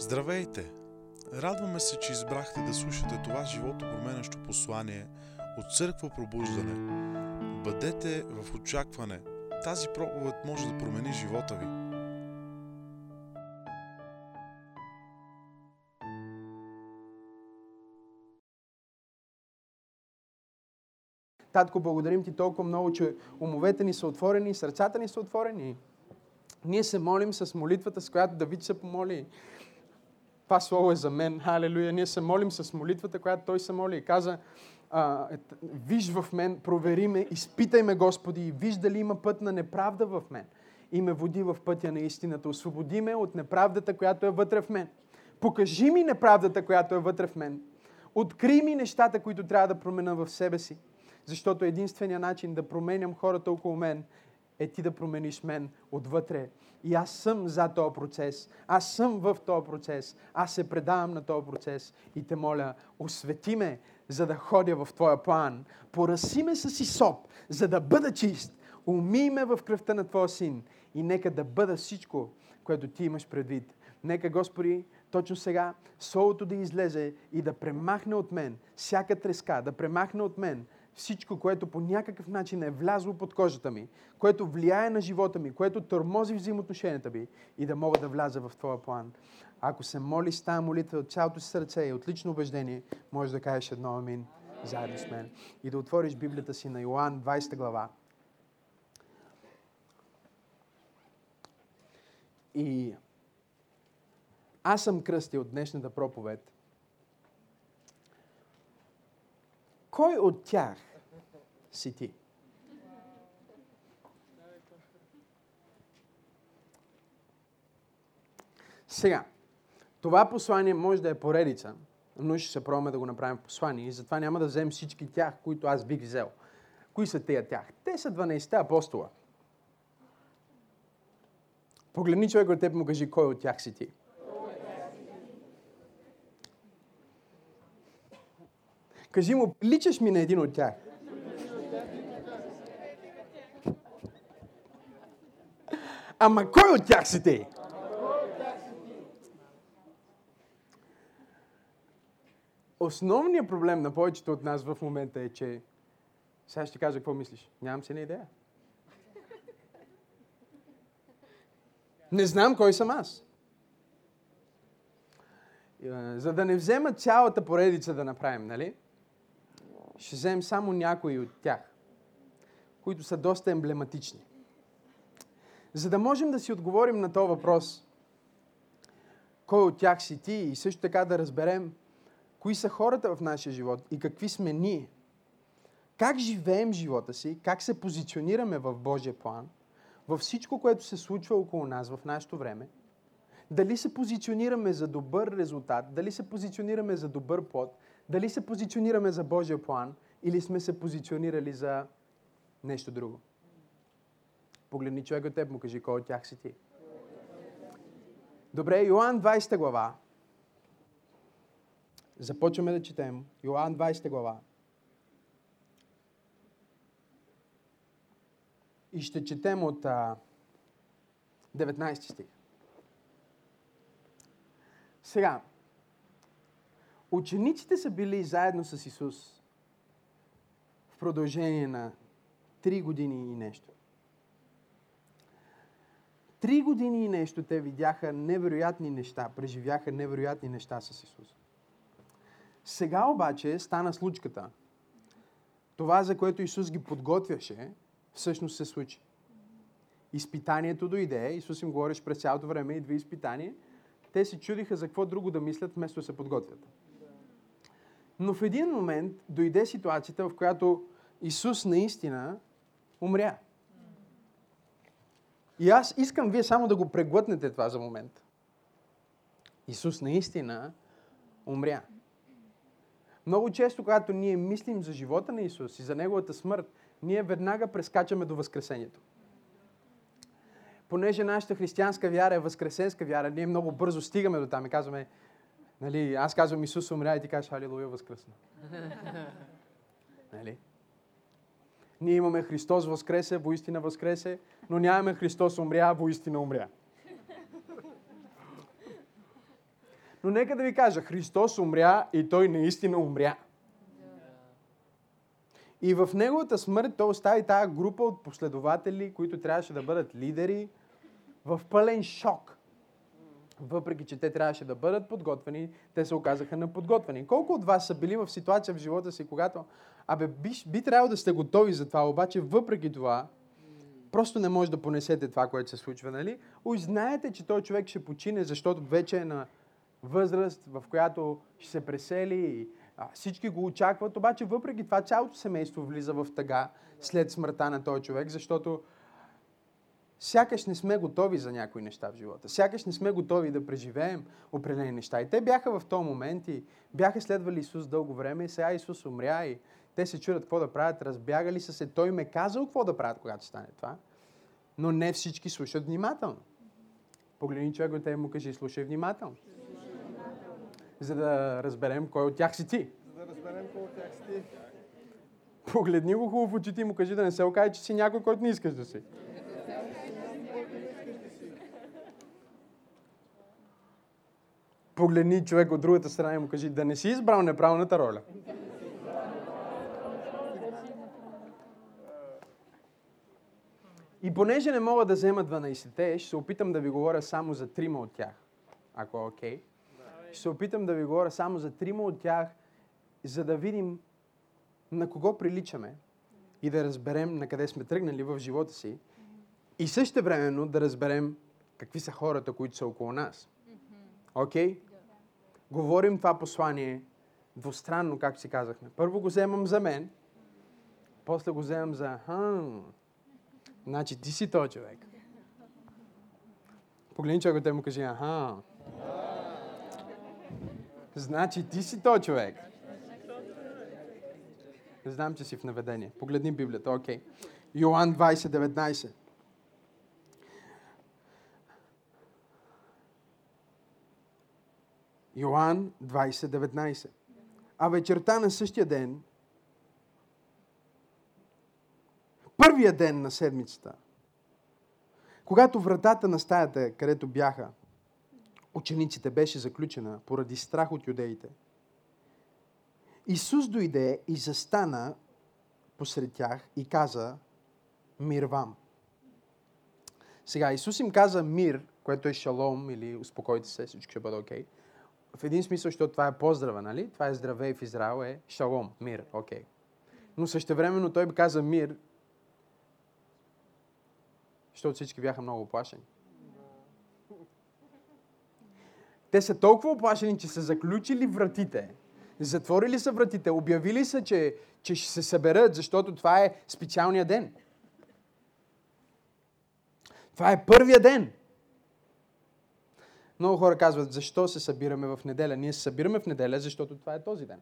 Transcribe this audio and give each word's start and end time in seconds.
Здравейте! 0.00 0.72
Радваме 1.34 1.80
се, 1.80 1.98
че 1.98 2.12
избрахте 2.12 2.60
да 2.60 2.74
слушате 2.74 3.20
това 3.24 3.44
живото 3.44 3.78
променящо 3.78 4.38
послание 4.46 5.06
от 5.58 5.76
Църква 5.76 6.10
Пробуждане. 6.16 6.74
Бъдете 7.64 8.22
в 8.22 8.54
очакване. 8.54 9.20
Тази 9.64 9.88
проповед 9.94 10.34
може 10.46 10.68
да 10.68 10.78
промени 10.78 11.12
живота 11.12 11.54
ви. 11.54 11.66
Татко, 21.52 21.80
благодарим 21.80 22.24
ти 22.24 22.36
толкова 22.36 22.64
много, 22.64 22.92
че 22.92 23.16
умовете 23.40 23.84
ни 23.84 23.92
са 23.92 24.06
отворени, 24.06 24.54
сърцата 24.54 24.98
ни 24.98 25.08
са 25.08 25.20
отворени. 25.20 25.76
Ние 26.64 26.84
се 26.84 26.98
молим 26.98 27.32
с 27.32 27.54
молитвата, 27.54 28.00
с 28.00 28.10
която 28.10 28.34
Давид 28.34 28.62
се 28.62 28.80
помоли. 28.80 29.26
Слово 30.60 30.92
е 30.92 30.96
за 30.96 31.10
мен. 31.10 31.40
Халелуя. 31.40 31.92
Ние 31.92 32.06
се 32.06 32.20
молим 32.20 32.52
с 32.52 32.72
молитвата, 32.72 33.18
която 33.18 33.42
той 33.46 33.60
се 33.60 33.72
моли 33.72 33.96
и 33.96 34.04
каза, 34.04 34.38
виж 35.62 36.12
в 36.12 36.32
мен, 36.32 36.58
провери 36.58 37.08
ме, 37.08 37.26
изпитай 37.30 37.82
ме, 37.82 37.94
Господи, 37.94 38.48
и 38.48 38.52
виж 38.52 38.76
дали 38.76 38.98
има 38.98 39.22
път 39.22 39.40
на 39.40 39.52
неправда 39.52 40.06
в 40.06 40.22
мен. 40.30 40.44
И 40.92 41.02
ме 41.02 41.12
води 41.12 41.42
в 41.42 41.56
пътя 41.64 41.92
на 41.92 42.00
истината. 42.00 42.48
Освободи 42.48 43.00
ме 43.00 43.14
от 43.14 43.34
неправдата, 43.34 43.96
която 43.96 44.26
е 44.26 44.30
вътре 44.30 44.62
в 44.62 44.68
мен. 44.68 44.88
Покажи 45.40 45.90
ми 45.90 46.04
неправдата, 46.04 46.64
която 46.64 46.94
е 46.94 46.98
вътре 46.98 47.26
в 47.26 47.36
мен. 47.36 47.60
Откри 48.14 48.62
ми 48.62 48.74
нещата, 48.74 49.20
които 49.20 49.46
трябва 49.46 49.68
да 49.68 49.80
променя 49.80 50.14
в 50.14 50.28
себе 50.28 50.58
си. 50.58 50.76
Защото 51.24 51.64
единственият 51.64 52.20
начин 52.20 52.54
да 52.54 52.68
променям 52.68 53.14
хората 53.14 53.50
около 53.50 53.76
мен 53.76 54.04
е 54.58 54.68
ти 54.68 54.82
да 54.82 54.90
промениш 54.90 55.42
мен 55.42 55.70
отвътре. 55.92 56.50
И 56.84 56.94
аз 56.94 57.10
съм 57.10 57.48
за 57.48 57.68
този 57.68 57.94
процес. 57.94 58.48
Аз 58.66 58.92
съм 58.92 59.18
в 59.18 59.36
този 59.46 59.66
процес. 59.66 60.16
Аз 60.34 60.54
се 60.54 60.68
предавам 60.68 61.12
на 61.12 61.22
този 61.22 61.46
процес. 61.46 61.94
И 62.16 62.22
те 62.22 62.36
моля, 62.36 62.74
освети 62.98 63.56
ме, 63.56 63.78
за 64.08 64.26
да 64.26 64.34
ходя 64.34 64.84
в 64.84 64.92
Твоя 64.94 65.22
план. 65.22 65.64
Пораси 65.92 66.42
ме 66.42 66.56
с 66.56 66.80
Исоп, 66.80 67.28
за 67.48 67.68
да 67.68 67.80
бъда 67.80 68.12
чист. 68.12 68.52
Умий 68.86 69.30
ме 69.30 69.44
в 69.44 69.58
кръвта 69.64 69.94
на 69.94 70.04
Твоя 70.04 70.28
син. 70.28 70.62
И 70.94 71.02
нека 71.02 71.30
да 71.30 71.44
бъда 71.44 71.76
всичко, 71.76 72.30
което 72.64 72.88
Ти 72.88 73.04
имаш 73.04 73.28
предвид. 73.28 73.74
Нека, 74.04 74.30
Господи, 74.30 74.84
точно 75.10 75.36
сега 75.36 75.74
Солото 75.98 76.46
да 76.46 76.54
излезе 76.54 77.14
и 77.32 77.42
да 77.42 77.52
премахне 77.52 78.14
от 78.14 78.32
мен 78.32 78.58
всяка 78.76 79.16
треска, 79.16 79.62
да 79.64 79.72
премахне 79.72 80.22
от 80.22 80.38
мен 80.38 80.66
всичко, 80.98 81.40
което 81.40 81.66
по 81.66 81.80
някакъв 81.80 82.28
начин 82.28 82.62
е 82.62 82.70
влязло 82.70 83.14
под 83.14 83.34
кожата 83.34 83.70
ми, 83.70 83.88
което 84.18 84.46
влияе 84.46 84.90
на 84.90 85.00
живота 85.00 85.38
ми, 85.38 85.54
което 85.54 85.80
тормози 85.80 86.34
взаимоотношенията 86.34 87.10
ми 87.10 87.28
и 87.58 87.66
да 87.66 87.76
мога 87.76 88.00
да 88.00 88.08
вляза 88.08 88.40
в 88.40 88.52
Твоя 88.56 88.82
план. 88.82 89.12
Ако 89.60 89.82
се 89.82 89.98
моли 89.98 90.32
с 90.32 90.42
тази 90.42 90.64
молитва 90.64 90.98
от 90.98 91.12
цялото 91.12 91.40
си 91.40 91.48
сърце 91.48 91.82
и 91.82 91.92
от 91.92 92.08
лично 92.08 92.30
убеждение, 92.30 92.82
може 93.12 93.32
да 93.32 93.40
кажеш 93.40 93.72
едно 93.72 93.96
амин 93.96 94.26
заедно 94.64 94.98
с 94.98 95.10
мен. 95.10 95.30
И 95.64 95.70
да 95.70 95.78
отвориш 95.78 96.16
Библията 96.16 96.54
си 96.54 96.68
на 96.68 96.80
Йоан 96.80 97.22
20 97.22 97.56
глава. 97.56 97.88
И 102.54 102.94
аз 104.64 104.84
съм 104.84 105.02
кръстил 105.02 105.40
от 105.40 105.50
днешната 105.50 105.90
проповед. 105.90 106.52
Кой 109.90 110.16
от 110.16 110.44
тях 110.44 110.87
ти? 111.70 112.12
Сега, 118.88 119.24
това 120.00 120.28
послание 120.28 120.74
може 120.74 121.02
да 121.02 121.08
е 121.08 121.14
поредица, 121.14 121.74
но 122.18 122.38
ще 122.38 122.52
се 122.52 122.64
пробваме 122.64 122.90
да 122.90 122.98
го 122.98 123.06
направим 123.06 123.36
послание 123.36 123.86
и 123.86 123.92
затова 123.92 124.20
няма 124.20 124.38
да 124.38 124.46
вземем 124.46 124.70
всички 124.70 125.12
тях, 125.12 125.34
които 125.44 125.66
аз 125.66 125.84
бих 125.84 126.02
взел. 126.02 126.30
Кои 126.94 127.06
са 127.06 127.20
тези 127.20 127.48
тях? 127.48 127.72
Те 127.84 127.98
са 127.98 128.12
12-те 128.12 128.56
апостола. 128.56 129.08
Погледни 131.92 132.28
човек 132.28 132.48
от 132.48 132.60
теб 132.60 132.74
му 132.74 132.84
кажи 132.84 133.10
кой 133.10 133.26
от 133.26 133.40
тях 133.40 133.62
си 133.62 133.74
ти. 133.74 133.88
Кажи 139.10 139.34
му, 139.34 139.54
личаш 139.64 140.00
ми 140.00 140.10
на 140.10 140.20
един 140.20 140.40
от 140.40 140.52
тях. 140.52 140.74
Ама 146.18 146.50
кой 146.50 146.70
от 146.78 146.86
тях 146.86 147.08
си 147.08 147.22
ти? 147.22 147.46
Основният 152.80 153.48
проблем 153.48 153.82
на 153.82 153.94
повечето 153.94 154.32
от 154.32 154.42
нас 154.42 154.64
в 154.64 154.76
момента 154.82 155.20
е, 155.20 155.28
че 155.28 155.62
сега 156.48 156.66
ще 156.66 156.78
кажа 156.78 156.98
какво 156.98 157.14
мислиш. 157.14 157.50
Нямам 157.62 157.84
си 157.84 157.94
на 157.94 158.00
идея. 158.00 158.26
Не 162.12 162.26
знам 162.26 162.56
кой 162.56 162.72
съм 162.72 162.90
аз. 162.90 163.24
За 166.16 166.32
да 166.32 166.44
не 166.44 166.56
взема 166.56 166.92
цялата 166.92 167.44
поредица 167.44 167.94
да 167.94 168.04
направим, 168.04 168.46
нали? 168.46 168.74
Ще 169.96 170.16
вземем 170.16 170.42
само 170.42 170.72
някои 170.72 171.18
от 171.18 171.40
тях, 171.42 171.60
които 172.80 173.02
са 173.02 173.16
доста 173.16 173.50
емблематични. 173.50 174.27
За 175.74 175.90
да 175.90 175.98
можем 175.98 176.30
да 176.30 176.40
си 176.40 176.52
отговорим 176.52 177.00
на 177.00 177.12
този 177.12 177.28
въпрос, 177.28 177.84
кой 179.46 179.62
от 179.62 179.78
тях 179.78 180.02
си 180.02 180.18
ти 180.18 180.32
и 180.32 180.56
също 180.56 180.80
така 180.80 181.04
да 181.04 181.18
разберем 181.18 181.72
кои 182.38 182.54
са 182.54 182.68
хората 182.68 183.16
в 183.16 183.20
нашия 183.20 183.52
живот 183.52 183.86
и 183.90 183.98
какви 183.98 184.28
сме 184.28 184.52
ние. 184.52 184.90
Как 185.98 186.18
живеем 186.18 186.72
живота 186.72 187.14
си, 187.14 187.38
как 187.42 187.62
се 187.62 187.80
позиционираме 187.80 188.58
в 188.58 188.74
Божия 188.74 189.18
план, 189.18 189.48
във 190.08 190.20
всичко, 190.20 190.60
което 190.60 190.84
се 190.84 190.96
случва 190.96 191.36
около 191.36 191.66
нас 191.66 191.90
в 191.90 192.04
нашето 192.04 192.38
време, 192.38 192.68
дали 193.50 193.76
се 193.76 193.94
позиционираме 193.94 194.72
за 194.72 194.88
добър 194.88 195.30
резултат, 195.36 195.94
дали 195.94 196.12
се 196.12 196.28
позиционираме 196.28 196.96
за 196.96 197.08
добър 197.08 197.44
плод, 197.44 197.76
дали 198.08 198.28
се 198.28 198.46
позиционираме 198.46 199.12
за 199.12 199.24
Божия 199.24 199.62
план 199.62 199.94
или 200.22 200.40
сме 200.40 200.60
се 200.60 200.80
позиционирали 200.80 201.52
за 201.52 201.86
нещо 202.64 202.90
друго. 202.90 203.20
Погледни 204.70 205.04
човек 205.04 205.24
от 205.24 205.34
теб, 205.34 205.50
му 205.50 205.58
кажи 205.58 205.82
кой 205.82 206.00
от 206.00 206.06
тях 206.06 206.26
си 206.26 206.36
ти. 206.36 206.54
Добре, 208.54 208.82
Йоан 208.82 209.22
20 209.22 209.56
глава. 209.56 209.94
Започваме 212.18 212.72
да 212.72 212.82
четем. 212.82 213.26
Йоан 213.42 213.76
20 213.76 214.08
глава. 214.08 214.40
И 218.92 219.00
ще 219.02 219.24
четем 219.24 219.62
от 219.62 219.84
а, 219.84 220.16
19 221.56 222.12
стих. 222.12 222.26
Сега, 225.02 225.42
учениците 227.10 227.76
са 227.76 227.90
били 227.90 228.24
заедно 228.24 228.64
с 228.64 228.86
Исус 228.86 229.42
в 230.88 230.98
продължение 230.98 231.66
на 231.66 231.92
3 232.62 232.82
години 232.82 233.32
и 233.32 233.36
нещо. 233.36 233.72
Три 236.40 236.62
години 236.62 237.04
и 237.04 237.08
нещо 237.08 237.42
те 237.42 237.60
видяха 237.60 238.12
невероятни 238.12 238.90
неща, 238.90 239.30
преживяха 239.36 239.92
невероятни 239.92 240.48
неща 240.48 240.80
с 240.80 241.02
Исус. 241.02 241.34
Сега 242.64 243.06
обаче 243.06 243.58
стана 243.58 243.92
случката. 243.92 244.50
Това, 245.76 246.02
за 246.02 246.16
което 246.16 246.42
Исус 246.42 246.70
ги 246.70 246.78
подготвяше, 246.78 247.70
всъщност 248.12 248.56
се 248.56 248.64
случи. 248.64 249.00
Изпитанието 250.12 250.88
дойде, 250.88 251.32
Исус 251.32 251.62
им 251.62 251.72
говориш 251.72 252.02
през 252.02 252.18
цялото 252.18 252.46
време, 252.46 252.74
и 252.74 252.80
две 252.80 252.94
изпитания. 252.94 253.54
Те 254.12 254.24
се 254.24 254.40
чудиха 254.40 254.76
за 254.76 254.86
какво 254.86 255.06
друго 255.06 255.30
да 255.30 255.40
мислят, 255.40 255.74
вместо 255.74 256.00
да 256.00 256.06
се 256.06 256.16
подготвят. 256.16 256.66
Но 258.18 258.34
в 258.34 258.42
един 258.42 258.70
момент 258.70 259.12
дойде 259.28 259.66
ситуацията, 259.66 260.28
в 260.28 260.36
която 260.36 260.84
Исус 261.22 261.64
наистина 261.64 262.38
умря. 263.00 263.38
И 265.58 265.70
аз 265.70 265.94
искам 265.96 266.30
вие 266.30 266.42
само 266.42 266.68
да 266.68 266.76
го 266.76 266.88
преглътнете 266.88 267.50
това 267.50 267.68
за 267.68 267.78
момент. 267.78 268.22
Исус 269.68 270.02
наистина 270.02 270.72
умря. 271.46 271.82
Много 273.26 273.50
често, 273.50 273.84
когато 273.84 274.12
ние 274.12 274.36
мислим 274.36 274.82
за 274.82 274.92
живота 274.92 275.32
на 275.32 275.40
Исус 275.40 275.78
и 275.78 275.82
за 275.82 275.94
Неговата 275.94 276.34
смърт, 276.34 276.72
ние 277.02 277.22
веднага 277.22 277.66
прескачаме 277.66 278.24
до 278.24 278.36
Възкресението. 278.36 279.00
Понеже 280.88 281.24
нашата 281.24 281.54
християнска 281.54 282.10
вяра 282.10 282.34
е 282.34 282.38
възкресенска 282.38 283.04
вяра, 283.04 283.30
ние 283.30 283.46
много 283.46 283.72
бързо 283.72 284.00
стигаме 284.00 284.38
до 284.38 284.46
там 284.46 284.66
и 284.66 284.70
казваме, 284.70 285.06
нали, 285.80 286.14
аз 286.14 286.34
казвам 286.34 286.64
Исус 286.64 286.90
умря 286.90 287.16
и 287.16 287.20
ти 287.20 287.28
кажеш, 287.28 287.52
Алилуя, 287.52 287.88
възкръсна. 287.88 288.34
нали? 290.32 290.56
Ние 292.00 292.14
имаме 292.14 292.42
Христос 292.42 292.86
възкресе, 292.86 293.38
воистина 293.38 293.80
възкресе, 293.80 294.38
но 294.70 294.78
нямаме 294.78 295.14
Христос 295.14 295.58
умря, 295.58 295.92
воистина 295.92 296.40
умря. 296.40 296.66
Но 300.24 300.30
нека 300.30 300.56
да 300.56 300.62
ви 300.62 300.74
кажа, 300.74 301.00
Христос 301.00 301.58
умря 301.58 302.06
и 302.12 302.28
Той 302.28 302.48
наистина 302.48 302.98
умря. 302.98 303.36
И 305.82 305.94
в 305.94 306.10
Неговата 306.14 306.58
смърт 306.58 306.92
Той 306.96 307.08
остави 307.08 307.42
тази 307.42 307.72
група 307.72 308.02
от 308.02 308.22
последователи, 308.22 309.14
които 309.14 309.40
трябваше 309.40 309.72
да 309.72 309.82
бъдат 309.82 310.14
лидери, 310.14 310.68
в 311.44 311.60
пълен 311.70 312.02
шок. 312.02 312.58
Въпреки, 313.60 314.04
че 314.04 314.16
те 314.16 314.32
трябваше 314.32 314.64
да 314.64 314.74
бъдат 314.74 315.08
подготвени, 315.08 315.70
те 315.94 316.04
се 316.04 316.14
оказаха 316.14 316.56
неподготвени. 316.56 317.26
Колко 317.26 317.52
от 317.52 317.64
вас 317.64 317.86
са 317.86 317.94
били 317.94 318.16
в 318.16 318.28
ситуация 318.28 318.74
в 318.74 318.78
живота 318.78 319.12
си, 319.12 319.26
когато, 319.26 319.64
абе, 320.08 320.26
би, 320.26 320.50
би 320.66 320.82
трябвало 320.82 321.08
да 321.08 321.16
сте 321.16 321.32
готови 321.32 321.72
за 321.72 321.88
това, 321.88 322.08
обаче 322.08 322.40
въпреки 322.40 322.92
това, 322.92 323.26
просто 324.12 324.38
не 324.38 324.48
може 324.48 324.70
да 324.70 324.82
понесете 324.82 325.28
това, 325.28 325.48
което 325.48 325.70
се 325.70 325.76
случва, 325.76 326.10
нали? 326.10 326.38
Уж 326.64 326.78
знаете, 326.78 327.32
че 327.32 327.46
той 327.46 327.62
човек 327.62 327.86
ще 327.86 328.04
почине, 328.04 328.44
защото 328.44 328.82
вече 328.84 329.16
е 329.16 329.24
на 329.24 329.46
възраст, 330.02 330.62
в 330.66 330.84
която 330.90 331.40
ще 331.58 331.70
се 331.70 331.86
пресели 331.86 332.34
и 332.34 332.68
а, 332.96 333.08
всички 333.14 333.48
го 333.48 333.64
очакват, 333.64 334.16
обаче 334.16 334.44
въпреки 334.44 334.84
това 334.84 335.02
цялото 335.02 335.38
семейство 335.38 335.86
влиза 335.86 336.12
в 336.12 336.26
тъга 336.36 336.70
след 337.00 337.30
смъртта 337.30 337.70
на 337.70 337.84
този 337.84 338.02
човек, 338.02 338.28
защото 338.28 338.80
сякаш 340.20 340.66
не 340.66 340.74
сме 340.74 340.96
готови 340.96 341.38
за 341.38 341.52
някои 341.52 341.82
неща 341.82 342.10
в 342.12 342.16
живота. 342.16 342.48
Сякаш 342.48 342.84
не 342.84 342.92
сме 342.92 343.10
готови 343.10 343.50
да 343.50 343.66
преживеем 343.66 344.24
определени 344.52 344.92
неща. 344.92 345.20
И 345.20 345.30
те 345.30 345.40
бяха 345.40 345.80
в 345.80 345.84
този 345.84 346.04
момент 346.04 346.48
и 346.48 346.64
бяха 346.94 347.20
следвали 347.20 347.60
Исус 347.60 347.86
дълго 347.86 348.14
време 348.14 348.44
и 348.44 348.48
сега 348.48 348.72
Исус 348.72 349.06
умря 349.06 349.46
и 349.46 349.58
те 349.98 350.06
се 350.06 350.20
чудят 350.20 350.42
какво 350.42 350.60
да 350.60 350.72
правят, 350.72 351.02
разбягали 351.02 351.60
са 351.60 351.72
се. 351.72 351.86
Той 351.86 352.10
ме 352.10 352.24
казал 352.24 352.64
какво 352.64 352.84
да 352.84 352.96
правят, 352.96 353.18
когато 353.18 353.44
стане 353.44 353.66
това. 353.76 353.96
Но 354.78 354.92
не 354.92 355.12
всички 355.12 355.50
слушат 355.50 355.86
внимателно. 355.86 356.36
Погледни 357.38 357.74
човек 357.74 357.92
от 357.92 358.18
му 358.18 358.30
кажи, 358.30 358.54
слушай 358.54 358.84
внимателно. 358.84 359.36
За 361.00 361.14
да 361.14 361.62
разберем 361.62 362.08
кой 362.08 362.26
от 362.26 362.36
тях 362.36 362.56
си 362.56 362.66
ти. 362.66 362.90
За 363.16 363.26
да 363.26 363.32
разберем 363.32 363.66
кой 363.72 363.82
от 363.82 363.94
тях 363.94 364.10
си 364.16 364.34
ти. 364.34 364.42
Погледни 365.72 366.14
го 366.14 366.28
хубаво 366.28 366.46
в 366.46 366.54
очите 366.54 366.80
и 366.80 366.84
му 366.84 366.94
кажи 366.94 367.14
да 367.14 367.22
не 367.22 367.30
се 367.30 367.44
окаже, 367.44 367.72
че 367.72 367.82
си 367.82 367.94
някой, 367.94 368.22
който 368.22 368.42
не 368.42 368.48
искаш 368.48 368.74
да 368.74 368.84
си. 368.84 369.02
Погледни 374.94 375.44
човек 375.44 375.72
от 375.72 375.80
другата 375.80 376.08
страна 376.08 376.34
и 376.34 376.38
му 376.38 376.48
кажи 376.48 376.70
да 376.70 376.84
не 376.84 376.96
си 376.96 377.08
избрал 377.08 377.42
неправилната 377.42 377.98
роля. 377.98 378.20
И 384.22 384.34
понеже 384.34 384.72
не 384.72 384.80
мога 384.80 385.04
да 385.04 385.14
взема 385.14 385.44
12-те, 385.44 386.18
ще 386.18 386.28
се 386.28 386.36
опитам 386.36 386.72
да 386.72 386.80
ви 386.80 386.90
говоря 386.90 387.22
само 387.22 387.54
за 387.54 387.66
трима 387.66 388.00
от 388.00 388.12
тях. 388.12 388.34
Ако 388.94 389.18
е 389.18 389.20
окей. 389.20 389.62
Ще 390.32 390.42
се 390.42 390.48
опитам 390.48 390.86
да 390.86 390.94
ви 390.94 391.04
говоря 391.04 391.30
само 391.30 391.58
за 391.58 391.70
трима 391.70 392.02
от 392.02 392.20
тях, 392.20 392.48
за 393.24 393.44
да 393.44 393.56
видим 393.56 394.00
на 394.92 395.10
кого 395.10 395.38
приличаме 395.38 395.94
и 396.62 396.70
да 396.70 396.84
разберем 396.84 397.34
на 397.34 397.46
къде 397.46 397.68
сме 397.68 397.84
тръгнали 397.84 398.22
в 398.22 398.38
живота 398.38 398.72
си 398.72 398.98
и 399.78 399.88
също 399.88 400.22
времено 400.22 400.66
да 400.66 400.80
разберем 400.80 401.36
какви 401.76 402.00
са 402.00 402.12
хората, 402.12 402.52
които 402.52 402.76
са 402.76 402.86
около 402.86 403.12
нас. 403.12 403.48
Окей? 404.34 404.74
Okay? 404.74 404.78
Говорим 405.70 406.18
това 406.18 406.38
послание 406.38 407.02
двустранно, 407.56 408.18
както 408.18 408.40
си 408.40 408.48
казахме. 408.48 408.90
Първо 408.96 409.20
го 409.20 409.26
вземам 409.26 409.66
за 409.66 409.80
мен, 409.80 410.10
после 411.24 411.50
го 411.50 411.60
вземам 411.60 411.94
за 411.94 412.18
хм, 412.26 412.78
значи 413.88 414.20
ти 414.20 414.32
си 414.32 414.50
този 414.50 414.70
човек. 414.70 414.98
Погледни 417.16 417.40
човек, 417.40 417.64
те 417.64 417.72
му 417.72 417.82
кажи, 417.82 418.02
аха. 418.02 418.56
Значи 421.14 421.68
ти 421.68 421.82
си 421.82 422.02
този 422.02 422.22
човек. 422.22 422.56
Знам, 425.04 425.34
че 425.34 425.44
си 425.44 425.56
в 425.56 425.64
наведение. 425.64 426.12
Погледни 426.18 426.52
Библията, 426.52 426.90
окей. 426.90 427.18
Okay. 427.18 427.22
Йоан 427.74 428.14
20, 428.14 428.34
19. 428.34 429.12
Йоан 435.36 435.92
20, 436.04 436.30
19. 436.30 437.10
А 437.78 437.88
вечерта 437.88 438.40
на 438.40 438.50
същия 438.50 438.86
ден, 438.86 439.22
първия 442.58 442.92
ден 442.92 443.22
на 443.22 443.30
седмицата, 443.30 443.92
когато 445.44 445.80
вратата 445.80 446.28
на 446.28 446.38
стаята, 446.38 446.92
където 446.92 447.26
бяха 447.26 447.68
учениците, 448.74 449.30
беше 449.30 449.58
заключена 449.58 450.20
поради 450.26 450.56
страх 450.56 450.92
от 450.92 451.06
юдеите, 451.06 451.48
Исус 453.26 453.68
дойде 453.68 454.20
и 454.28 454.36
застана 454.36 455.14
посред 455.98 456.32
тях 456.32 456.68
и 456.76 456.84
каза 456.84 457.36
мир 458.20 458.42
вам. 458.42 458.76
Сега, 460.46 460.72
Исус 460.72 461.00
им 461.00 461.10
каза 461.10 461.42
мир, 461.42 461.82
което 462.02 462.28
е 462.28 462.32
шалом 462.32 462.90
или 462.90 463.16
успокойте 463.16 463.68
се, 463.68 463.86
всичко 463.86 464.10
ще 464.10 464.20
бъде 464.20 464.36
окей. 464.36 464.62
Okay. 464.62 464.66
В 465.36 465.44
един 465.44 465.62
смисъл, 465.62 465.88
защото 465.88 466.12
това 466.12 466.26
е 466.26 466.38
поздрава, 466.38 466.82
нали? 466.82 467.10
Това 467.10 467.26
е 467.26 467.34
здравей 467.34 467.74
в 467.74 467.82
Израел, 467.82 468.22
е 468.22 468.40
шалом, 468.48 468.90
мир, 469.00 469.24
окей. 469.32 469.58
Okay. 469.58 469.64
Но 470.36 470.46
същевременно 470.46 471.12
той 471.12 471.26
би 471.26 471.34
каза 471.34 471.62
мир, 471.62 471.96
защото 474.78 474.94
всички 474.94 475.20
бяха 475.20 475.42
много 475.42 475.62
оплашени. 475.62 476.02
Те 479.30 479.42
са 479.42 479.54
толкова 479.54 479.92
оплашени, 479.92 480.38
че 480.38 480.48
са 480.48 480.60
заключили 480.60 481.26
вратите 481.26 481.94
Затворили 482.40 482.98
са 482.98 483.12
вратите, 483.12 483.50
обявили 483.50 484.04
са, 484.04 484.22
че, 484.22 484.56
че 484.82 484.94
ще 484.94 485.12
се 485.12 485.22
съберат, 485.22 485.74
защото 485.74 486.14
това 486.14 486.44
е 486.44 486.62
специалния 486.68 487.24
ден. 487.24 487.54
Това 490.32 490.52
е 490.52 490.66
първия 490.66 491.00
ден. 491.00 491.32
Много 493.40 493.56
хора 493.56 493.78
казват, 493.78 494.12
защо 494.12 494.48
се 494.48 494.60
събираме 494.60 495.06
в 495.06 495.20
неделя? 495.24 495.56
Ние 495.56 495.72
се 495.72 495.80
събираме 495.80 496.20
в 496.20 496.26
неделя, 496.26 496.60
защото 496.60 496.96
това 496.96 497.14
е 497.14 497.22
този 497.22 497.46
ден. 497.46 497.60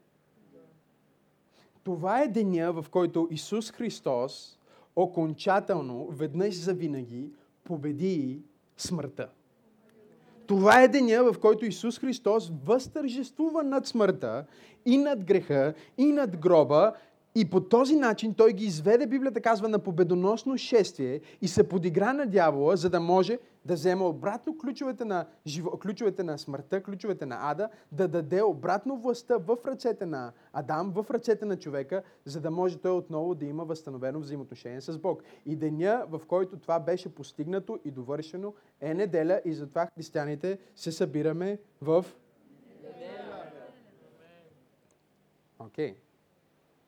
Това 1.84 2.22
е 2.22 2.28
деня, 2.28 2.72
в 2.72 2.84
който 2.90 3.28
Исус 3.30 3.70
Христос 3.72 4.58
окончателно, 4.96 6.08
веднъж 6.10 6.54
за 6.54 6.74
винаги, 6.74 7.30
победи 7.64 8.40
смъртта. 8.76 9.28
Това 10.46 10.82
е 10.82 10.88
деня, 10.88 11.32
в 11.32 11.38
който 11.38 11.66
Исус 11.66 11.98
Христос 11.98 12.52
възтържествува 12.64 13.62
над 13.62 13.86
смъртта 13.86 14.44
и 14.86 14.98
над 14.98 15.24
греха 15.24 15.74
и 15.98 16.04
над 16.04 16.36
гроба 16.36 16.92
и 17.34 17.44
по 17.44 17.60
този 17.60 17.96
начин 17.96 18.34
той 18.34 18.52
ги 18.52 18.64
изведе, 18.64 19.06
Библията 19.06 19.40
казва, 19.40 19.68
на 19.68 19.78
победоносно 19.78 20.58
шествие 20.58 21.20
и 21.42 21.48
се 21.48 21.68
подигра 21.68 22.12
на 22.12 22.26
дявола, 22.26 22.76
за 22.76 22.90
да 22.90 23.00
може 23.00 23.38
да 23.66 23.74
взема 23.74 24.04
обратно 24.04 24.58
ключовете 24.58 25.04
на, 25.04 25.26
живо, 25.46 25.70
ключовете 25.70 26.22
на 26.22 26.38
смъртта, 26.38 26.82
ключовете 26.82 27.26
на 27.26 27.50
ада, 27.50 27.68
да 27.92 28.08
даде 28.08 28.42
обратно 28.42 28.96
властта 28.96 29.36
в 29.36 29.58
ръцете 29.66 30.06
на 30.06 30.32
Адам, 30.52 30.90
в 30.90 31.06
ръцете 31.10 31.44
на 31.44 31.58
човека, 31.58 32.02
за 32.24 32.40
да 32.40 32.50
може 32.50 32.78
той 32.78 32.90
отново 32.90 33.34
да 33.34 33.44
има 33.44 33.64
възстановено 33.64 34.20
взаимоотношение 34.20 34.80
с 34.80 34.98
Бог. 34.98 35.22
И 35.46 35.56
деня, 35.56 36.06
в 36.08 36.20
който 36.26 36.58
това 36.58 36.80
беше 36.80 37.14
постигнато 37.14 37.78
и 37.84 37.90
довършено, 37.90 38.54
е 38.80 38.94
неделя 38.94 39.40
и 39.44 39.52
затова 39.52 39.86
християните 39.94 40.58
се 40.76 40.92
събираме 40.92 41.58
в 41.82 42.06
Окей. 45.58 45.94
Okay. 45.94 45.96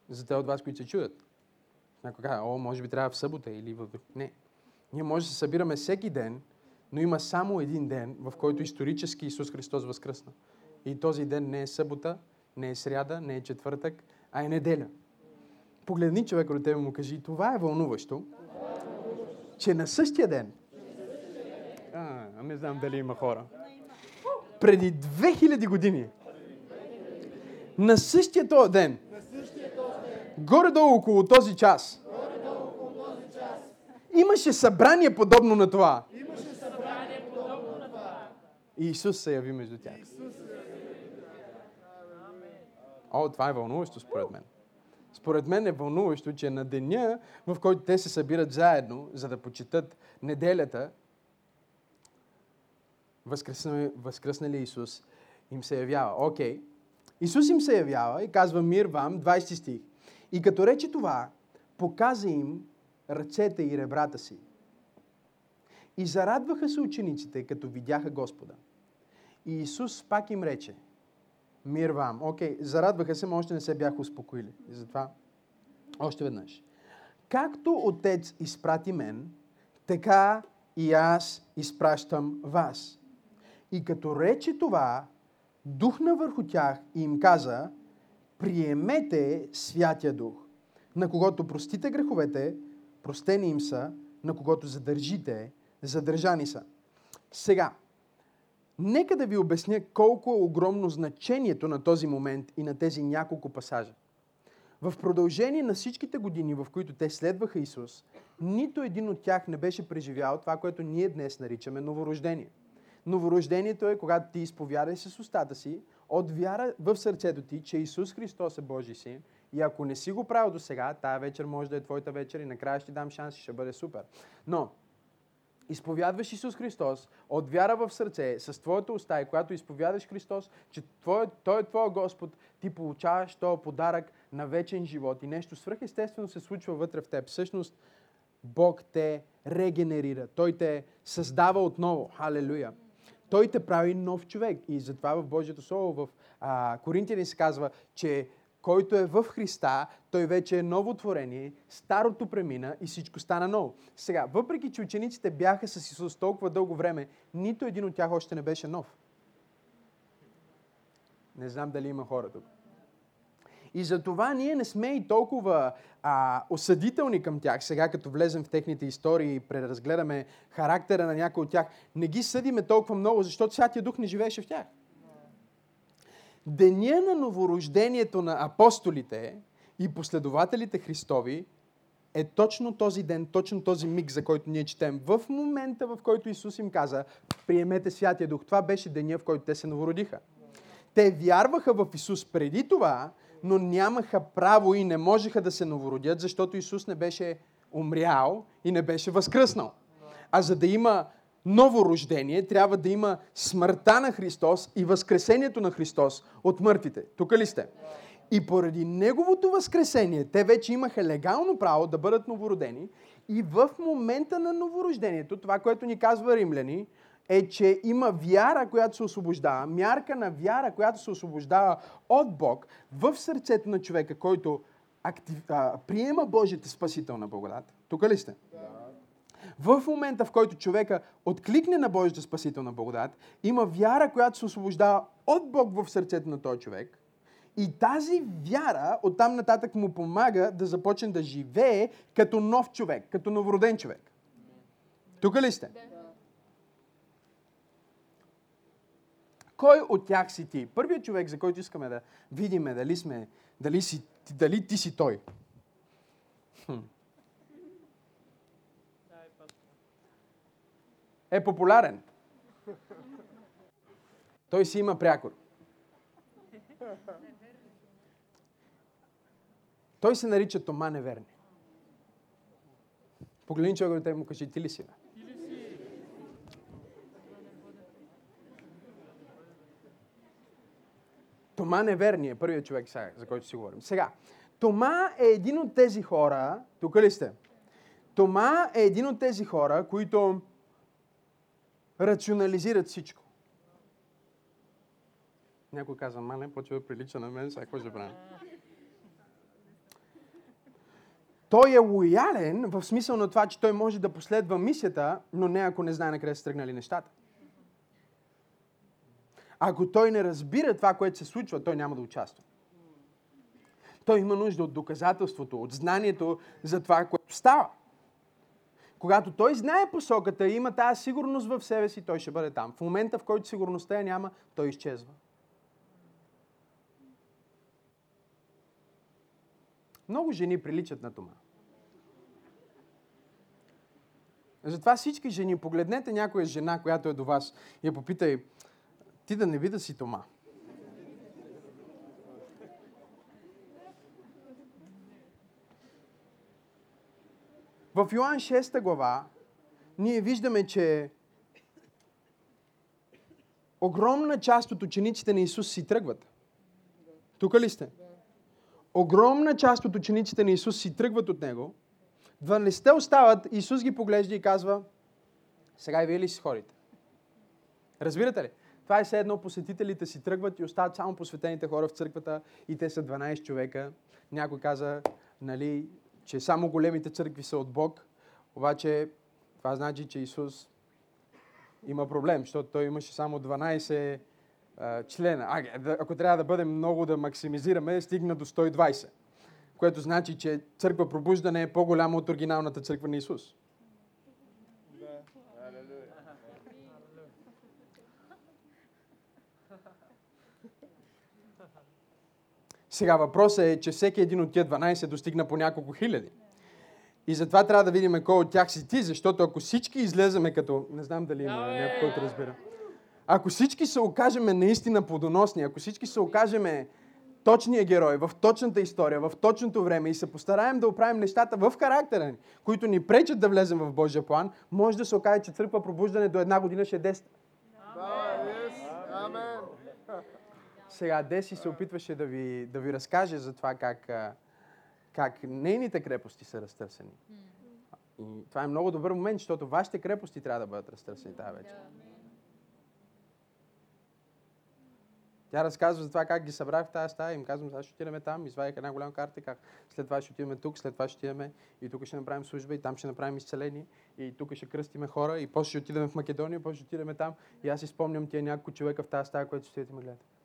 За 0.08 0.26
те 0.26 0.34
от 0.34 0.46
вас, 0.46 0.62
които 0.62 0.76
се 0.76 0.86
чудят. 0.86 1.26
Някой 2.04 2.22
казва, 2.22 2.46
о, 2.46 2.58
може 2.58 2.82
би 2.82 2.88
трябва 2.88 3.10
в 3.10 3.16
събота 3.16 3.50
или 3.50 3.74
в... 3.74 3.88
Не. 4.14 4.32
Ние 4.92 5.02
може 5.02 5.26
да 5.26 5.30
се 5.32 5.38
събираме 5.38 5.76
всеки 5.76 6.10
ден, 6.10 6.42
но 6.92 7.00
има 7.00 7.20
само 7.20 7.60
един 7.60 7.88
ден, 7.88 8.16
в 8.20 8.32
който 8.38 8.62
исторически 8.62 9.26
Исус 9.26 9.52
Христос 9.52 9.84
възкръсна. 9.84 10.32
И 10.84 11.00
този 11.00 11.24
ден 11.24 11.50
не 11.50 11.62
е 11.62 11.66
събота, 11.66 12.18
не 12.56 12.70
е 12.70 12.74
сряда, 12.74 13.20
не 13.20 13.36
е 13.36 13.40
четвъртък, 13.40 14.04
а 14.32 14.42
е 14.42 14.48
неделя. 14.48 14.86
Погледни 15.86 16.26
човек 16.26 16.50
от 16.50 16.62
тебе 16.62 16.76
му 16.76 16.92
кажи, 16.92 17.22
това 17.22 17.54
е 17.54 17.58
вълнуващо, 17.58 18.22
че 19.58 19.74
на 19.74 19.86
същия 19.86 20.28
ден, 20.28 20.52
а, 21.94 22.42
не 22.42 22.56
знам 22.56 22.78
дали 22.80 22.96
има 22.96 23.14
хора, 23.14 23.44
преди 24.60 24.92
2000 24.92 25.68
години, 25.68 26.06
на 27.78 27.98
същия 27.98 28.48
този 28.48 28.72
ден, 28.72 28.98
горе-долу 30.38 30.94
около 30.94 31.24
този 31.24 31.56
час, 31.56 32.02
имаше 34.16 34.52
събрание 34.52 35.14
подобно 35.14 35.56
на 35.56 35.70
това. 35.70 36.04
И 38.78 38.86
Исус 38.86 39.18
се 39.18 39.34
яви 39.34 39.52
между 39.52 39.78
тях. 39.78 39.96
О, 43.10 43.28
това 43.28 43.48
е 43.48 43.52
вълнуващо 43.52 44.00
според 44.00 44.30
мен. 44.30 44.42
Според 45.12 45.46
мен 45.46 45.66
е 45.66 45.72
вълнуващо, 45.72 46.32
че 46.32 46.50
на 46.50 46.64
деня, 46.64 47.18
в 47.46 47.56
който 47.60 47.82
те 47.82 47.98
се 47.98 48.08
събират 48.08 48.52
заедно, 48.52 49.10
за 49.14 49.28
да 49.28 49.36
почитат 49.36 49.96
неделята, 50.22 50.90
възкръснали, 53.26 53.90
възкръснали 53.96 54.62
Исус, 54.62 55.02
им 55.52 55.64
се 55.64 55.80
явява. 55.80 56.26
Окей. 56.26 56.60
Исус 57.20 57.48
им 57.48 57.60
се 57.60 57.78
явява 57.78 58.24
и 58.24 58.32
казва 58.32 58.62
мир 58.62 58.86
вам, 58.86 59.20
20 59.20 59.54
стих. 59.54 59.80
И 60.32 60.42
като 60.42 60.66
рече 60.66 60.90
това, 60.90 61.28
показа 61.78 62.28
им 62.28 62.66
ръцете 63.10 63.62
и 63.62 63.78
ребрата 63.78 64.18
си. 64.18 64.36
И 65.96 66.06
зарадваха 66.06 66.68
се 66.68 66.80
учениците, 66.80 67.42
като 67.42 67.68
видяха 67.68 68.10
Господа. 68.10 68.54
И 69.48 69.60
Исус 69.62 70.02
пак 70.02 70.30
им 70.30 70.44
рече, 70.44 70.74
мир 71.66 71.90
вам. 71.90 72.22
Окей, 72.22 72.58
зарадваха 72.60 73.14
се, 73.14 73.26
но 73.26 73.36
още 73.36 73.54
не 73.54 73.60
се 73.60 73.74
бяха 73.74 74.00
успокоили. 74.00 74.52
И 74.70 74.74
затова 74.74 75.10
още 75.98 76.24
веднъж. 76.24 76.64
Както 77.28 77.82
Отец 77.84 78.34
изпрати 78.40 78.92
мен, 78.92 79.30
така 79.86 80.42
и 80.76 80.92
аз 80.92 81.46
изпращам 81.56 82.40
вас. 82.42 82.98
И 83.72 83.84
като 83.84 84.20
рече 84.20 84.58
това, 84.58 85.06
духна 85.64 86.16
върху 86.16 86.42
тях 86.42 86.78
и 86.94 87.02
им 87.02 87.20
каза, 87.20 87.70
приемете 88.38 89.48
Святия 89.52 90.12
Дух. 90.12 90.34
На 90.96 91.08
когото 91.08 91.46
простите 91.46 91.90
греховете, 91.90 92.56
простени 93.02 93.48
им 93.48 93.60
са, 93.60 93.92
на 94.24 94.34
когото 94.34 94.66
задържите, 94.66 95.52
задържани 95.82 96.46
са. 96.46 96.62
Сега, 97.32 97.72
нека 98.78 99.16
да 99.16 99.26
ви 99.26 99.36
обясня 99.36 99.80
колко 99.94 100.30
е 100.30 100.42
огромно 100.42 100.88
значението 100.88 101.68
на 101.68 101.82
този 101.84 102.06
момент 102.06 102.52
и 102.56 102.62
на 102.62 102.78
тези 102.78 103.02
няколко 103.02 103.48
пасажа. 103.48 103.94
В 104.82 104.94
продължение 105.00 105.62
на 105.62 105.74
всичките 105.74 106.18
години, 106.18 106.54
в 106.54 106.66
които 106.72 106.94
те 106.94 107.10
следваха 107.10 107.58
Исус, 107.58 108.04
нито 108.40 108.82
един 108.82 109.08
от 109.08 109.22
тях 109.22 109.48
не 109.48 109.56
беше 109.56 109.88
преживял 109.88 110.40
това, 110.40 110.56
което 110.56 110.82
ние 110.82 111.08
днес 111.08 111.40
наричаме 111.40 111.80
новорождение. 111.80 112.48
Новорождението 113.06 113.88
е 113.88 113.98
когато 113.98 114.32
ти 114.32 114.40
изповядаш 114.40 114.98
с 114.98 115.18
устата 115.18 115.54
си, 115.54 115.80
от 116.08 116.30
вяра 116.30 116.74
в 116.80 116.96
сърцето 116.96 117.42
ти, 117.42 117.62
че 117.62 117.78
Исус 117.78 118.14
Христос 118.14 118.58
е 118.58 118.62
Божий 118.62 118.94
син. 118.94 119.22
И 119.52 119.60
ако 119.60 119.84
не 119.84 119.96
си 119.96 120.12
го 120.12 120.24
правил 120.24 120.52
до 120.52 120.58
сега, 120.58 120.94
тая 120.94 121.20
вечер 121.20 121.44
може 121.44 121.70
да 121.70 121.76
е 121.76 121.80
твоята 121.80 122.12
вечер 122.12 122.40
и 122.40 122.44
накрая 122.44 122.80
ще 122.80 122.92
дам 122.92 123.10
шанс 123.10 123.38
и 123.38 123.42
ще 123.42 123.52
бъде 123.52 123.72
супер. 123.72 124.02
Но, 124.46 124.70
изповядваш 125.68 126.32
Исус 126.32 126.56
Христос 126.56 127.08
от 127.28 127.50
вяра 127.50 127.76
в 127.76 127.90
сърце, 127.90 128.38
с 128.38 128.62
твоята 128.62 128.92
уста 128.92 129.20
и 129.20 129.24
когато 129.24 129.54
изповядаш 129.54 130.08
Христос, 130.08 130.50
че 130.70 130.82
твой, 131.00 131.26
Той 131.44 131.60
е 131.60 131.64
твой 131.64 131.90
Господ, 131.90 132.36
ти 132.60 132.70
получаваш 132.70 133.34
този 133.34 133.62
подарък 133.62 134.12
на 134.32 134.46
вечен 134.46 134.86
живот 134.86 135.22
и 135.22 135.26
нещо 135.26 135.56
свръхестествено 135.56 136.28
се 136.28 136.40
случва 136.40 136.74
вътре 136.74 137.00
в 137.00 137.08
теб. 137.08 137.26
Всъщност, 137.26 137.74
Бог 138.44 138.84
те 138.92 139.22
регенерира. 139.46 140.26
Той 140.26 140.52
те 140.52 140.84
създава 141.04 141.64
отново. 141.64 142.10
Халелуя. 142.16 142.72
Той 143.30 143.48
те 143.48 143.66
прави 143.66 143.94
нов 143.94 144.26
човек. 144.26 144.58
И 144.68 144.80
затова 144.80 145.14
в 145.14 145.26
Божието 145.26 145.62
Слово, 145.62 145.92
в 145.92 146.08
а, 146.40 146.78
Коринтияни 146.84 147.26
се 147.26 147.36
казва, 147.36 147.70
че 147.94 148.28
който 148.68 148.96
е 148.96 149.06
в 149.06 149.22
Христа, 149.22 149.86
той 150.10 150.26
вече 150.26 150.58
е 150.58 150.62
ново 150.62 150.94
творение, 150.94 151.52
старото 151.68 152.26
премина 152.26 152.76
и 152.80 152.86
всичко 152.86 153.20
стана 153.20 153.48
ново. 153.48 153.74
Сега, 153.96 154.26
въпреки 154.32 154.72
че 154.72 154.82
учениците 154.82 155.30
бяха 155.30 155.68
с 155.68 155.76
Исус 155.76 156.16
толкова 156.16 156.50
дълго 156.50 156.74
време, 156.74 157.08
нито 157.34 157.64
един 157.64 157.84
от 157.84 157.94
тях 157.94 158.12
още 158.12 158.34
не 158.34 158.42
беше 158.42 158.68
нов. 158.68 158.96
Не 161.36 161.48
знам 161.48 161.70
дали 161.70 161.88
има 161.88 162.04
хора 162.04 162.30
тук. 162.30 162.44
И 163.74 163.84
за 163.84 164.02
това 164.02 164.34
ние 164.34 164.54
не 164.54 164.64
сме 164.64 164.88
и 164.88 165.08
толкова 165.08 165.72
а, 166.02 166.44
осъдителни 166.50 167.22
към 167.22 167.40
тях. 167.40 167.64
Сега, 167.64 167.88
като 167.88 168.10
влезем 168.10 168.44
в 168.44 168.48
техните 168.48 168.86
истории 168.86 169.34
и 169.34 169.40
преразгледаме 169.40 170.26
характера 170.50 171.06
на 171.06 171.14
някой 171.14 171.44
от 171.44 171.50
тях, 171.50 171.66
не 171.96 172.08
ги 172.08 172.22
съдиме 172.22 172.62
толкова 172.62 172.94
много, 172.94 173.22
защото 173.22 173.54
Святия 173.54 173.82
Дух 173.82 173.98
не 173.98 174.06
живееше 174.06 174.42
в 174.42 174.46
тях. 174.46 174.66
Деня 176.48 177.00
на 177.00 177.14
новорождението 177.14 178.22
на 178.22 178.36
апостолите 178.40 179.36
и 179.78 179.88
последователите 179.88 180.78
Христови 180.78 181.46
е 182.14 182.24
точно 182.24 182.76
този 182.76 183.02
ден, 183.02 183.26
точно 183.26 183.62
този 183.64 183.86
миг, 183.86 184.10
за 184.10 184.24
който 184.24 184.50
ние 184.50 184.64
четем. 184.64 185.00
В 185.06 185.20
момента, 185.28 185.86
в 185.86 185.98
който 186.02 186.28
Исус 186.28 186.58
им 186.58 186.70
каза, 186.70 187.04
приемете 187.46 187.90
Святия 187.90 188.28
Дух. 188.28 188.44
Това 188.44 188.62
беше 188.62 188.88
деня, 188.88 189.18
в 189.18 189.24
който 189.24 189.44
те 189.44 189.54
се 189.54 189.66
новородиха. 189.66 190.18
Те 190.94 191.10
вярваха 191.10 191.74
в 191.74 191.86
Исус 191.94 192.24
преди 192.24 192.68
това, 192.68 193.10
но 193.42 193.58
нямаха 193.58 194.20
право 194.20 194.74
и 194.74 194.84
не 194.84 194.96
можеха 194.96 195.40
да 195.40 195.50
се 195.50 195.64
новородят, 195.64 196.20
защото 196.20 196.56
Исус 196.56 196.86
не 196.86 196.94
беше 196.94 197.38
умрял 197.72 198.44
и 198.64 198.72
не 198.72 198.82
беше 198.82 199.10
възкръснал. 199.10 199.72
А 200.32 200.42
за 200.42 200.56
да 200.56 200.66
има 200.66 201.06
ново 201.48 201.84
рождение, 201.84 202.46
трябва 202.46 202.76
да 202.76 202.88
има 202.88 203.18
смъртта 203.34 204.00
на 204.00 204.12
Христос 204.12 204.72
и 204.76 204.84
възкресението 204.84 205.60
на 205.60 205.70
Христос 205.70 206.24
от 206.44 206.60
мъртвите. 206.60 207.04
Тук 207.16 207.32
ли 207.32 207.46
сте? 207.46 207.66
И 208.30 208.46
поради 208.46 208.84
Неговото 208.84 209.50
възкресение, 209.50 210.24
те 210.24 210.44
вече 210.44 210.72
имаха 210.72 211.04
легално 211.04 211.58
право 211.58 211.86
да 211.86 211.98
бъдат 211.98 212.28
новородени 212.28 212.88
и 213.28 213.42
в 213.42 213.70
момента 213.78 214.38
на 214.38 214.52
новорождението, 214.52 215.36
това, 215.36 215.58
което 215.58 215.86
ни 215.86 215.98
казва 215.98 216.36
римляни, 216.36 216.86
е, 217.28 217.48
че 217.48 217.80
има 217.84 218.10
вяра, 218.10 218.68
която 218.70 218.96
се 218.96 219.02
освобождава, 219.02 219.66
мярка 219.66 220.16
на 220.16 220.30
вяра, 220.30 220.74
която 220.74 221.02
се 221.02 221.10
освобождава 221.10 221.76
от 222.08 222.38
Бог 222.38 222.66
в 222.92 223.16
сърцето 223.16 223.68
на 223.68 223.80
човека, 223.80 224.14
който 224.14 224.60
актив, 225.02 225.42
а, 225.48 225.78
приема 225.86 226.26
Божията 226.26 226.68
спасителна 226.68 227.28
благодат. 227.28 227.64
Тук 227.88 228.02
ли 228.02 228.18
сте? 228.18 228.34
Да. 228.52 228.87
В 229.58 229.82
момента, 229.86 230.24
в 230.24 230.32
който 230.32 230.56
човека 230.56 231.00
откликне 231.24 231.78
на 231.78 231.88
Божията 231.88 232.22
спасителна 232.22 232.72
благодат, 232.72 233.10
има 233.42 233.64
вяра, 233.66 234.12
която 234.12 234.38
се 234.38 234.44
освобождава 234.44 235.04
от 235.26 235.50
Бог 235.50 235.74
в 235.74 235.90
сърцето 235.90 236.28
на 236.28 236.42
този 236.42 236.60
човек. 236.60 236.98
И 237.56 237.78
тази 237.78 238.24
вяра 238.50 238.98
оттам 239.02 239.36
нататък 239.36 239.74
му 239.74 239.94
помага 239.94 240.50
да 240.54 240.66
започне 240.66 241.08
да 241.08 241.22
живее 241.22 241.90
като 242.14 242.40
нов 242.40 242.72
човек, 242.72 243.08
като 243.10 243.30
новороден 243.30 243.76
човек. 243.76 244.12
Тук 245.20 245.36
ли 245.36 245.52
сте? 245.52 245.70
Кой 249.56 249.80
от 249.88 250.06
тях 250.06 250.32
си 250.32 250.48
ти? 250.48 250.66
Първият 250.66 251.04
човек, 251.04 251.28
за 251.28 251.38
който 251.38 251.60
искаме 251.60 251.88
да 251.88 252.00
видим 252.32 252.64
дали, 252.64 252.96
сме, 252.96 253.28
дали, 253.60 253.82
си, 253.82 254.02
дали 254.34 254.66
ти 254.66 254.76
си 254.76 254.96
той. 254.96 255.20
Хм. 256.64 256.78
Е 261.30 261.44
популярен. 261.44 262.02
Той 264.50 264.64
си 264.64 264.78
има 264.78 264.98
прякор. 264.98 265.32
Той 270.00 270.16
се 270.16 270.26
нарича 270.26 270.64
Тома 270.64 270.90
Неверни. 270.90 271.26
Погледни 273.46 273.76
човек 273.76 274.06
и 274.06 274.12
му 274.12 274.26
кажи, 274.26 274.50
ти 274.50 274.60
ли 274.60 274.68
си? 274.68 274.84
Тома 281.56 281.82
неверния, 281.82 282.36
първият 282.36 282.66
човек, 282.66 282.88
сега, 282.88 283.10
за 283.16 283.26
който 283.26 283.46
си 283.46 283.56
говорим. 283.56 283.82
Сега, 283.82 284.10
Тома 284.58 285.12
е 285.18 285.24
един 285.24 285.58
от 285.58 285.74
тези 285.74 286.02
хора, 286.02 286.62
тук 286.80 286.96
ли 286.96 287.10
сте? 287.10 287.32
Тома 288.14 288.70
е 288.74 288.82
един 288.82 289.06
от 289.06 289.18
тези 289.20 289.44
хора, 289.44 289.86
които 289.88 290.40
рационализират 292.00 292.86
всичко. 292.86 293.22
Някой 295.72 295.96
казва, 295.96 296.20
мале, 296.20 296.48
почва 296.48 296.76
да 296.76 296.86
прилича 296.86 297.20
на 297.20 297.30
мен, 297.30 297.50
сега 297.50 297.60
какво 297.60 297.78
ще 297.78 297.92
правим? 297.92 298.16
Той 301.48 301.72
е 301.72 301.78
лоялен 301.78 302.70
в 302.70 302.82
смисъл 302.82 303.16
на 303.16 303.28
това, 303.28 303.46
че 303.46 303.60
той 303.60 303.72
може 303.72 303.98
да 303.98 304.08
последва 304.08 304.58
мисията, 304.58 305.20
но 305.32 305.48
не 305.48 305.60
ако 305.60 305.82
не 305.82 305.92
знае 305.92 306.10
на 306.10 306.20
къде 306.20 306.34
са 306.34 306.44
тръгнали 306.44 306.72
нещата. 306.72 307.10
Ако 309.60 309.90
той 309.90 310.10
не 310.10 310.24
разбира 310.24 310.76
това, 310.76 310.94
което 310.94 311.18
се 311.18 311.24
случва, 311.24 311.64
той 311.64 311.76
няма 311.76 311.96
да 311.96 312.02
участва. 312.02 312.44
Той 314.04 314.20
има 314.20 314.36
нужда 314.36 314.64
от 314.64 314.72
доказателството, 314.72 315.62
от 315.62 315.72
знанието 315.72 316.38
за 316.62 316.82
това, 316.82 317.04
което 317.04 317.34
става. 317.34 317.68
Когато 318.98 319.30
той 319.30 319.54
знае 319.54 319.90
посоката 319.90 320.48
и 320.48 320.54
има 320.54 320.72
тази 320.72 321.02
сигурност 321.02 321.48
в 321.48 321.60
себе 321.60 321.88
си, 321.88 322.02
той 322.02 322.18
ще 322.18 322.30
бъде 322.30 322.50
там. 322.50 322.72
В 322.72 322.80
момента, 322.80 323.18
в 323.18 323.24
който 323.24 323.48
сигурността 323.48 323.96
я 323.96 324.04
няма, 324.04 324.30
той 324.54 324.68
изчезва. 324.68 325.12
Много 330.08 330.32
жени 330.32 330.62
приличат 330.62 331.02
на 331.02 331.12
това. 331.12 331.32
Затова 334.64 334.96
всички 334.96 335.30
жени, 335.30 335.56
погледнете 335.56 336.12
някоя 336.12 336.44
жена, 336.44 336.82
която 336.82 337.08
е 337.08 337.14
до 337.14 337.24
вас 337.24 337.54
и 337.82 337.86
я 337.86 337.92
попитай, 337.92 338.44
ти 339.26 339.36
да 339.36 339.46
не 339.46 339.58
би 339.58 339.78
си 339.78 339.98
Тома. 339.98 340.22
В 347.98 348.08
Йоан 348.12 348.36
6 348.36 348.80
глава 348.80 349.24
ние 349.98 350.20
виждаме, 350.20 350.66
че 350.66 351.10
огромна 353.80 354.40
част 354.40 354.72
от 354.72 354.82
учениците 354.82 355.32
на 355.32 355.40
Исус 355.40 355.68
си 355.68 355.86
тръгват. 355.86 356.26
Тук 357.38 357.54
ли 357.54 357.68
сте? 357.68 357.88
Огромна 358.94 359.56
част 359.56 359.84
от 359.84 359.96
учениците 359.96 360.44
на 360.44 360.50
Исус 360.50 360.80
си 360.80 360.96
тръгват 360.96 361.28
от 361.28 361.40
Него. 361.40 361.74
12 362.44 362.96
остават, 362.96 363.46
Исус 363.52 363.82
ги 363.82 363.94
поглежда 363.94 364.34
и 364.34 364.40
казва, 364.40 364.82
сега 365.78 366.02
и 366.02 366.06
вие 366.06 366.20
ли 366.20 366.28
си 366.28 366.40
ходите? 366.40 366.74
Разбирате 368.02 368.42
ли? 368.42 368.50
Това 368.84 369.00
е 369.00 369.04
все 369.04 369.18
едно 369.18 369.40
посетителите 369.40 370.06
си 370.06 370.22
тръгват 370.22 370.58
и 370.58 370.64
остават 370.64 370.96
само 370.96 371.16
посветените 371.16 371.66
хора 371.66 371.88
в 371.88 371.92
църквата 371.92 372.40
и 372.68 372.78
те 372.78 372.90
са 372.90 373.02
12 373.02 373.42
човека. 373.42 373.92
Някой 374.32 374.60
каза, 374.60 375.02
нали, 375.42 375.88
че 376.28 376.40
само 376.40 376.70
големите 376.70 377.10
църкви 377.10 377.42
са 377.42 377.58
от 377.58 377.70
Бог, 377.72 378.06
обаче 378.56 379.08
това 379.58 379.76
значи, 379.76 380.06
че 380.06 380.18
Исус 380.18 380.68
има 381.86 382.08
проблем, 382.08 382.40
защото 382.40 382.68
той 382.68 382.84
имаше 382.84 383.14
само 383.14 383.40
12 383.40 384.20
а, 384.76 385.02
члена. 385.02 385.46
А, 385.48 385.62
ако 386.00 386.14
трябва 386.14 386.36
да 386.36 386.44
бъдем 386.44 386.76
много 386.76 387.06
да 387.06 387.16
максимизираме, 387.16 388.00
стигна 388.00 388.34
до 388.34 388.44
120. 388.44 389.08
Което 389.76 390.00
значи, 390.00 390.38
че 390.38 390.60
църква 390.78 391.08
пробуждане 391.08 391.62
е 391.62 391.72
по-голяма 391.72 392.16
от 392.16 392.28
оригиналната 392.28 392.80
църква 392.80 393.08
на 393.08 393.16
Исус. 393.16 393.54
Сега 402.98 403.16
въпросът 403.16 403.64
е, 403.64 403.80
че 403.80 403.90
всеки 403.90 404.20
един 404.20 404.40
от 404.40 404.52
тия 404.52 404.64
12 404.64 405.06
достигна 405.06 405.44
по 405.44 405.56
няколко 405.56 405.92
хиляди. 405.92 406.30
И 407.26 407.34
затова 407.34 407.64
трябва 407.66 407.84
да 407.84 407.90
видим 407.90 408.22
кой 408.24 408.36
от 408.36 408.50
тях 408.50 408.70
си 408.70 408.88
ти, 408.88 409.02
защото 409.02 409.42
ако 409.42 409.60
всички 409.60 409.98
излеземе 409.98 410.54
като... 410.54 410.86
Не 410.92 411.02
знам 411.02 411.26
дали 411.26 411.42
има 411.42 411.66
някой, 411.66 412.00
който 412.00 412.20
разбира. 412.20 412.54
Ако 413.26 413.48
всички 413.48 413.86
се 413.86 414.00
окажеме 414.00 414.54
наистина 414.54 415.02
плодоносни, 415.02 415.62
ако 415.62 415.80
всички 415.80 416.06
се 416.06 416.20
окажеме 416.20 416.88
точния 417.44 417.84
герой, 417.84 418.16
в 418.16 418.30
точната 418.40 418.80
история, 418.80 419.20
в 419.20 419.32
точното 419.40 419.84
време 419.84 420.10
и 420.10 420.14
се 420.14 420.32
постараем 420.32 420.80
да 420.80 420.88
оправим 420.88 421.20
нещата 421.20 421.56
в 421.56 421.72
характера 421.80 422.24
ни, 422.24 422.34
които 422.64 422.86
ни 422.86 423.06
пречат 423.06 423.40
да 423.40 423.48
влезем 423.48 423.78
в 423.78 423.92
Божия 423.92 424.22
план, 424.22 424.50
може 424.72 424.98
да 424.98 425.04
се 425.04 425.16
окаже, 425.16 425.42
че 425.42 425.52
църква 425.52 425.82
пробуждане 425.82 426.28
до 426.28 426.38
една 426.38 426.60
година 426.60 426.84
ще 426.84 426.96
е 426.96 427.00
10. 427.00 427.22
Амен. 427.96 428.37
Сега 430.98 431.22
Деси 431.22 431.56
се 431.56 431.68
опитваше 431.68 432.14
да 432.14 432.26
ви, 432.26 432.66
да 432.66 432.80
ви 432.80 432.92
разкаже 432.92 433.38
за 433.38 433.52
това 433.52 433.74
как, 433.74 434.10
как 435.12 435.42
нейните 435.42 436.00
крепости 436.00 436.44
са 436.44 436.60
разтърсени. 436.60 437.10
И 438.18 438.44
това 438.48 438.62
е 438.62 438.66
много 438.66 438.90
добър 438.90 439.12
момент, 439.12 439.38
защото 439.38 439.68
вашите 439.68 439.98
крепости 439.98 440.40
трябва 440.40 440.60
да 440.60 440.66
бъдат 440.66 440.88
разтърсени 440.88 441.36
тази 441.36 441.56
вечер. 441.56 441.76
Тя 445.50 445.64
разказва 445.64 446.02
за 446.02 446.08
това 446.08 446.24
как 446.24 446.44
ги 446.44 446.52
събрах 446.52 446.86
в 446.86 446.92
тази 446.92 447.12
стая 447.12 447.32
и 447.32 447.34
им 447.34 447.44
казвам, 447.44 447.70
сега 447.70 447.82
ще 447.82 447.94
отидем 447.94 448.20
там, 448.20 448.46
извадих 448.46 448.76
една 448.76 448.92
голяма 448.92 449.12
карта 449.12 449.40
как 449.40 449.58
след 449.88 450.06
това 450.06 450.20
ще 450.20 450.32
отидем 450.32 450.58
тук, 450.58 450.78
след 450.78 450.92
това 450.92 451.08
ще 451.08 451.18
отидем 451.18 451.52
и 451.82 451.88
тук 451.88 452.04
ще 452.04 452.16
направим 452.16 452.44
служба 452.44 452.74
и 452.74 452.80
там 452.80 452.96
ще 452.96 453.06
направим 453.06 453.36
изцеление 453.36 453.86
и 454.18 454.36
тук 454.36 454.54
ще 454.54 454.66
кръстиме 454.66 455.06
хора 455.06 455.38
и 455.38 455.46
после 455.46 455.68
ще 455.68 455.78
отидем 455.78 456.08
в 456.08 456.14
Македония, 456.14 456.62
после 456.62 456.76
ще 456.76 456.84
отидем 456.84 457.16
там 457.16 457.34
и 457.62 457.68
аз 457.68 457.80
си 457.80 457.86
спомням 457.86 458.26
тия 458.26 458.42
няколко 458.42 458.72
човека 458.72 459.02
в 459.02 459.08
тази 459.08 459.28
стая, 459.28 459.48
които 459.48 459.66
стоят 459.66 459.90
и 459.90 459.92
ме 459.92 460.02
гледат. 460.02 460.37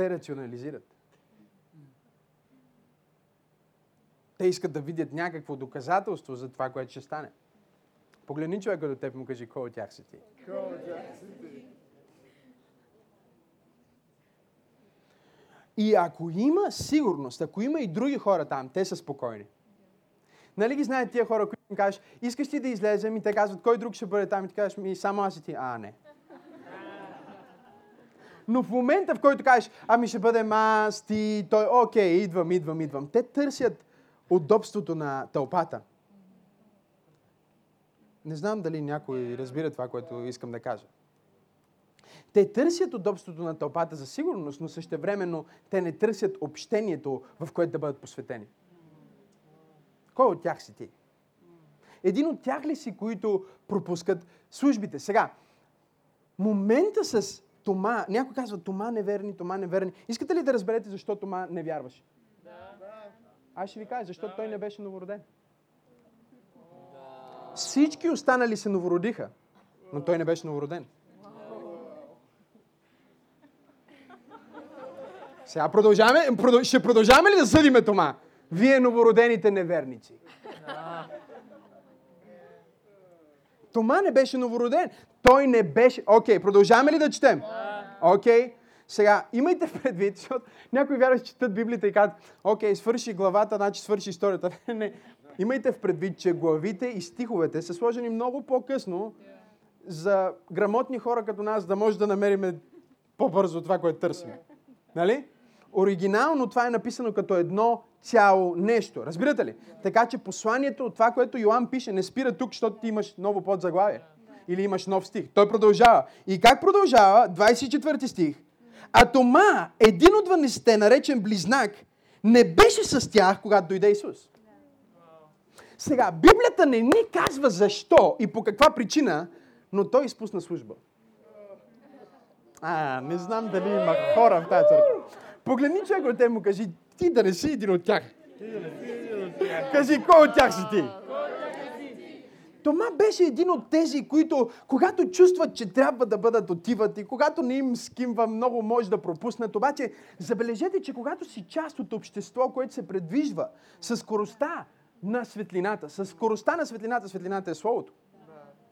Те 0.00 0.10
рационализират. 0.10 0.96
Те 4.38 4.46
искат 4.46 4.72
да 4.72 4.80
видят 4.80 5.12
някакво 5.12 5.56
доказателство 5.56 6.34
за 6.34 6.48
това, 6.48 6.70
което 6.70 6.90
ще 6.90 7.00
стане. 7.00 7.30
Погледни 8.26 8.62
човека 8.62 8.88
до 8.88 8.96
теб 8.96 9.14
и 9.14 9.16
му 9.16 9.24
кажи, 9.24 9.46
кой 9.46 9.62
от 9.62 9.72
тях 9.72 9.94
си 9.94 10.04
ти. 10.04 10.16
И 15.76 15.94
ако 15.94 16.30
има 16.30 16.72
сигурност, 16.72 17.40
ако 17.40 17.62
има 17.62 17.80
и 17.80 17.88
други 17.88 18.18
хора 18.18 18.44
там, 18.44 18.68
те 18.68 18.84
са 18.84 18.96
спокойни. 18.96 19.44
Нали 20.56 20.76
ги 20.76 20.84
знаят 20.84 21.10
тия 21.10 21.26
хора, 21.26 21.48
които 21.48 21.62
им 21.70 21.76
кажеш, 21.76 22.00
искаш 22.22 22.54
ли 22.54 22.60
да 22.60 22.68
излезем 22.68 23.16
и 23.16 23.22
те 23.22 23.32
казват, 23.32 23.62
кой 23.62 23.78
друг 23.78 23.94
ще 23.94 24.06
бъде 24.06 24.28
там 24.28 24.44
и 24.44 24.48
ти 24.48 24.54
кажеш, 24.54 24.76
ми 24.76 24.96
само 24.96 25.22
аз 25.22 25.36
и 25.36 25.42
ти. 25.42 25.54
А, 25.58 25.78
не. 25.78 25.94
Но 28.50 28.62
в 28.62 28.70
момента, 28.70 29.14
в 29.14 29.20
който 29.20 29.44
кажеш, 29.44 29.70
ами 29.88 30.08
ще 30.08 30.18
бъдем 30.18 30.52
аз, 30.52 31.02
ти, 31.02 31.46
той, 31.50 31.66
окей, 31.72 32.12
идвам, 32.12 32.52
идвам, 32.52 32.80
идвам. 32.80 33.08
Те 33.08 33.22
търсят 33.22 33.84
удобството 34.30 34.94
на 34.94 35.26
тълпата. 35.32 35.80
Не 38.24 38.36
знам 38.36 38.62
дали 38.62 38.80
някой 38.80 39.36
разбира 39.38 39.70
това, 39.70 39.88
което 39.88 40.24
искам 40.24 40.52
да 40.52 40.60
кажа. 40.60 40.86
Те 42.32 42.52
търсят 42.52 42.94
удобството 42.94 43.42
на 43.42 43.58
тълпата 43.58 43.96
за 43.96 44.06
сигурност, 44.06 44.60
но 44.60 44.68
същевременно 44.68 45.44
те 45.70 45.80
не 45.80 45.92
търсят 45.92 46.36
общението, 46.40 47.22
в 47.40 47.52
което 47.52 47.72
да 47.72 47.78
бъдат 47.78 47.98
посветени. 47.98 48.46
Кой 50.14 50.26
от 50.26 50.42
тях 50.42 50.62
си 50.62 50.74
ти? 50.74 50.88
Един 52.02 52.26
от 52.26 52.42
тях 52.42 52.64
ли 52.64 52.76
си, 52.76 52.96
които 52.96 53.44
пропускат 53.68 54.26
службите? 54.50 54.98
Сега, 54.98 55.32
момента 56.38 57.04
с 57.04 57.42
Тома, 57.64 58.06
някой 58.08 58.34
казва 58.34 58.58
Тома 58.58 58.90
неверни, 58.90 59.36
Тома 59.36 59.58
неверни. 59.58 59.92
Искате 60.08 60.34
ли 60.34 60.42
да 60.42 60.52
разберете 60.52 60.88
защо 60.88 61.16
Тома 61.16 61.46
не 61.50 61.62
вярваше? 61.62 62.04
Аз 63.54 63.70
ще 63.70 63.78
ви 63.80 63.86
кажа, 63.86 64.04
защото 64.04 64.36
той 64.36 64.48
не 64.48 64.58
беше 64.58 64.82
новороден. 64.82 65.20
Всички 67.54 68.10
останали 68.10 68.56
се 68.56 68.68
новородиха, 68.68 69.28
но 69.92 70.04
той 70.04 70.18
не 70.18 70.24
беше 70.24 70.46
новороден. 70.46 70.86
Сега 75.44 75.68
продължаваме, 75.68 76.20
продъл- 76.20 76.64
ще 76.64 76.82
продължаваме 76.82 77.30
ли 77.30 77.36
да 77.36 77.46
съдиме 77.46 77.82
Тома? 77.82 78.14
Вие 78.52 78.80
новородените 78.80 79.50
неверници. 79.50 80.14
Тома 83.72 84.00
не 84.00 84.12
беше 84.12 84.38
новороден. 84.38 84.90
Той 85.22 85.46
не 85.46 85.62
беше... 85.62 86.02
Окей, 86.06 86.38
продължаваме 86.38 86.92
ли 86.92 86.98
да 86.98 87.10
четем? 87.10 87.42
Окей. 88.02 88.54
Сега, 88.88 89.26
имайте 89.32 89.72
предвид, 89.82 90.16
защото 90.16 90.44
някои 90.72 90.96
вярващи 90.96 91.28
четат 91.28 91.54
Библията 91.54 91.86
и 91.86 91.92
казват, 91.92 92.16
окей, 92.44 92.76
свърши 92.76 93.14
главата, 93.14 93.56
значи 93.56 93.82
свърши 93.82 94.10
историята. 94.10 94.50
Не, 94.68 94.74
не. 94.74 94.92
Имайте 95.38 95.72
в 95.72 95.78
предвид, 95.78 96.18
че 96.18 96.32
главите 96.32 96.86
и 96.86 97.00
стиховете 97.00 97.62
са 97.62 97.74
сложени 97.74 98.08
много 98.08 98.42
по-късно 98.42 99.14
за 99.86 100.32
грамотни 100.52 100.98
хора 100.98 101.24
като 101.24 101.42
нас, 101.42 101.66
да 101.66 101.76
може 101.76 101.98
да 101.98 102.06
намерим 102.06 102.60
по-бързо 103.18 103.62
това, 103.62 103.78
което 103.78 103.98
търсим. 103.98 104.30
Нали? 104.96 105.24
Оригинално 105.72 106.48
това 106.48 106.66
е 106.66 106.70
написано 106.70 107.12
като 107.12 107.36
едно 107.36 107.82
цяло 108.02 108.56
нещо. 108.56 109.06
Разбирате 109.06 109.44
ли? 109.44 109.54
Така 109.82 110.06
че 110.06 110.18
посланието 110.18 110.84
от 110.84 110.94
това, 110.94 111.10
което 111.10 111.38
Йоан 111.38 111.70
пише, 111.70 111.92
не 111.92 112.02
спира 112.02 112.32
тук, 112.32 112.50
защото 112.52 112.80
ти 112.80 112.88
имаш 112.88 113.14
ново 113.18 113.42
подзаглавие. 113.42 114.00
Или 114.50 114.62
имаш 114.62 114.86
нов 114.86 115.06
стих. 115.06 115.24
Той 115.34 115.48
продължава. 115.48 116.04
И 116.26 116.40
как 116.40 116.60
продължава? 116.60 117.28
24 117.28 118.06
стих. 118.06 118.36
А 118.92 119.06
Тома, 119.06 119.70
един 119.80 120.14
от 120.14 120.28
12 120.28 120.76
наречен 120.76 121.20
близнак, 121.20 121.70
не 122.24 122.44
беше 122.44 122.84
с 122.84 123.10
тях, 123.10 123.40
когато 123.42 123.68
дойде 123.68 123.90
Исус. 123.90 124.16
Сега, 125.78 126.10
Библията 126.12 126.66
не 126.66 126.80
ни 126.80 127.02
казва 127.12 127.50
защо 127.50 128.16
и 128.18 128.26
по 128.26 128.42
каква 128.42 128.70
причина, 128.70 129.26
но 129.72 129.90
той 129.90 130.04
изпусна 130.04 130.40
служба. 130.40 130.74
А, 132.62 133.00
не 133.00 133.18
знам 133.18 133.48
дали 133.52 133.68
има 133.68 133.96
хора 134.14 134.44
в 134.46 134.48
тази 134.48 134.64
църква. 134.68 135.18
Погледни 135.44 135.80
човек 135.86 136.04
от 136.04 136.18
те 136.18 136.28
му 136.28 136.42
кажи, 136.42 136.68
ти 136.96 137.10
да 137.10 137.22
не 137.22 137.32
си 137.32 137.52
един 137.52 137.70
от 137.70 137.84
тях. 137.84 138.02
Кажи, 139.72 140.02
кой 140.08 140.28
от 140.28 140.34
тях 140.34 140.54
си 140.54 140.62
ти? 140.70 140.84
Тома 142.62 142.84
беше 142.98 143.24
един 143.24 143.50
от 143.50 143.70
тези, 143.70 144.08
които, 144.08 144.50
когато 144.66 145.10
чувстват, 145.10 145.54
че 145.54 145.72
трябва 145.72 146.06
да 146.06 146.18
бъдат 146.18 146.50
отиват 146.50 146.98
и 146.98 147.04
когато 147.04 147.42
не 147.42 147.54
им 147.54 147.76
скимва, 147.76 148.26
много 148.26 148.62
може 148.62 148.90
да 148.90 148.98
пропуснат. 148.98 149.56
Обаче, 149.56 149.92
забележете, 150.18 150.82
че 150.82 150.92
когато 150.92 151.24
си 151.24 151.44
част 151.48 151.78
от 151.78 151.92
общество, 151.92 152.50
което 152.50 152.74
се 152.74 152.86
предвижва 152.86 153.48
с 153.80 153.96
скоростта 153.96 154.64
на 155.02 155.24
светлината, 155.24 155.90
с 155.90 156.06
скоростта 156.06 156.56
на 156.56 156.66
светлината, 156.66 157.08
светлината 157.08 157.50
е 157.50 157.54
Словото. 157.54 157.92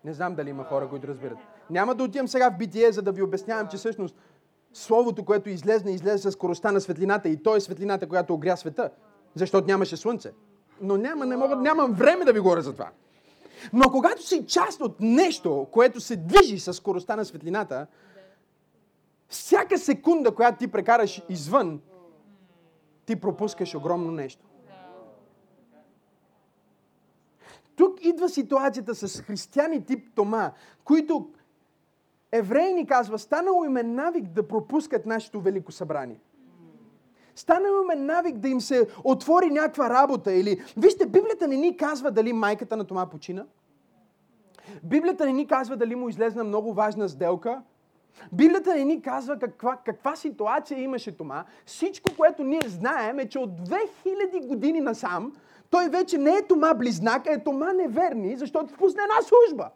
Не 0.04 0.12
знам 0.12 0.34
дали 0.34 0.50
има 0.50 0.64
хора, 0.64 0.88
които 0.88 1.08
разбират. 1.08 1.38
Няма 1.70 1.94
да 1.94 2.04
отивам 2.04 2.28
сега 2.28 2.50
в 2.50 2.58
битие, 2.58 2.92
за 2.92 3.02
да 3.02 3.12
ви 3.12 3.22
обяснявам, 3.22 3.68
че 3.68 3.76
всъщност 3.76 4.16
Словото, 4.72 5.24
което 5.24 5.48
излезне, 5.48 5.92
излезе 5.92 6.18
с 6.18 6.32
скоростта 6.32 6.72
на 6.72 6.80
светлината 6.80 7.28
и 7.28 7.42
то 7.42 7.56
е 7.56 7.60
светлината, 7.60 8.08
която 8.08 8.34
огря 8.34 8.56
света, 8.56 8.90
защото 9.34 9.66
нямаше 9.66 9.96
слънце. 9.96 10.32
Но 10.80 10.96
няма, 10.96 11.26
не 11.26 11.36
мога, 11.36 11.56
нямам 11.56 11.92
време 11.92 12.24
да 12.24 12.32
ви 12.32 12.40
говоря 12.40 12.62
за 12.62 12.72
това. 12.72 12.90
Но 13.72 13.90
когато 13.90 14.26
си 14.26 14.46
част 14.46 14.80
от 14.80 15.00
нещо, 15.00 15.66
което 15.70 16.00
се 16.00 16.16
движи 16.16 16.60
с 16.60 16.72
скоростта 16.72 17.16
на 17.16 17.24
светлината, 17.24 17.86
всяка 19.28 19.78
секунда, 19.78 20.34
която 20.34 20.58
ти 20.58 20.68
прекараш 20.68 21.22
извън, 21.28 21.80
ти 23.06 23.16
пропускаш 23.16 23.74
огромно 23.74 24.10
нещо. 24.10 24.48
тук 27.78 28.04
идва 28.04 28.28
ситуацията 28.28 28.94
с 28.94 29.22
християни 29.22 29.84
тип 29.84 30.14
Тома, 30.14 30.52
които 30.84 31.30
евреи 32.32 32.74
ни 32.74 32.86
казва, 32.86 33.18
станало 33.18 33.64
им 33.64 33.76
е 33.76 33.82
навик 33.82 34.24
да 34.28 34.48
пропускат 34.48 35.06
нашето 35.06 35.40
велико 35.40 35.72
събрание. 35.72 36.20
Станало 37.38 37.82
им 37.82 37.90
е 37.90 37.94
навик 37.94 38.36
да 38.36 38.48
им 38.48 38.60
се 38.60 38.88
отвори 39.04 39.50
някаква 39.50 39.90
работа. 39.90 40.32
Или, 40.32 40.62
вижте, 40.76 41.06
Библията 41.06 41.48
не 41.48 41.56
ни 41.56 41.76
казва 41.76 42.10
дали 42.10 42.32
майката 42.32 42.76
на 42.76 42.84
Тома 42.84 43.06
почина. 43.06 43.44
Библията 44.82 45.26
не 45.26 45.32
ни 45.32 45.46
казва 45.46 45.76
дали 45.76 45.94
му 45.94 46.08
излезна 46.08 46.44
много 46.44 46.72
важна 46.72 47.08
сделка. 47.08 47.62
Библията 48.32 48.74
не 48.74 48.84
ни 48.84 49.02
казва 49.02 49.38
каква, 49.38 49.76
каква 49.84 50.16
ситуация 50.16 50.80
имаше 50.80 51.16
Тома. 51.16 51.44
Всичко, 51.66 52.10
което 52.16 52.42
ние 52.42 52.60
знаем 52.66 53.18
е, 53.18 53.28
че 53.28 53.38
от 53.38 53.50
2000 53.50 54.46
години 54.46 54.80
насам 54.80 55.32
той 55.70 55.88
вече 55.88 56.18
не 56.18 56.30
е 56.30 56.46
Тома 56.46 56.74
близнак, 56.74 57.26
а 57.26 57.32
е 57.32 57.44
Тома 57.44 57.72
неверни, 57.72 58.36
защото 58.36 58.74
впусна 58.74 59.02
една 59.02 59.22
служба. 59.22 59.70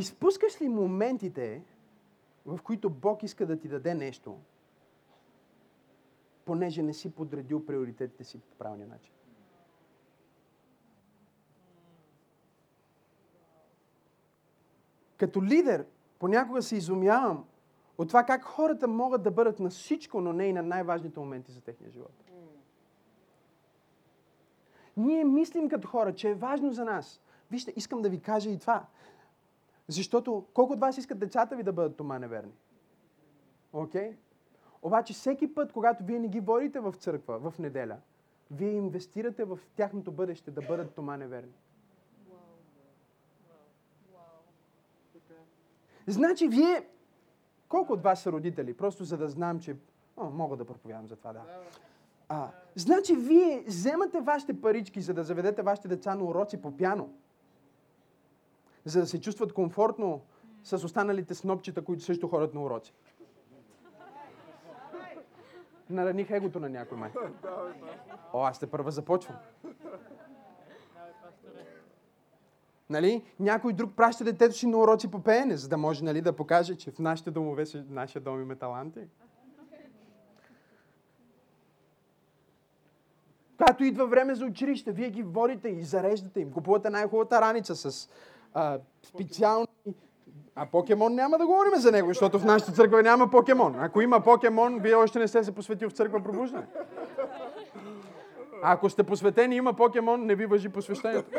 Изпускаш 0.00 0.60
ли 0.60 0.68
моментите, 0.68 1.62
в 2.46 2.58
които 2.62 2.90
Бог 2.90 3.22
иска 3.22 3.46
да 3.46 3.58
ти 3.58 3.68
даде 3.68 3.94
нещо, 3.94 4.38
понеже 6.44 6.82
не 6.82 6.94
си 6.94 7.14
подредил 7.14 7.66
приоритетите 7.66 8.24
си 8.24 8.38
по 8.38 8.56
правилния 8.56 8.88
начин? 8.88 9.12
Като 15.16 15.42
лидер, 15.42 15.86
понякога 16.18 16.62
се 16.62 16.76
изумявам 16.76 17.44
от 17.98 18.08
това 18.08 18.24
как 18.24 18.44
хората 18.44 18.88
могат 18.88 19.22
да 19.22 19.30
бъдат 19.30 19.60
на 19.60 19.70
всичко, 19.70 20.20
но 20.20 20.32
не 20.32 20.46
и 20.46 20.52
на 20.52 20.62
най-важните 20.62 21.20
моменти 21.20 21.52
за 21.52 21.60
техния 21.60 21.90
живот. 21.90 22.24
Ние 24.96 25.24
мислим 25.24 25.68
като 25.68 25.88
хора, 25.88 26.14
че 26.14 26.30
е 26.30 26.34
важно 26.34 26.72
за 26.72 26.84
нас. 26.84 27.20
Вижте, 27.50 27.72
искам 27.76 28.02
да 28.02 28.08
ви 28.08 28.20
кажа 28.20 28.50
и 28.50 28.58
това. 28.58 28.86
Защото 29.90 30.46
колко 30.54 30.72
от 30.72 30.80
вас 30.80 30.98
искат 30.98 31.18
децата 31.18 31.56
ви 31.56 31.62
да 31.62 31.72
бъдат 31.72 31.96
тома 31.96 32.18
неверни? 32.18 32.52
Окей? 33.72 34.10
Okay? 34.10 34.16
Обаче 34.82 35.12
всеки 35.12 35.54
път, 35.54 35.72
когато 35.72 36.04
вие 36.04 36.18
не 36.18 36.28
ги 36.28 36.40
водите 36.40 36.80
в 36.80 36.94
църква, 36.98 37.50
в 37.50 37.58
неделя, 37.58 37.96
вие 38.50 38.70
инвестирате 38.70 39.44
в 39.44 39.58
тяхното 39.76 40.12
бъдеще 40.12 40.50
да 40.50 40.62
бъдат 40.62 40.94
тома 40.94 41.16
неверни. 41.16 41.52
Значи 46.06 46.48
вие, 46.48 46.88
колко 47.68 47.92
от 47.92 48.02
вас 48.02 48.22
са 48.22 48.32
родители? 48.32 48.76
Просто 48.76 49.04
за 49.04 49.16
да 49.16 49.28
знам, 49.28 49.60
че 49.60 49.76
О, 50.16 50.30
мога 50.30 50.56
да 50.56 50.64
проповядам 50.64 51.08
за 51.08 51.16
това, 51.16 51.32
да. 51.32 51.42
А, 52.28 52.50
значи 52.74 53.16
вие 53.16 53.64
вземате 53.66 54.20
вашите 54.20 54.60
парички, 54.60 55.00
за 55.00 55.14
да 55.14 55.24
заведете 55.24 55.62
вашите 55.62 55.88
деца 55.88 56.14
на 56.14 56.24
уроци 56.24 56.62
по 56.62 56.76
пяно 56.76 57.14
за 58.84 59.00
да 59.00 59.06
се 59.06 59.20
чувстват 59.20 59.52
комфортно 59.52 60.20
с 60.62 60.84
останалите 60.84 61.34
снопчета, 61.34 61.84
които 61.84 62.02
също 62.02 62.28
ходят 62.28 62.54
на 62.54 62.62
уроци. 62.62 62.94
Нараних 65.90 66.30
егото 66.30 66.60
на 66.60 66.68
някой 66.68 66.98
май. 66.98 67.10
О, 68.32 68.44
аз 68.44 68.58
те 68.58 68.66
първа 68.66 68.90
започвам. 68.90 69.36
Нали? 72.90 73.24
Някой 73.40 73.72
друг 73.72 73.94
праща 73.96 74.24
детето 74.24 74.54
си 74.56 74.66
на 74.66 74.78
уроци 74.78 75.10
по 75.10 75.22
пеене, 75.22 75.56
за 75.56 75.68
да 75.68 75.76
може 75.76 76.04
нали, 76.04 76.20
да 76.20 76.32
покаже, 76.32 76.76
че 76.76 76.90
в 76.90 76.98
нашите 76.98 77.30
домове, 77.30 77.64
в 77.64 77.90
нашия 77.90 78.22
дом 78.22 78.42
има 78.42 78.56
таланти. 78.56 79.00
Когато 83.56 83.84
идва 83.84 84.06
време 84.06 84.34
за 84.34 84.46
училище, 84.46 84.92
вие 84.92 85.10
ги 85.10 85.22
водите 85.22 85.68
и 85.68 85.82
зареждате 85.82 86.40
им. 86.40 86.52
Купувате 86.52 86.90
най-хубавата 86.90 87.40
раница 87.40 87.76
с 87.76 88.10
а, 88.54 88.78
специални... 89.02 89.66
А 90.54 90.66
покемон 90.66 91.14
няма 91.14 91.38
да 91.38 91.46
говорим 91.46 91.72
за 91.76 91.92
него, 91.92 92.08
защото 92.08 92.38
в 92.38 92.44
нашата 92.44 92.72
църква 92.72 93.02
няма 93.02 93.30
покемон. 93.30 93.76
Ако 93.78 94.00
има 94.00 94.20
покемон, 94.20 94.78
вие 94.80 94.94
още 94.94 95.18
не 95.18 95.28
сте 95.28 95.44
се 95.44 95.54
посветил 95.54 95.90
в 95.90 95.92
църква 95.92 96.22
пробуждане. 96.22 96.66
Ако 98.62 98.90
сте 98.90 99.02
посветени, 99.02 99.56
има 99.56 99.74
покемон, 99.74 100.26
не 100.26 100.34
ви 100.34 100.46
въжи 100.46 100.68
посвещението. 100.68 101.30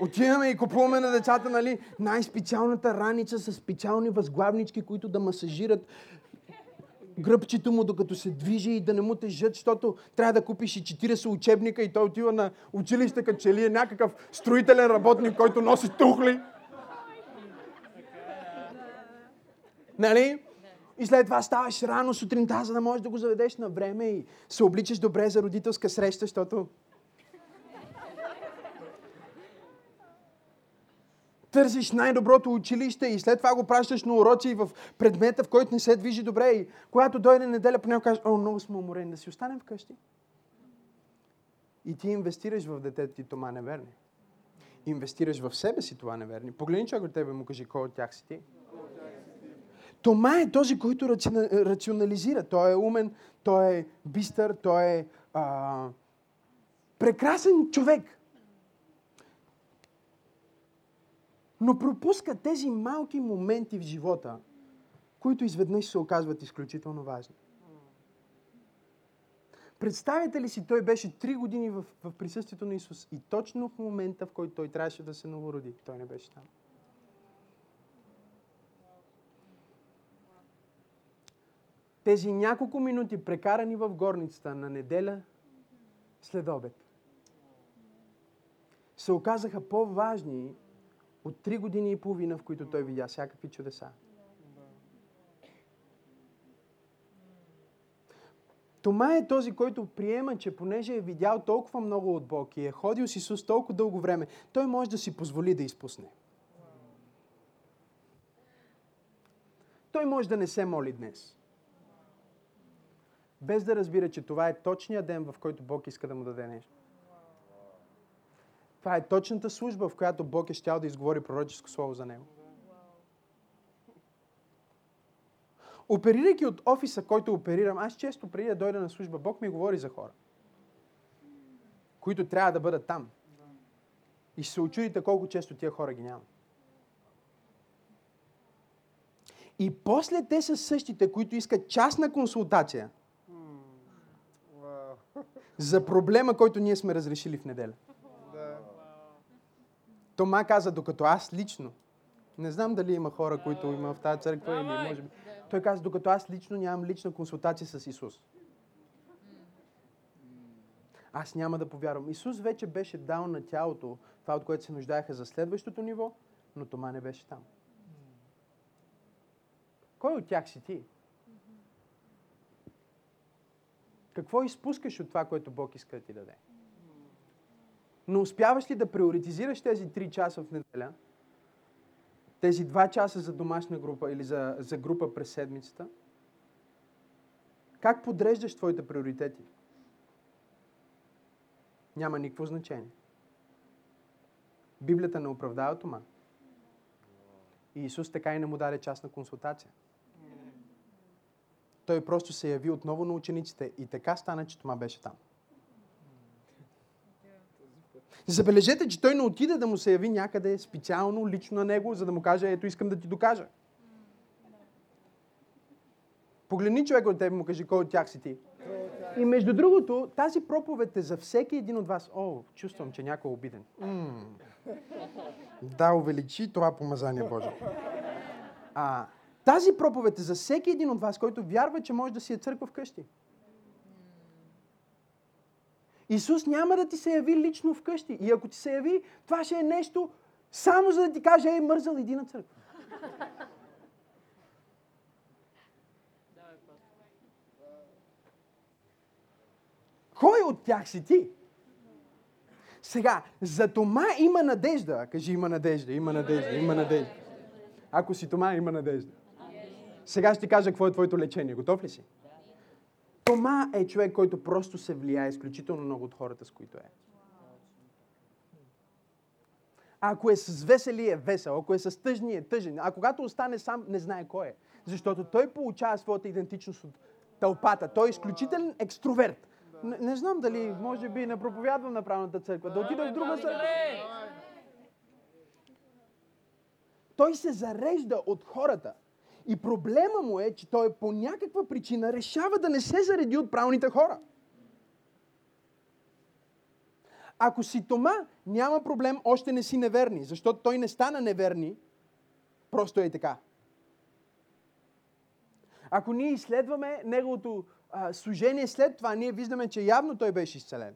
Отиваме 0.00 0.48
и 0.48 0.56
купуваме 0.56 1.00
на 1.00 1.10
децата 1.10 1.50
нали, 1.50 1.78
най-специалната 2.00 2.94
раница 2.94 3.38
с 3.38 3.52
специални 3.52 4.10
възглавнички, 4.10 4.82
които 4.82 5.08
да 5.08 5.20
масажират 5.20 5.86
гръбчето 7.18 7.72
му, 7.72 7.84
докато 7.84 8.14
се 8.14 8.30
движи 8.30 8.70
и 8.70 8.80
да 8.80 8.94
не 8.94 9.00
му 9.00 9.14
тежат, 9.14 9.54
защото 9.54 9.96
трябва 10.16 10.32
да 10.32 10.44
купиш 10.44 10.76
и 10.76 10.84
40 10.84 11.26
учебника 11.26 11.82
и 11.82 11.92
той 11.92 12.02
отива 12.02 12.32
на 12.32 12.50
училище, 12.72 13.22
като 13.22 13.38
че 13.38 13.54
ли 13.54 13.64
е 13.64 13.68
някакъв 13.68 14.14
строителен 14.32 14.86
работник, 14.86 15.36
който 15.36 15.62
носи 15.62 15.88
тухли. 15.98 16.40
Нали? 19.98 20.38
И 20.98 21.06
след 21.06 21.26
това 21.26 21.42
ставаш 21.42 21.82
рано 21.82 22.14
сутринта, 22.14 22.64
за 22.64 22.72
да 22.72 22.80
можеш 22.80 23.02
да 23.02 23.10
го 23.10 23.18
заведеш 23.18 23.56
на 23.56 23.68
време 23.68 24.04
и 24.04 24.24
се 24.48 24.64
обличаш 24.64 24.98
добре 24.98 25.30
за 25.30 25.42
родителска 25.42 25.88
среща, 25.88 26.20
защото 26.20 26.66
търсиш 31.56 31.92
най-доброто 31.92 32.54
училище 32.54 33.06
и 33.06 33.18
след 33.18 33.38
това 33.38 33.54
го 33.54 33.64
пращаш 33.64 34.04
на 34.04 34.14
уроци 34.14 34.54
в 34.54 34.70
предмета, 34.98 35.44
в 35.44 35.48
който 35.48 35.74
не 35.74 35.80
се 35.80 35.96
движи 35.96 36.22
добре. 36.22 36.50
И 36.50 36.66
когато 36.90 37.18
дойде 37.18 37.46
неделя, 37.46 37.78
по 37.78 37.88
него 37.88 38.02
кажеш, 38.02 38.22
о, 38.24 38.36
много 38.36 38.60
сме 38.60 38.76
уморени, 38.76 39.10
да 39.10 39.16
си 39.16 39.28
останем 39.28 39.60
вкъщи. 39.60 39.94
И 41.84 41.96
ти 41.96 42.08
инвестираш 42.08 42.64
в 42.64 42.80
детето 42.80 43.14
ти 43.14 43.24
това 43.24 43.52
неверни. 43.52 43.94
Инвестираш 44.86 45.40
в 45.40 45.56
себе 45.56 45.82
си 45.82 45.98
това 45.98 46.16
неверни. 46.16 46.52
Погледни 46.52 46.86
човек 46.86 47.04
от 47.04 47.12
тебе 47.12 47.32
му 47.32 47.44
кажи, 47.44 47.64
кой 47.64 47.82
от 47.82 47.92
тях 47.92 48.14
си 48.14 48.24
ти. 48.28 48.40
Тома 50.02 50.40
е 50.40 50.50
този, 50.50 50.78
който 50.78 51.08
рационализира. 51.52 52.42
Той 52.42 52.72
е 52.72 52.76
умен, 52.76 53.14
той 53.42 53.74
е 53.74 53.86
бистър, 54.06 54.56
той 54.62 54.84
е 54.84 55.06
а, 55.34 55.88
прекрасен 56.98 57.70
човек. 57.70 58.02
Но 61.66 61.78
пропуска 61.78 62.34
тези 62.34 62.70
малки 62.70 63.20
моменти 63.20 63.78
в 63.78 63.82
живота, 63.82 64.38
които 65.20 65.44
изведнъж 65.44 65.86
се 65.86 65.98
оказват 65.98 66.42
изключително 66.42 67.02
важни. 67.02 67.34
Представете 69.78 70.40
ли 70.40 70.48
си, 70.48 70.66
той 70.66 70.82
беше 70.82 71.18
три 71.18 71.34
години 71.34 71.70
в, 71.70 71.84
в 72.04 72.12
присъствието 72.12 72.66
на 72.66 72.74
Исус 72.74 73.08
и 73.12 73.20
точно 73.20 73.68
в 73.68 73.78
момента, 73.78 74.26
в 74.26 74.32
който 74.32 74.54
той 74.54 74.68
трябваше 74.68 75.02
да 75.02 75.14
се 75.14 75.28
новороди, 75.28 75.72
той 75.84 75.98
не 75.98 76.06
беше 76.06 76.30
там. 76.30 76.42
Тези 82.04 82.32
няколко 82.32 82.80
минути, 82.80 83.24
прекарани 83.24 83.76
в 83.76 83.88
горницата 83.88 84.54
на 84.54 84.70
неделя 84.70 85.22
след 86.22 86.48
обед, 86.48 86.74
се 88.96 89.12
оказаха 89.12 89.68
по-важни 89.68 90.54
от 91.26 91.36
три 91.42 91.58
години 91.58 91.92
и 91.92 91.96
половина, 91.96 92.38
в 92.38 92.42
които 92.42 92.66
той 92.66 92.82
видя 92.82 93.06
всякакви 93.06 93.48
чудеса. 93.48 93.88
Тома 98.82 99.16
е 99.16 99.28
този, 99.28 99.52
който 99.52 99.86
приема, 99.86 100.38
че 100.38 100.56
понеже 100.56 100.94
е 100.94 101.00
видял 101.00 101.42
толкова 101.42 101.80
много 101.80 102.16
от 102.16 102.26
Бог 102.26 102.56
и 102.56 102.66
е 102.66 102.72
ходил 102.72 103.06
с 103.06 103.16
Исус 103.16 103.46
толкова 103.46 103.74
дълго 103.74 104.00
време, 104.00 104.26
той 104.52 104.66
може 104.66 104.90
да 104.90 104.98
си 104.98 105.16
позволи 105.16 105.54
да 105.54 105.62
изпусне. 105.62 106.10
Той 109.92 110.04
може 110.04 110.28
да 110.28 110.36
не 110.36 110.46
се 110.46 110.64
моли 110.64 110.92
днес. 110.92 111.36
Без 113.40 113.64
да 113.64 113.76
разбира, 113.76 114.10
че 114.10 114.22
това 114.22 114.48
е 114.48 114.62
точният 114.62 115.06
ден, 115.06 115.24
в 115.24 115.34
който 115.40 115.62
Бог 115.62 115.86
иска 115.86 116.08
да 116.08 116.14
му 116.14 116.24
даде 116.24 116.46
нещо. 116.46 116.72
Това 118.86 118.96
е 118.96 119.08
точната 119.08 119.50
служба, 119.50 119.88
в 119.88 119.96
която 119.96 120.24
Бог 120.24 120.50
е 120.50 120.54
щял 120.54 120.80
да 120.80 120.86
изговори 120.86 121.20
пророческо 121.20 121.70
слово 121.70 121.94
за 121.94 122.06
него. 122.06 122.24
Оперирайки 125.88 126.46
от 126.46 126.62
офиса, 126.66 127.02
който 127.02 127.34
оперирам, 127.34 127.78
аз 127.78 127.96
често 127.96 128.30
преди 128.30 128.48
да 128.48 128.54
дойда 128.54 128.80
на 128.80 128.90
служба, 128.90 129.18
Бог 129.18 129.40
ми 129.40 129.48
говори 129.48 129.78
за 129.78 129.88
хора, 129.88 130.10
които 132.00 132.26
трябва 132.28 132.52
да 132.52 132.60
бъдат 132.60 132.86
там. 132.86 133.10
И 134.36 134.42
ще 134.42 134.54
се 134.54 134.60
очудите 134.60 135.00
колко 135.00 135.28
често 135.28 135.56
тия 135.56 135.70
хора 135.70 135.94
ги 135.94 136.02
няма. 136.02 136.22
И 139.58 139.78
после 139.78 140.26
те 140.28 140.42
са 140.42 140.56
същите, 140.56 141.12
които 141.12 141.36
искат 141.36 141.68
частна 141.68 142.12
консултация 142.12 142.90
за 145.58 145.84
проблема, 145.84 146.36
който 146.36 146.60
ние 146.60 146.76
сме 146.76 146.94
разрешили 146.94 147.38
в 147.38 147.44
неделя. 147.44 147.72
Тома 150.16 150.44
каза, 150.44 150.72
докато 150.72 151.04
аз 151.04 151.32
лично, 151.32 151.72
не 152.38 152.50
знам 152.50 152.74
дали 152.74 152.92
има 152.92 153.10
хора, 153.10 153.42
които 153.42 153.66
има 153.66 153.94
в 153.94 154.00
тази 154.00 154.20
църква 154.20 154.54
или 154.54 154.62
може 154.62 155.02
би. 155.02 155.08
Той 155.50 155.62
каза, 155.62 155.82
докато 155.82 156.10
аз 156.10 156.30
лично 156.30 156.56
нямам 156.56 156.84
лична 156.84 157.12
консултация 157.12 157.66
с 157.66 157.86
Исус. 157.86 158.20
Аз 161.12 161.34
няма 161.34 161.58
да 161.58 161.68
повярвам. 161.68 162.08
Исус 162.08 162.40
вече 162.40 162.66
беше 162.66 162.98
дал 162.98 163.26
на 163.26 163.46
тялото 163.46 163.98
това, 164.22 164.36
от 164.36 164.44
което 164.44 164.64
се 164.64 164.72
нуждаеха 164.72 165.14
за 165.14 165.26
следващото 165.26 165.82
ниво, 165.82 166.12
но 166.56 166.66
Тома 166.66 166.92
не 166.92 167.00
беше 167.00 167.26
там. 167.26 167.44
Кой 169.98 170.14
от 170.14 170.26
тях 170.26 170.48
си 170.48 170.60
ти? 170.60 170.84
Какво 174.12 174.42
изпускаш 174.42 175.00
от 175.00 175.08
това, 175.08 175.24
което 175.24 175.50
Бог 175.50 175.74
иска 175.74 175.96
да 175.96 176.02
ти 176.02 176.12
даде? 176.12 176.34
Но 178.08 178.20
успяваш 178.20 178.70
ли 178.70 178.74
да 178.74 178.90
приоритизираш 178.90 179.60
тези 179.60 179.88
3 179.88 180.10
часа 180.10 180.42
в 180.42 180.50
неделя, 180.50 180.92
тези 182.40 182.66
2 182.66 182.90
часа 182.90 183.20
за 183.20 183.32
домашна 183.32 183.78
група 183.78 184.12
или 184.12 184.24
за, 184.24 184.56
за 184.58 184.76
група 184.76 185.14
през 185.14 185.30
седмицата? 185.30 185.88
Как 187.80 188.04
подреждаш 188.04 188.54
твоите 188.54 188.86
приоритети? 188.86 189.42
Няма 191.96 192.18
никакво 192.18 192.46
значение. 192.46 192.90
Библията 194.80 195.20
не 195.20 195.28
оправдава 195.28 195.78
Тома. 195.78 196.00
И 197.74 197.84
Исус 197.84 198.12
така 198.12 198.34
и 198.34 198.38
не 198.38 198.46
му 198.46 198.56
даде 198.56 198.78
частна 198.78 199.08
консултация. 199.08 199.70
Той 201.86 202.04
просто 202.04 202.32
се 202.32 202.48
яви 202.48 202.70
отново 202.70 203.04
на 203.04 203.12
учениците 203.12 203.72
и 203.78 203.86
така 203.86 204.16
стана, 204.16 204.46
че 204.46 204.58
Тома 204.58 204.76
беше 204.76 205.00
там. 205.00 205.12
Забележете, 208.26 208.88
че 208.88 209.00
той 209.00 209.14
не 209.14 209.22
отиде 209.22 209.54
да 209.54 209.66
му 209.66 209.78
се 209.78 209.92
яви 209.92 210.08
някъде 210.08 210.58
специално, 210.58 211.28
лично 211.28 211.56
на 211.56 211.64
него, 211.64 211.94
за 211.94 212.06
да 212.06 212.12
му 212.12 212.22
каже, 212.22 212.52
ето 212.52 212.66
искам 212.66 212.88
да 212.88 212.96
ти 212.96 213.08
докажа. 213.08 213.46
Погледни 216.48 216.86
човек 216.86 217.06
от 217.06 217.18
теб 217.18 217.32
и 217.32 217.34
му 217.34 217.44
кажи, 217.44 217.64
кой 217.64 217.78
от 217.78 217.90
тях 217.90 218.10
си 218.10 218.20
ти. 218.20 218.36
И 219.16 219.24
между 219.24 219.52
другото, 219.52 220.10
тази 220.16 220.40
проповед 220.40 220.96
е 220.96 221.02
за 221.02 221.16
всеки 221.16 221.56
един 221.56 221.76
от 221.76 221.86
вас. 221.86 222.10
О, 222.14 222.42
чувствам, 222.54 222.92
че 222.92 223.02
някой 223.02 223.30
е 223.30 223.34
обиден. 223.34 223.64
М. 223.80 224.24
Да, 225.62 225.92
увеличи 225.92 226.52
това 226.52 226.76
помазание 226.76 227.28
Боже. 227.28 227.50
А, 228.74 229.06
тази 229.44 229.76
проповед 229.78 230.18
е 230.18 230.22
за 230.22 230.34
всеки 230.34 230.70
един 230.70 230.90
от 230.90 231.00
вас, 231.00 231.18
който 231.18 231.42
вярва, 231.42 231.80
че 231.80 231.92
може 231.92 232.12
да 232.12 232.20
си 232.20 232.32
е 232.32 232.36
църква 232.36 232.66
вкъщи. 232.66 233.04
Исус 236.08 236.46
няма 236.46 236.76
да 236.76 236.88
ти 236.88 236.96
се 236.96 237.10
яви 237.10 237.36
лично 237.36 237.74
вкъщи. 237.74 238.18
И 238.20 238.30
ако 238.30 238.48
ти 238.48 238.56
се 238.56 238.72
яви, 238.72 239.02
това 239.26 239.44
ще 239.44 239.54
е 239.54 239.62
нещо 239.62 240.10
само 240.50 240.90
за 240.90 241.00
да 241.00 241.12
ти 241.12 241.22
каже, 241.22 241.48
ей, 241.48 241.60
мързал, 241.60 241.96
иди 241.98 242.14
на 242.14 242.24
църква. 242.24 242.56
Кой 250.14 250.40
от 250.40 250.62
тях 250.62 250.88
си 250.88 251.04
ти? 251.04 251.30
Сега, 252.82 253.22
за 253.40 253.68
Тома 253.68 254.04
има 254.18 254.42
надежда. 254.42 255.06
Кажи, 255.12 255.32
има 255.32 255.48
надежда, 255.48 255.92
има 255.92 256.12
надежда, 256.12 256.56
има 256.56 256.74
надежда. 256.74 257.14
Ако 257.92 258.14
си 258.14 258.28
Тома, 258.28 258.54
има 258.54 258.72
надежда. 258.72 259.12
Сега 260.04 260.34
ще 260.34 260.40
ти 260.40 260.48
кажа 260.48 260.70
какво 260.70 260.86
е 260.86 260.92
твоето 260.92 261.18
лечение. 261.18 261.54
Готов 261.54 261.84
ли 261.84 261.88
си? 261.88 262.04
Тома 263.26 263.70
е 263.74 263.86
човек, 263.86 264.12
който 264.12 264.42
просто 264.42 264.78
се 264.78 264.94
влияе 264.94 265.28
изключително 265.28 265.82
много 265.82 266.04
от 266.04 266.14
хората, 266.14 266.44
с 266.44 266.50
които 266.50 266.78
е. 266.78 266.90
Ако 270.00 270.30
е 270.30 270.36
с 270.36 270.64
весели, 270.64 271.10
е 271.10 271.16
весел. 271.16 271.58
Ако 271.58 271.74
е 271.74 271.78
с 271.78 272.02
тъжни, 272.02 272.34
е 272.34 272.42
тъжен. 272.42 272.78
А 272.80 272.90
когато 272.90 273.22
остане 273.22 273.58
сам, 273.58 273.84
не 273.88 273.98
знае 273.98 274.28
кой 274.28 274.46
е. 274.46 274.54
Защото 274.84 275.24
той 275.24 275.50
получава 275.50 275.98
своята 275.98 276.28
идентичност 276.28 276.84
от 276.84 276.98
тълпата. 277.40 277.88
Той 277.88 278.08
е 278.08 278.10
изключителен 278.10 278.74
екстроверт. 278.78 279.48
Не, 279.84 279.98
не 279.98 280.16
знам 280.16 280.40
дали, 280.40 280.74
може 280.80 281.08
би, 281.08 281.26
не 281.26 281.36
проповядвам 281.36 281.92
на 281.92 282.02
правната 282.02 282.40
църква. 282.40 282.70
Да 282.70 282.80
отида 282.80 283.10
в 283.10 283.12
друга 283.12 283.36
църква. 283.36 283.60
Той 287.16 287.34
се 287.34 287.52
зарежда 287.52 288.22
от 288.26 288.44
хората. 288.44 288.92
И 289.46 289.56
проблема 289.56 290.22
му 290.22 290.40
е, 290.40 290.54
че 290.54 290.70
той 290.70 290.92
по 290.92 291.12
някаква 291.12 291.68
причина 291.68 292.12
решава 292.12 292.58
да 292.58 292.68
не 292.68 292.80
се 292.80 293.02
зареди 293.02 293.36
от 293.36 293.50
правилните 293.50 293.90
хора. 293.90 294.20
Ако 297.38 297.62
си 297.62 297.88
Тома, 297.88 298.12
няма 298.46 298.82
проблем, 298.82 299.18
още 299.24 299.52
не 299.52 299.62
си 299.62 299.76
неверни, 299.76 300.24
защото 300.24 300.62
той 300.62 300.78
не 300.78 300.88
стана 300.88 301.20
неверни, 301.20 301.76
просто 302.70 303.00
е 303.00 303.10
така. 303.10 303.36
Ако 305.90 306.12
ние 306.12 306.30
изследваме 306.30 307.02
неговото 307.04 307.64
а, 307.90 308.12
служение 308.12 308.66
след 308.66 308.96
това, 308.96 309.14
ние 309.14 309.32
виждаме, 309.32 309.68
че 309.68 309.80
явно 309.80 310.18
той 310.18 310.32
беше 310.32 310.58
изцелен. 310.58 310.94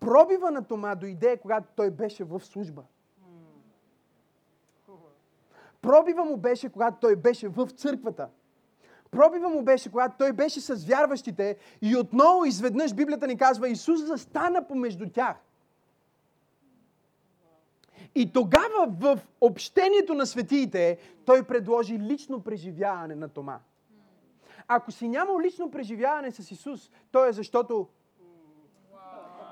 Пробива 0.00 0.50
на 0.50 0.64
Тома 0.64 0.94
дойде, 0.94 1.36
когато 1.36 1.68
той 1.76 1.90
беше 1.90 2.24
в 2.24 2.40
служба. 2.40 2.84
Пробива 5.86 6.24
му 6.24 6.36
беше, 6.36 6.68
когато 6.68 6.96
той 7.00 7.16
беше 7.16 7.48
в 7.48 7.66
църквата. 7.66 8.28
Пробива 9.10 9.48
му 9.48 9.62
беше, 9.62 9.90
когато 9.90 10.16
той 10.18 10.32
беше 10.32 10.60
с 10.60 10.84
вярващите 10.84 11.56
и 11.82 11.96
отново 11.96 12.44
изведнъж 12.44 12.94
Библията 12.94 13.26
ни 13.26 13.36
казва, 13.36 13.68
Исус 13.68 14.00
застана 14.00 14.68
помежду 14.68 15.10
тях. 15.10 15.36
И 18.14 18.32
тогава 18.32 18.86
в 19.00 19.18
общението 19.40 20.14
на 20.14 20.26
светиите 20.26 20.98
той 21.24 21.42
предложи 21.42 21.98
лично 21.98 22.42
преживяване 22.42 23.14
на 23.14 23.28
Тома. 23.28 23.58
Ако 24.68 24.92
си 24.92 25.08
нямал 25.08 25.40
лично 25.40 25.70
преживяване 25.70 26.30
с 26.30 26.50
Исус, 26.50 26.90
то 27.12 27.26
е 27.26 27.32
защото 27.32 27.88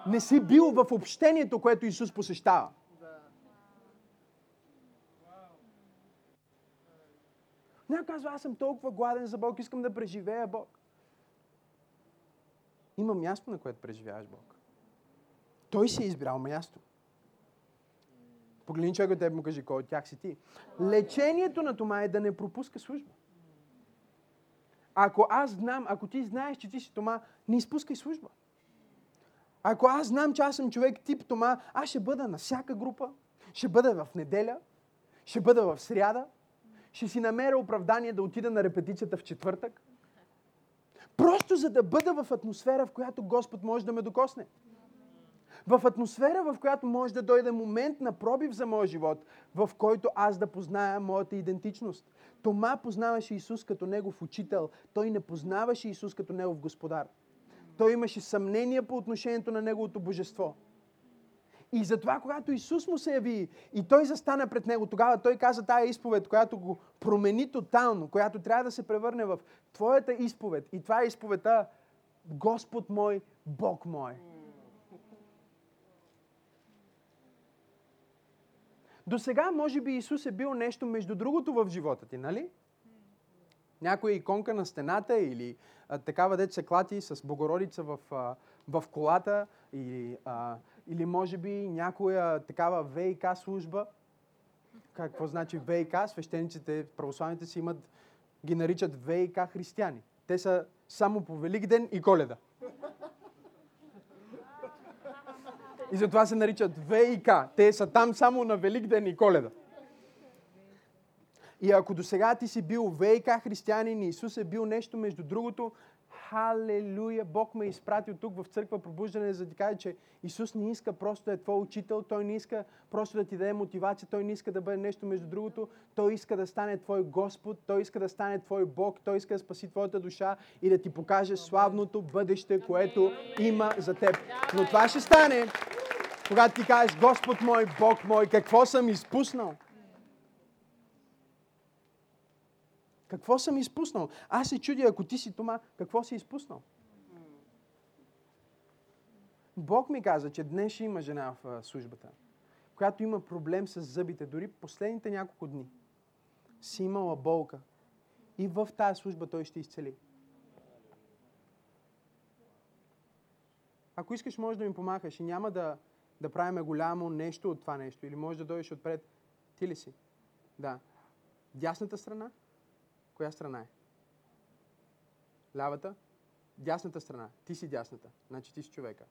не 0.06 0.20
си 0.20 0.40
бил 0.40 0.70
в 0.70 0.86
общението, 0.92 1.58
което 1.58 1.86
Исус 1.86 2.12
посещава. 2.12 2.68
Някой 7.94 8.14
казва, 8.14 8.30
аз 8.30 8.42
съм 8.42 8.56
толкова 8.56 8.90
гладен 8.90 9.26
за 9.26 9.38
Бог, 9.38 9.58
искам 9.58 9.82
да 9.82 9.94
преживея 9.94 10.46
Бог. 10.46 10.78
Има 12.96 13.14
място, 13.14 13.50
на 13.50 13.58
което 13.58 13.80
преживяваш 13.80 14.26
Бог. 14.26 14.54
Той 15.70 15.88
си 15.88 16.02
е 16.02 16.06
избрал 16.06 16.38
място. 16.38 16.80
Погледни 18.66 18.94
човек 18.94 19.22
от 19.22 19.32
му 19.32 19.42
кажи, 19.42 19.64
кой 19.64 19.82
от 19.82 19.88
тях 19.88 20.08
си 20.08 20.16
ти. 20.16 20.36
Лечението 20.80 21.62
на 21.62 21.76
това 21.76 22.02
е 22.02 22.08
да 22.08 22.20
не 22.20 22.36
пропуска 22.36 22.78
служба. 22.78 23.10
Ако 24.94 25.26
аз 25.30 25.50
знам, 25.50 25.86
ако 25.88 26.06
ти 26.06 26.24
знаеш, 26.24 26.56
че 26.56 26.70
ти 26.70 26.80
си 26.80 26.92
Тома, 26.94 27.20
не 27.48 27.56
изпускай 27.56 27.96
служба. 27.96 28.28
Ако 29.62 29.86
аз 29.86 30.06
знам, 30.06 30.34
че 30.34 30.42
аз 30.42 30.56
съм 30.56 30.70
човек 30.70 31.00
тип 31.00 31.26
Тома, 31.26 31.60
аз 31.74 31.88
ще 31.88 32.00
бъда 32.00 32.28
на 32.28 32.38
всяка 32.38 32.74
група, 32.74 33.12
ще 33.52 33.68
бъда 33.68 34.04
в 34.04 34.14
неделя, 34.14 34.58
ще 35.24 35.40
бъда 35.40 35.66
в 35.66 35.80
сряда, 35.80 36.26
ще 36.94 37.08
си 37.08 37.20
намеря 37.20 37.58
оправдание 37.58 38.12
да 38.12 38.22
отида 38.22 38.50
на 38.50 38.64
репетицията 38.64 39.16
в 39.16 39.22
четвъртък. 39.22 39.82
Просто 41.16 41.56
за 41.56 41.70
да 41.70 41.82
бъда 41.82 42.24
в 42.24 42.32
атмосфера, 42.32 42.86
в 42.86 42.90
която 42.90 43.22
Господ 43.22 43.62
може 43.62 43.86
да 43.86 43.92
ме 43.92 44.02
докосне. 44.02 44.46
В 45.66 45.80
атмосфера, 45.84 46.42
в 46.42 46.58
която 46.60 46.86
може 46.86 47.14
да 47.14 47.22
дойде 47.22 47.50
момент 47.50 48.00
на 48.00 48.12
пробив 48.12 48.52
за 48.52 48.66
моя 48.66 48.86
живот, 48.86 49.24
в 49.54 49.70
който 49.78 50.08
аз 50.14 50.38
да 50.38 50.46
позная 50.46 51.00
моята 51.00 51.36
идентичност. 51.36 52.10
Тома 52.42 52.76
познаваше 52.76 53.34
Исус 53.34 53.64
като 53.64 53.86
негов 53.86 54.22
учител. 54.22 54.70
Той 54.92 55.10
не 55.10 55.20
познаваше 55.20 55.88
Исус 55.88 56.14
като 56.14 56.32
негов 56.32 56.58
господар. 56.58 57.06
Той 57.76 57.92
имаше 57.92 58.20
съмнение 58.20 58.82
по 58.82 58.96
отношението 58.96 59.52
на 59.52 59.62
неговото 59.62 60.00
божество. 60.00 60.54
И 61.74 61.84
затова, 61.84 62.20
когато 62.20 62.52
Исус 62.52 62.86
му 62.88 62.98
се 62.98 63.12
яви 63.12 63.48
и 63.72 63.82
той 63.82 64.04
застана 64.04 64.46
пред 64.46 64.66
него, 64.66 64.86
тогава 64.86 65.18
той 65.18 65.36
каза 65.36 65.66
тая 65.66 65.86
изповед, 65.86 66.28
която 66.28 66.58
го 66.58 66.78
промени 67.00 67.50
тотално, 67.50 68.08
която 68.08 68.38
трябва 68.38 68.64
да 68.64 68.70
се 68.70 68.86
превърне 68.86 69.24
в 69.24 69.38
твоята 69.72 70.12
изповед. 70.12 70.68
И 70.72 70.82
това 70.82 71.02
е 71.02 71.06
изповедта 71.06 71.66
Господ 72.26 72.90
мой, 72.90 73.20
Бог 73.46 73.86
мой. 73.86 74.14
До 79.06 79.18
сега, 79.18 79.50
може 79.50 79.80
би, 79.80 79.92
Исус 79.92 80.26
е 80.26 80.32
бил 80.32 80.54
нещо 80.54 80.86
между 80.86 81.14
другото 81.14 81.52
в 81.52 81.68
живота 81.68 82.06
ти, 82.06 82.18
нали? 82.18 82.48
Някоя 83.82 84.14
иконка 84.14 84.54
на 84.54 84.66
стената 84.66 85.18
или 85.18 85.56
а, 85.88 85.98
такава 85.98 86.36
дете 86.36 86.52
се 86.52 86.66
клати 86.66 87.00
с 87.00 87.26
Богородица 87.26 87.82
в, 87.82 87.98
а, 88.10 88.34
в 88.68 88.84
колата 88.90 89.46
или, 89.72 90.18
а, 90.24 90.56
или 90.86 91.06
може 91.06 91.36
би 91.36 91.68
някоя 91.68 92.40
такава 92.40 92.84
ВИК 92.84 93.24
служба. 93.34 93.86
Какво 94.92 95.26
значи 95.26 95.58
ВИК? 95.58 95.96
Свещениците, 96.06 96.86
православните 96.96 97.46
си 97.46 97.58
имат, 97.58 97.88
ги 98.46 98.54
наричат 98.54 99.06
ВИК 99.06 99.38
християни. 99.52 100.02
Те 100.26 100.38
са 100.38 100.66
само 100.88 101.24
по 101.24 101.36
Велик 101.36 101.66
ден 101.66 101.88
и 101.92 102.02
Коледа. 102.02 102.36
И 105.92 105.96
затова 105.96 106.26
се 106.26 106.34
наричат 106.34 106.72
ВИК. 106.88 107.28
Те 107.56 107.72
са 107.72 107.86
там 107.86 108.14
само 108.14 108.44
на 108.44 108.56
Великден 108.56 109.06
и 109.06 109.16
Коледа. 109.16 109.50
И 111.60 111.72
ако 111.72 111.94
до 111.94 112.02
сега 112.02 112.34
ти 112.34 112.48
си 112.48 112.62
бил 112.62 112.88
ВИК 112.88 113.30
християнин 113.42 114.02
и 114.02 114.08
Исус 114.08 114.36
е 114.36 114.44
бил 114.44 114.66
нещо 114.66 114.96
между 114.96 115.22
другото, 115.22 115.72
халелуя, 116.34 117.24
Бог 117.24 117.54
ме 117.54 117.64
е 117.64 117.68
изпратил 117.68 118.14
тук 118.14 118.36
в 118.36 118.46
църква 118.48 118.78
пробуждане, 118.78 119.32
за 119.32 119.44
да 119.44 119.50
ти 119.50 119.56
каже, 119.56 119.76
че 119.76 119.96
Исус 120.22 120.54
не 120.54 120.70
иска 120.70 120.92
просто 120.92 121.24
да 121.24 121.32
е 121.32 121.36
твой 121.36 121.56
учител, 121.56 122.02
Той 122.02 122.24
не 122.24 122.36
иска 122.36 122.64
просто 122.90 123.16
да 123.16 123.24
ти 123.24 123.36
даде 123.36 123.52
мотивация, 123.52 124.08
Той 124.10 124.24
не 124.24 124.32
иска 124.32 124.52
да 124.52 124.60
бъде 124.60 124.76
нещо 124.76 125.06
между 125.06 125.26
другото, 125.26 125.68
Той 125.94 126.14
иска 126.14 126.36
да 126.36 126.46
стане 126.46 126.78
твой 126.78 127.02
Господ, 127.02 127.58
Той 127.66 127.80
иска 127.82 128.00
да 128.00 128.08
стане 128.08 128.38
твой 128.38 128.64
Бог, 128.64 129.00
Той 129.04 129.16
иска 129.16 129.34
да 129.34 129.38
спаси 129.38 129.68
твоята 129.68 130.00
душа 130.00 130.36
и 130.62 130.68
да 130.68 130.78
ти 130.78 130.90
покаже 130.90 131.36
славното 131.36 132.02
бъдеще, 132.02 132.60
което 132.60 133.12
има 133.38 133.72
за 133.78 133.94
теб. 133.94 134.16
Но 134.54 134.66
това 134.66 134.88
ще 134.88 135.00
стане, 135.00 135.46
когато 136.28 136.60
ти 136.60 136.66
кажеш, 136.66 136.96
Господ 137.00 137.40
мой, 137.40 137.66
Бог 137.80 138.04
мой, 138.04 138.26
какво 138.26 138.66
съм 138.66 138.88
изпуснал? 138.88 139.54
Какво 143.08 143.38
съм 143.38 143.58
изпуснал? 143.58 144.08
Аз 144.28 144.48
се 144.48 144.58
чудя, 144.58 144.84
ако 144.88 145.04
ти 145.04 145.18
си 145.18 145.32
Тома, 145.32 145.60
какво 145.76 146.02
си 146.02 146.14
изпуснал? 146.14 146.62
Бог 149.56 149.88
ми 149.90 150.02
каза, 150.02 150.30
че 150.30 150.44
днес 150.44 150.72
ще 150.72 150.84
има 150.84 151.02
жена 151.02 151.36
в 151.42 151.62
службата, 151.62 152.08
която 152.76 153.02
има 153.02 153.20
проблем 153.20 153.68
с 153.68 153.80
зъбите. 153.80 154.26
Дори 154.26 154.48
последните 154.48 155.10
няколко 155.10 155.46
дни 155.46 155.66
си 156.60 156.84
имала 156.84 157.16
болка. 157.16 157.60
И 158.38 158.48
в 158.48 158.68
тази 158.76 159.00
служба 159.00 159.26
той 159.26 159.44
ще 159.44 159.60
изцели. 159.60 159.94
Ако 163.96 164.14
искаш, 164.14 164.38
може 164.38 164.58
да 164.58 164.64
ми 164.64 164.74
помахаш 164.74 165.20
и 165.20 165.22
няма 165.22 165.50
да, 165.50 165.78
да 166.20 166.32
правиме 166.32 166.62
голямо 166.62 167.10
нещо 167.10 167.50
от 167.50 167.60
това 167.60 167.76
нещо. 167.76 168.06
Или 168.06 168.16
може 168.16 168.38
да 168.38 168.44
дойдеш 168.44 168.72
отпред. 168.72 169.08
Ти 169.56 169.68
ли 169.68 169.76
си? 169.76 169.94
Да. 170.58 170.78
Дясната 171.54 171.98
страна? 171.98 172.30
Коя 173.14 173.32
страна 173.32 173.60
е? 173.60 173.66
Лявата? 175.56 175.94
Дясната 176.58 177.00
страна. 177.00 177.28
Ти 177.44 177.54
си 177.54 177.68
дясната. 177.68 178.08
Значи 178.28 178.54
ти 178.54 178.62
си 178.62 178.70
човека. 178.70 179.04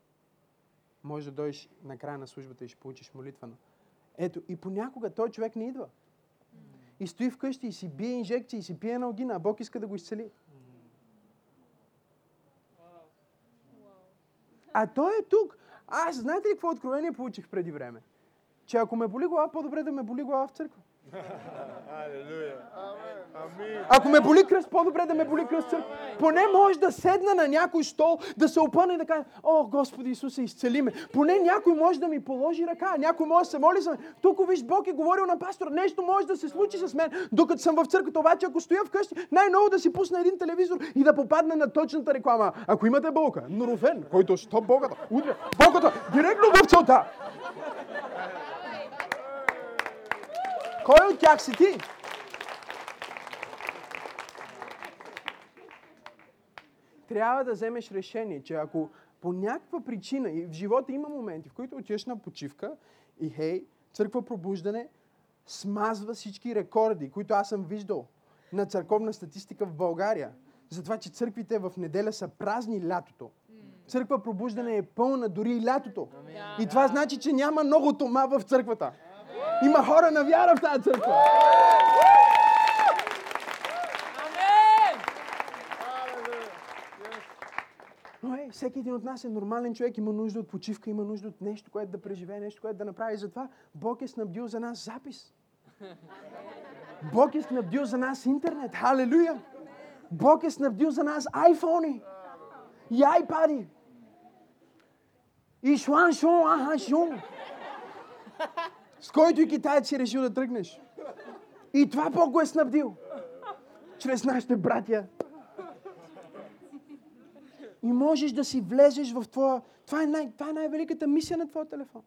Може 1.04 1.30
да 1.30 1.36
дойдеш 1.36 1.70
на 1.84 1.98
края 1.98 2.18
на 2.18 2.28
службата 2.28 2.66
и 2.66 2.68
ще 2.68 2.80
получиш 2.80 3.14
молитвано. 3.14 3.56
Ето, 4.18 4.42
и 4.48 4.56
понякога 4.56 5.10
той 5.10 5.30
човек 5.30 5.56
не 5.56 5.68
идва. 5.68 5.90
И 7.00 7.08
стои 7.08 7.32
вкъщи 7.32 7.68
и 7.68 7.72
си 7.72 7.90
бие 7.90 8.12
инжекции, 8.12 8.60
и 8.60 8.64
си 8.64 8.80
пие 8.80 8.96
аналгина, 8.96 9.34
а 9.34 9.40
Бог 9.40 9.60
иска 9.60 9.80
да 9.80 9.88
го 9.88 9.96
изцели. 9.96 10.32
А 14.74 14.88
той 14.88 15.12
е 15.12 15.26
тук. 15.30 15.58
Аз 15.88 16.16
знаете 16.16 16.48
ли 16.48 16.52
какво 16.52 16.70
откровение 16.70 17.12
получих 17.12 17.48
преди 17.48 17.72
време? 17.72 18.02
Че 18.66 18.78
ако 18.78 18.96
ме 18.96 19.08
боли 19.08 19.26
глава, 19.26 19.52
по-добре 19.52 19.84
да 19.84 19.92
ме 19.92 20.04
боли 20.04 20.24
глава 20.24 20.48
в 20.48 20.52
църква. 20.52 20.82
Ако 23.90 24.10
ме 24.10 24.20
боли 24.20 24.44
кръст, 24.44 24.70
по-добре 24.70 25.06
да 25.06 25.14
ме 25.14 25.26
боли 25.26 25.46
кръст. 25.46 25.74
Поне 26.20 26.42
може 26.54 26.80
да 26.80 26.92
седна 26.92 27.36
на 27.36 27.48
някой 27.48 27.84
стол, 27.84 28.20
да 28.38 28.50
се 28.50 28.60
опъне 28.60 28.94
и 28.94 28.98
да 28.98 29.06
каже, 29.06 29.24
о, 29.44 29.64
Господи 29.64 30.10
Исусе, 30.10 30.42
изцели 30.42 30.82
ме. 30.82 30.92
Поне 31.14 31.40
някой 31.40 31.74
може 31.74 32.00
да 32.00 32.08
ми 32.08 32.24
положи 32.24 32.68
ръка, 32.68 32.96
някой 32.98 33.28
може 33.28 33.44
да 33.44 33.50
се 33.50 33.60
моли 33.60 33.82
за 33.82 33.90
мен. 33.90 34.00
Тук 34.22 34.50
виж, 34.50 34.64
Бог 34.64 34.88
е 34.88 34.92
говорил 34.92 35.26
на 35.26 35.40
пастора, 35.40 35.70
нещо 35.70 36.02
може 36.02 36.28
да 36.28 36.38
се 36.38 36.50
случи 36.50 36.78
с 36.78 36.94
мен, 36.94 37.12
докато 37.32 37.62
съм 37.62 37.76
в 37.76 37.86
църквата. 37.86 38.20
Обаче, 38.20 38.46
ако 38.46 38.62
стоя 38.62 38.86
вкъщи, 38.86 39.16
най-ново 39.32 39.70
да 39.70 39.80
си 39.80 39.94
пусна 39.94 40.20
един 40.20 40.38
телевизор 40.38 40.78
и 40.96 41.04
да 41.04 41.16
попадна 41.16 41.56
на 41.56 41.70
точната 41.70 42.14
реклама. 42.14 42.52
Ако 42.68 42.88
имате 42.88 43.12
болка, 43.12 43.44
норофен, 43.50 44.04
който 44.12 44.38
що 44.38 44.62
Богата, 44.62 44.96
удря, 45.12 45.36
Богата, 45.66 45.94
директно 46.14 46.46
в 46.54 46.68
целта. 46.68 47.04
Кой 50.86 51.14
от 51.14 51.20
тях 51.20 51.42
си 51.42 51.52
ти? 51.52 51.78
Трябва 57.08 57.44
да 57.44 57.52
вземеш 57.52 57.92
решение, 57.92 58.44
че 58.44 58.54
ако 58.54 58.90
по 59.22 59.34
някаква 59.34 59.82
причина 59.82 60.32
и 60.32 60.46
в 60.46 60.52
живота 60.52 60.92
има 60.92 61.10
моменти, 61.10 61.50
в 61.50 61.54
които 61.54 61.76
отиваш 61.76 62.06
на 62.06 62.20
почивка 62.20 62.72
и 63.20 63.30
хей, 63.30 63.66
църква 63.94 64.22
пробуждане 64.22 64.88
смазва 65.46 66.14
всички 66.14 66.56
рекорди, 66.56 67.12
които 67.12 67.34
аз 67.34 67.50
съм 67.50 67.64
виждал 67.64 68.08
на 68.54 68.66
църковна 68.66 69.14
статистика 69.14 69.66
в 69.66 69.74
България. 69.74 70.32
За 70.70 70.84
това, 70.84 70.98
че 70.98 71.10
църквите 71.10 71.60
в 71.60 71.72
неделя 71.78 72.14
са 72.14 72.28
празни 72.28 72.88
лятото. 72.88 73.32
Църква 73.88 74.24
пробуждане 74.24 74.78
е 74.78 74.82
пълна 74.82 75.30
дори 75.30 75.52
и 75.52 75.66
лятото. 75.66 76.08
И 76.60 76.68
това 76.68 76.88
значи, 76.88 77.18
че 77.20 77.34
няма 77.34 77.64
много 77.64 77.94
тома 77.94 78.26
в 78.26 78.42
църквата. 78.42 78.92
Има 79.66 79.86
хора 79.86 80.12
на 80.12 80.24
вяра 80.24 80.56
в 80.56 80.62
тази 80.62 80.84
църква. 80.84 81.14
Но 88.24 88.36
е, 88.36 88.50
всеки 88.52 88.80
един 88.80 88.94
от 88.94 89.04
нас 89.04 89.24
е 89.24 89.30
нормален 89.30 89.74
човек, 89.74 89.98
има 89.98 90.14
нужда 90.14 90.40
от 90.40 90.48
почивка, 90.48 90.90
има 90.90 91.04
нужда 91.04 91.28
от 91.28 91.42
нещо, 91.42 91.72
което 91.72 91.92
да 91.92 92.02
преживее, 92.02 92.40
нещо, 92.40 92.62
което 92.62 92.78
да 92.78 92.86
направи. 92.86 93.18
Затова 93.18 93.48
Бог 93.76 94.02
е 94.02 94.08
снабдил 94.08 94.48
за 94.48 94.60
нас 94.60 94.86
запис. 94.86 95.34
Бог 97.14 97.36
е 97.36 97.42
снабдил 97.42 97.86
за 97.86 97.98
нас 97.98 98.26
интернет. 98.26 98.76
Халелуя! 98.76 99.42
Бог 100.12 100.44
е 100.44 100.52
снабдил 100.52 100.92
за 100.92 101.04
нас 101.04 101.28
айфони 101.34 102.02
и 102.92 103.04
айпади. 103.04 103.68
И 105.64 105.78
шуан 105.78 106.14
шун, 106.14 106.48
аха 106.48 106.80
шун. 106.80 107.22
С 109.04 109.12
който 109.12 109.42
и 109.42 109.48
китаец 109.48 109.88
си 109.88 110.00
решил 110.00 110.22
да 110.22 110.34
тръгнеш. 110.34 110.82
И 111.74 111.90
това 111.90 112.10
Бог 112.10 112.32
го 112.32 112.42
е 112.42 112.46
снабдил. 112.46 112.96
Чрез 113.98 114.24
нашите 114.24 114.56
братя. 114.56 115.06
И 117.84 117.94
можеш 117.94 118.32
да 118.32 118.46
си 118.46 118.62
влезеш 118.62 119.14
в 119.14 119.26
твоя... 119.32 119.62
Това 119.86 120.04
е, 120.04 120.06
най... 120.06 120.32
това 120.32 120.50
е 120.50 120.54
най-великата 120.54 121.08
мисия 121.08 121.38
на 121.38 121.50
твоя 121.50 121.66
телефон. 121.66 122.02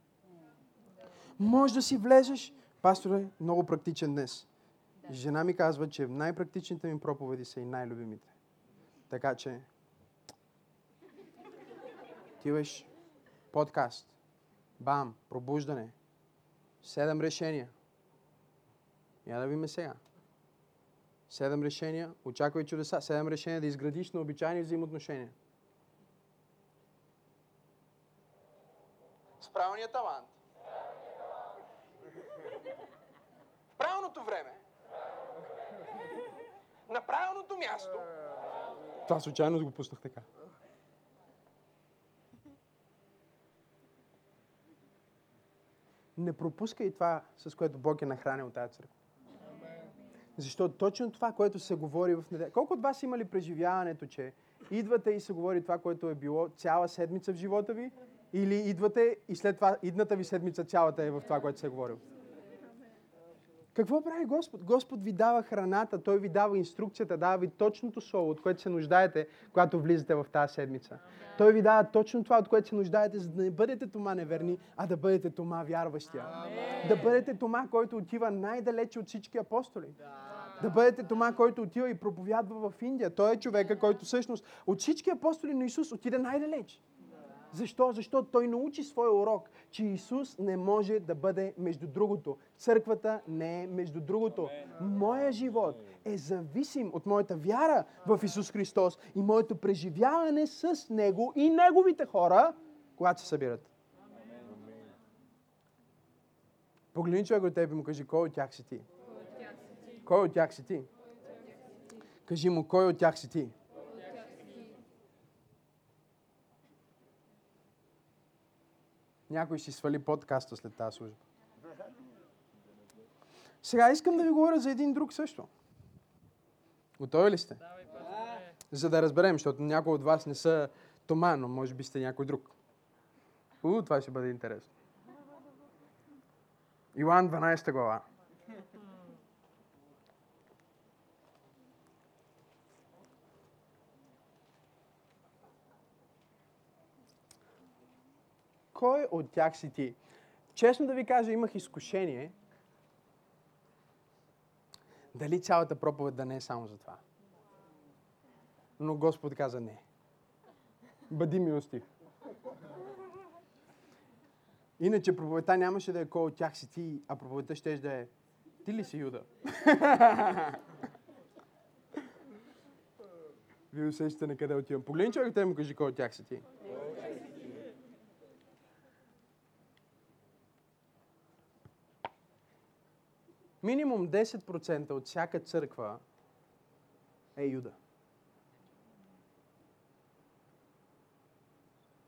Може 1.38 1.74
да 1.74 1.82
си 1.82 1.96
влезеш... 1.96 2.54
Пастор 2.82 3.14
е 3.14 3.28
много 3.40 3.66
практичен 3.66 4.14
днес. 4.14 4.46
Жена 5.10 5.44
ми 5.44 5.56
казва, 5.56 5.88
че 5.88 6.06
най-практичните 6.06 6.92
ми 6.92 7.00
проповеди 7.00 7.44
са 7.44 7.60
и 7.60 7.64
най-любимите. 7.64 8.28
Така 9.10 9.34
че... 9.34 9.60
Отиваш 12.38 12.86
подкаст. 13.52 14.08
Бам, 14.80 15.14
пробуждане. 15.30 15.90
Седем 16.86 17.20
решения. 17.20 17.68
Я 19.26 19.40
да 19.40 19.46
видим 19.46 19.68
сега. 19.68 19.94
Седем 21.28 21.62
решения, 21.62 22.14
очаквай 22.24 22.64
чудеса. 22.64 23.00
Седем 23.00 23.28
решения 23.28 23.60
да 23.60 23.66
изградиш 23.66 24.12
на 24.12 24.20
обичайни 24.20 24.62
взаимоотношения. 24.62 25.28
С 29.40 29.48
правилния 29.48 29.88
талант. 29.88 30.28
В 33.68 33.76
правилното 33.78 34.24
време. 34.24 34.52
На 36.88 37.06
правилното 37.06 37.56
място. 37.56 37.98
Това 39.08 39.20
случайно 39.20 39.64
го 39.64 39.70
пуснах 39.70 40.00
така. 40.00 40.20
Не 46.18 46.32
пропускай 46.32 46.90
това, 46.90 47.22
с 47.36 47.54
което 47.54 47.78
Бог 47.78 48.02
е 48.02 48.06
нахранил 48.06 48.50
тази 48.50 48.72
църква. 48.72 48.96
Защото 50.36 50.74
точно 50.74 51.12
това, 51.12 51.32
което 51.32 51.58
се 51.58 51.74
говори 51.74 52.14
в 52.14 52.24
неделя. 52.32 52.50
Колко 52.50 52.74
от 52.74 52.82
вас 52.82 53.02
имали 53.02 53.24
преживяването, 53.24 54.06
че 54.06 54.32
идвате 54.70 55.10
и 55.10 55.20
се 55.20 55.32
говори 55.32 55.62
това, 55.62 55.78
което 55.78 56.10
е 56.10 56.14
било 56.14 56.48
цяла 56.48 56.88
седмица 56.88 57.32
в 57.32 57.36
живота 57.36 57.74
ви, 57.74 57.90
или 58.32 58.54
идвате 58.54 59.16
и 59.28 59.36
след 59.36 59.56
това 59.56 59.76
идната 59.82 60.16
ви 60.16 60.24
седмица 60.24 60.64
цялата 60.64 61.02
е 61.02 61.10
в 61.10 61.20
това, 61.20 61.40
което 61.40 61.60
се 61.60 61.66
е 61.66 61.70
говорил? 61.70 61.98
Какво 63.76 64.02
прави 64.02 64.24
Господ? 64.24 64.64
Господ 64.64 65.04
ви 65.04 65.12
дава 65.12 65.42
храната, 65.42 66.02
Той 66.02 66.18
ви 66.18 66.28
дава 66.28 66.58
инструкцията, 66.58 67.16
дава 67.16 67.38
ви 67.38 67.48
точното 67.48 68.00
слово, 68.00 68.30
от 68.30 68.40
което 68.40 68.60
се 68.60 68.68
нуждаете, 68.68 69.28
когато 69.52 69.80
влизате 69.80 70.14
в 70.14 70.26
тази 70.32 70.54
седмица. 70.54 70.98
Той 71.38 71.52
ви 71.52 71.62
дава 71.62 71.84
точно 71.84 72.24
това, 72.24 72.38
от 72.38 72.48
което 72.48 72.68
се 72.68 72.74
нуждаете, 72.74 73.18
за 73.18 73.28
да 73.28 73.42
не 73.42 73.50
бъдете 73.50 73.86
тома 73.86 74.14
неверни, 74.14 74.58
а 74.76 74.86
да 74.86 74.96
бъдете 74.96 75.30
тома 75.30 75.62
вярващия. 75.62 76.24
Да 76.88 76.96
бъдете 76.96 77.34
тома, 77.34 77.68
който 77.70 77.96
отива 77.96 78.30
най-далече 78.30 78.98
от 78.98 79.06
всички 79.06 79.38
апостоли. 79.38 79.88
Да 80.62 80.70
бъдете 80.70 81.02
тома, 81.02 81.32
който 81.32 81.62
отива 81.62 81.90
и 81.90 81.94
проповядва 81.94 82.70
в 82.70 82.82
Индия. 82.82 83.14
Той 83.14 83.32
е 83.32 83.36
човека, 83.36 83.78
който 83.78 84.04
всъщност 84.04 84.46
от 84.66 84.80
всички 84.80 85.10
апостоли 85.10 85.54
на 85.54 85.64
Исус 85.64 85.92
отиде 85.92 86.18
най-далеч. 86.18 86.82
Защо? 87.56 87.92
Защото 87.92 88.28
той 88.30 88.48
научи 88.48 88.82
своя 88.82 89.12
урок, 89.12 89.50
че 89.70 89.84
Исус 89.84 90.38
не 90.38 90.56
може 90.56 91.00
да 91.00 91.14
бъде 91.14 91.54
между 91.58 91.86
другото. 91.86 92.36
Църквата 92.56 93.20
не 93.28 93.62
е 93.62 93.66
между 93.66 94.00
другото. 94.00 94.48
Моя 94.80 95.32
живот 95.32 95.82
е 96.04 96.16
зависим 96.16 96.90
от 96.94 97.06
моята 97.06 97.36
вяра 97.36 97.84
в 98.06 98.20
Исус 98.22 98.50
Христос 98.50 98.98
и 99.14 99.22
моето 99.22 99.56
преживяване 99.56 100.46
с 100.46 100.90
Него 100.90 101.32
и 101.36 101.50
Неговите 101.50 102.06
хора, 102.06 102.54
когато 102.96 103.20
се 103.20 103.26
събират. 103.26 103.70
Погледни 106.92 107.24
човек 107.24 107.42
от 107.42 107.54
теб 107.54 107.70
и 107.70 107.74
му 107.74 107.84
кажи, 107.84 108.04
кой 108.04 108.28
от 108.28 108.34
тях 108.34 108.54
си 108.54 108.64
ти? 108.64 108.80
Кой 110.04 110.24
от 110.24 110.32
тях 110.32 110.54
си 110.54 110.64
ти? 110.64 110.82
Кажи 112.24 112.48
му, 112.48 112.68
кой 112.68 112.86
от 112.86 112.98
тях 112.98 113.18
си 113.18 113.30
ти? 113.30 113.48
Някой 119.30 119.58
си 119.58 119.72
свали 119.72 119.98
подкаста 119.98 120.56
след 120.56 120.74
тази 120.74 120.96
служба. 120.96 121.16
Сега 123.62 123.90
искам 123.90 124.16
да 124.16 124.24
ви 124.24 124.30
говоря 124.30 124.60
за 124.60 124.70
един 124.70 124.92
друг 124.92 125.12
също. 125.12 125.48
Готови 127.00 127.30
ли 127.30 127.38
сте? 127.38 127.56
За 128.72 128.90
да 128.90 129.02
разберем, 129.02 129.34
защото 129.34 129.62
някои 129.62 129.92
от 129.92 130.02
вас 130.02 130.26
не 130.26 130.34
са 130.34 130.68
Тома, 131.06 131.36
но 131.36 131.48
може 131.48 131.74
би 131.74 131.84
сте 131.84 132.00
някой 132.00 132.26
друг. 132.26 132.50
У, 133.62 133.82
това 133.82 134.00
ще 134.00 134.10
бъде 134.10 134.30
интересно. 134.30 134.72
Иоанн 136.96 137.30
12 137.30 137.72
глава. 137.72 138.02
Кой 148.76 149.08
от 149.10 149.30
тях 149.30 149.56
си 149.56 149.70
ти? 149.70 149.94
Честно 150.54 150.86
да 150.86 150.94
ви 150.94 151.04
кажа, 151.04 151.32
имах 151.32 151.54
изкушение 151.54 152.32
дали 155.14 155.40
цялата 155.40 155.74
проповед 155.74 156.14
да 156.14 156.24
не 156.24 156.36
е 156.36 156.40
само 156.40 156.66
за 156.66 156.78
това. 156.78 156.96
Но 158.80 158.94
Господ 158.94 159.34
каза 159.34 159.60
не. 159.60 159.82
Бъди 161.10 161.40
милостив. 161.40 161.82
Иначе 164.80 165.16
проповедта 165.16 165.56
нямаше 165.56 165.92
да 165.92 166.00
е 166.00 166.06
кой 166.06 166.22
от 166.22 166.36
тях 166.36 166.56
си 166.56 166.70
ти, 166.70 167.02
а 167.08 167.16
проповедта 167.16 167.56
ще 167.56 167.78
да 167.78 167.92
е 167.92 168.06
ти 168.64 168.74
ли 168.74 168.84
си 168.84 168.98
Юда? 168.98 169.22
Вие 173.72 173.88
усещате 173.88 174.26
на 174.26 174.36
къде 174.36 174.54
отивам. 174.54 174.82
Погледни 174.82 175.12
човек, 175.12 175.34
те 175.34 175.44
му 175.44 175.54
кажи 175.54 175.74
кой 175.74 175.88
от 175.88 175.96
тях 175.96 176.14
си 176.14 176.24
ти. 176.24 176.40
Минимум 183.66 184.08
10% 184.08 184.90
от 184.90 185.06
всяка 185.06 185.40
църква 185.40 185.98
е 187.36 187.44
Юда. 187.44 187.72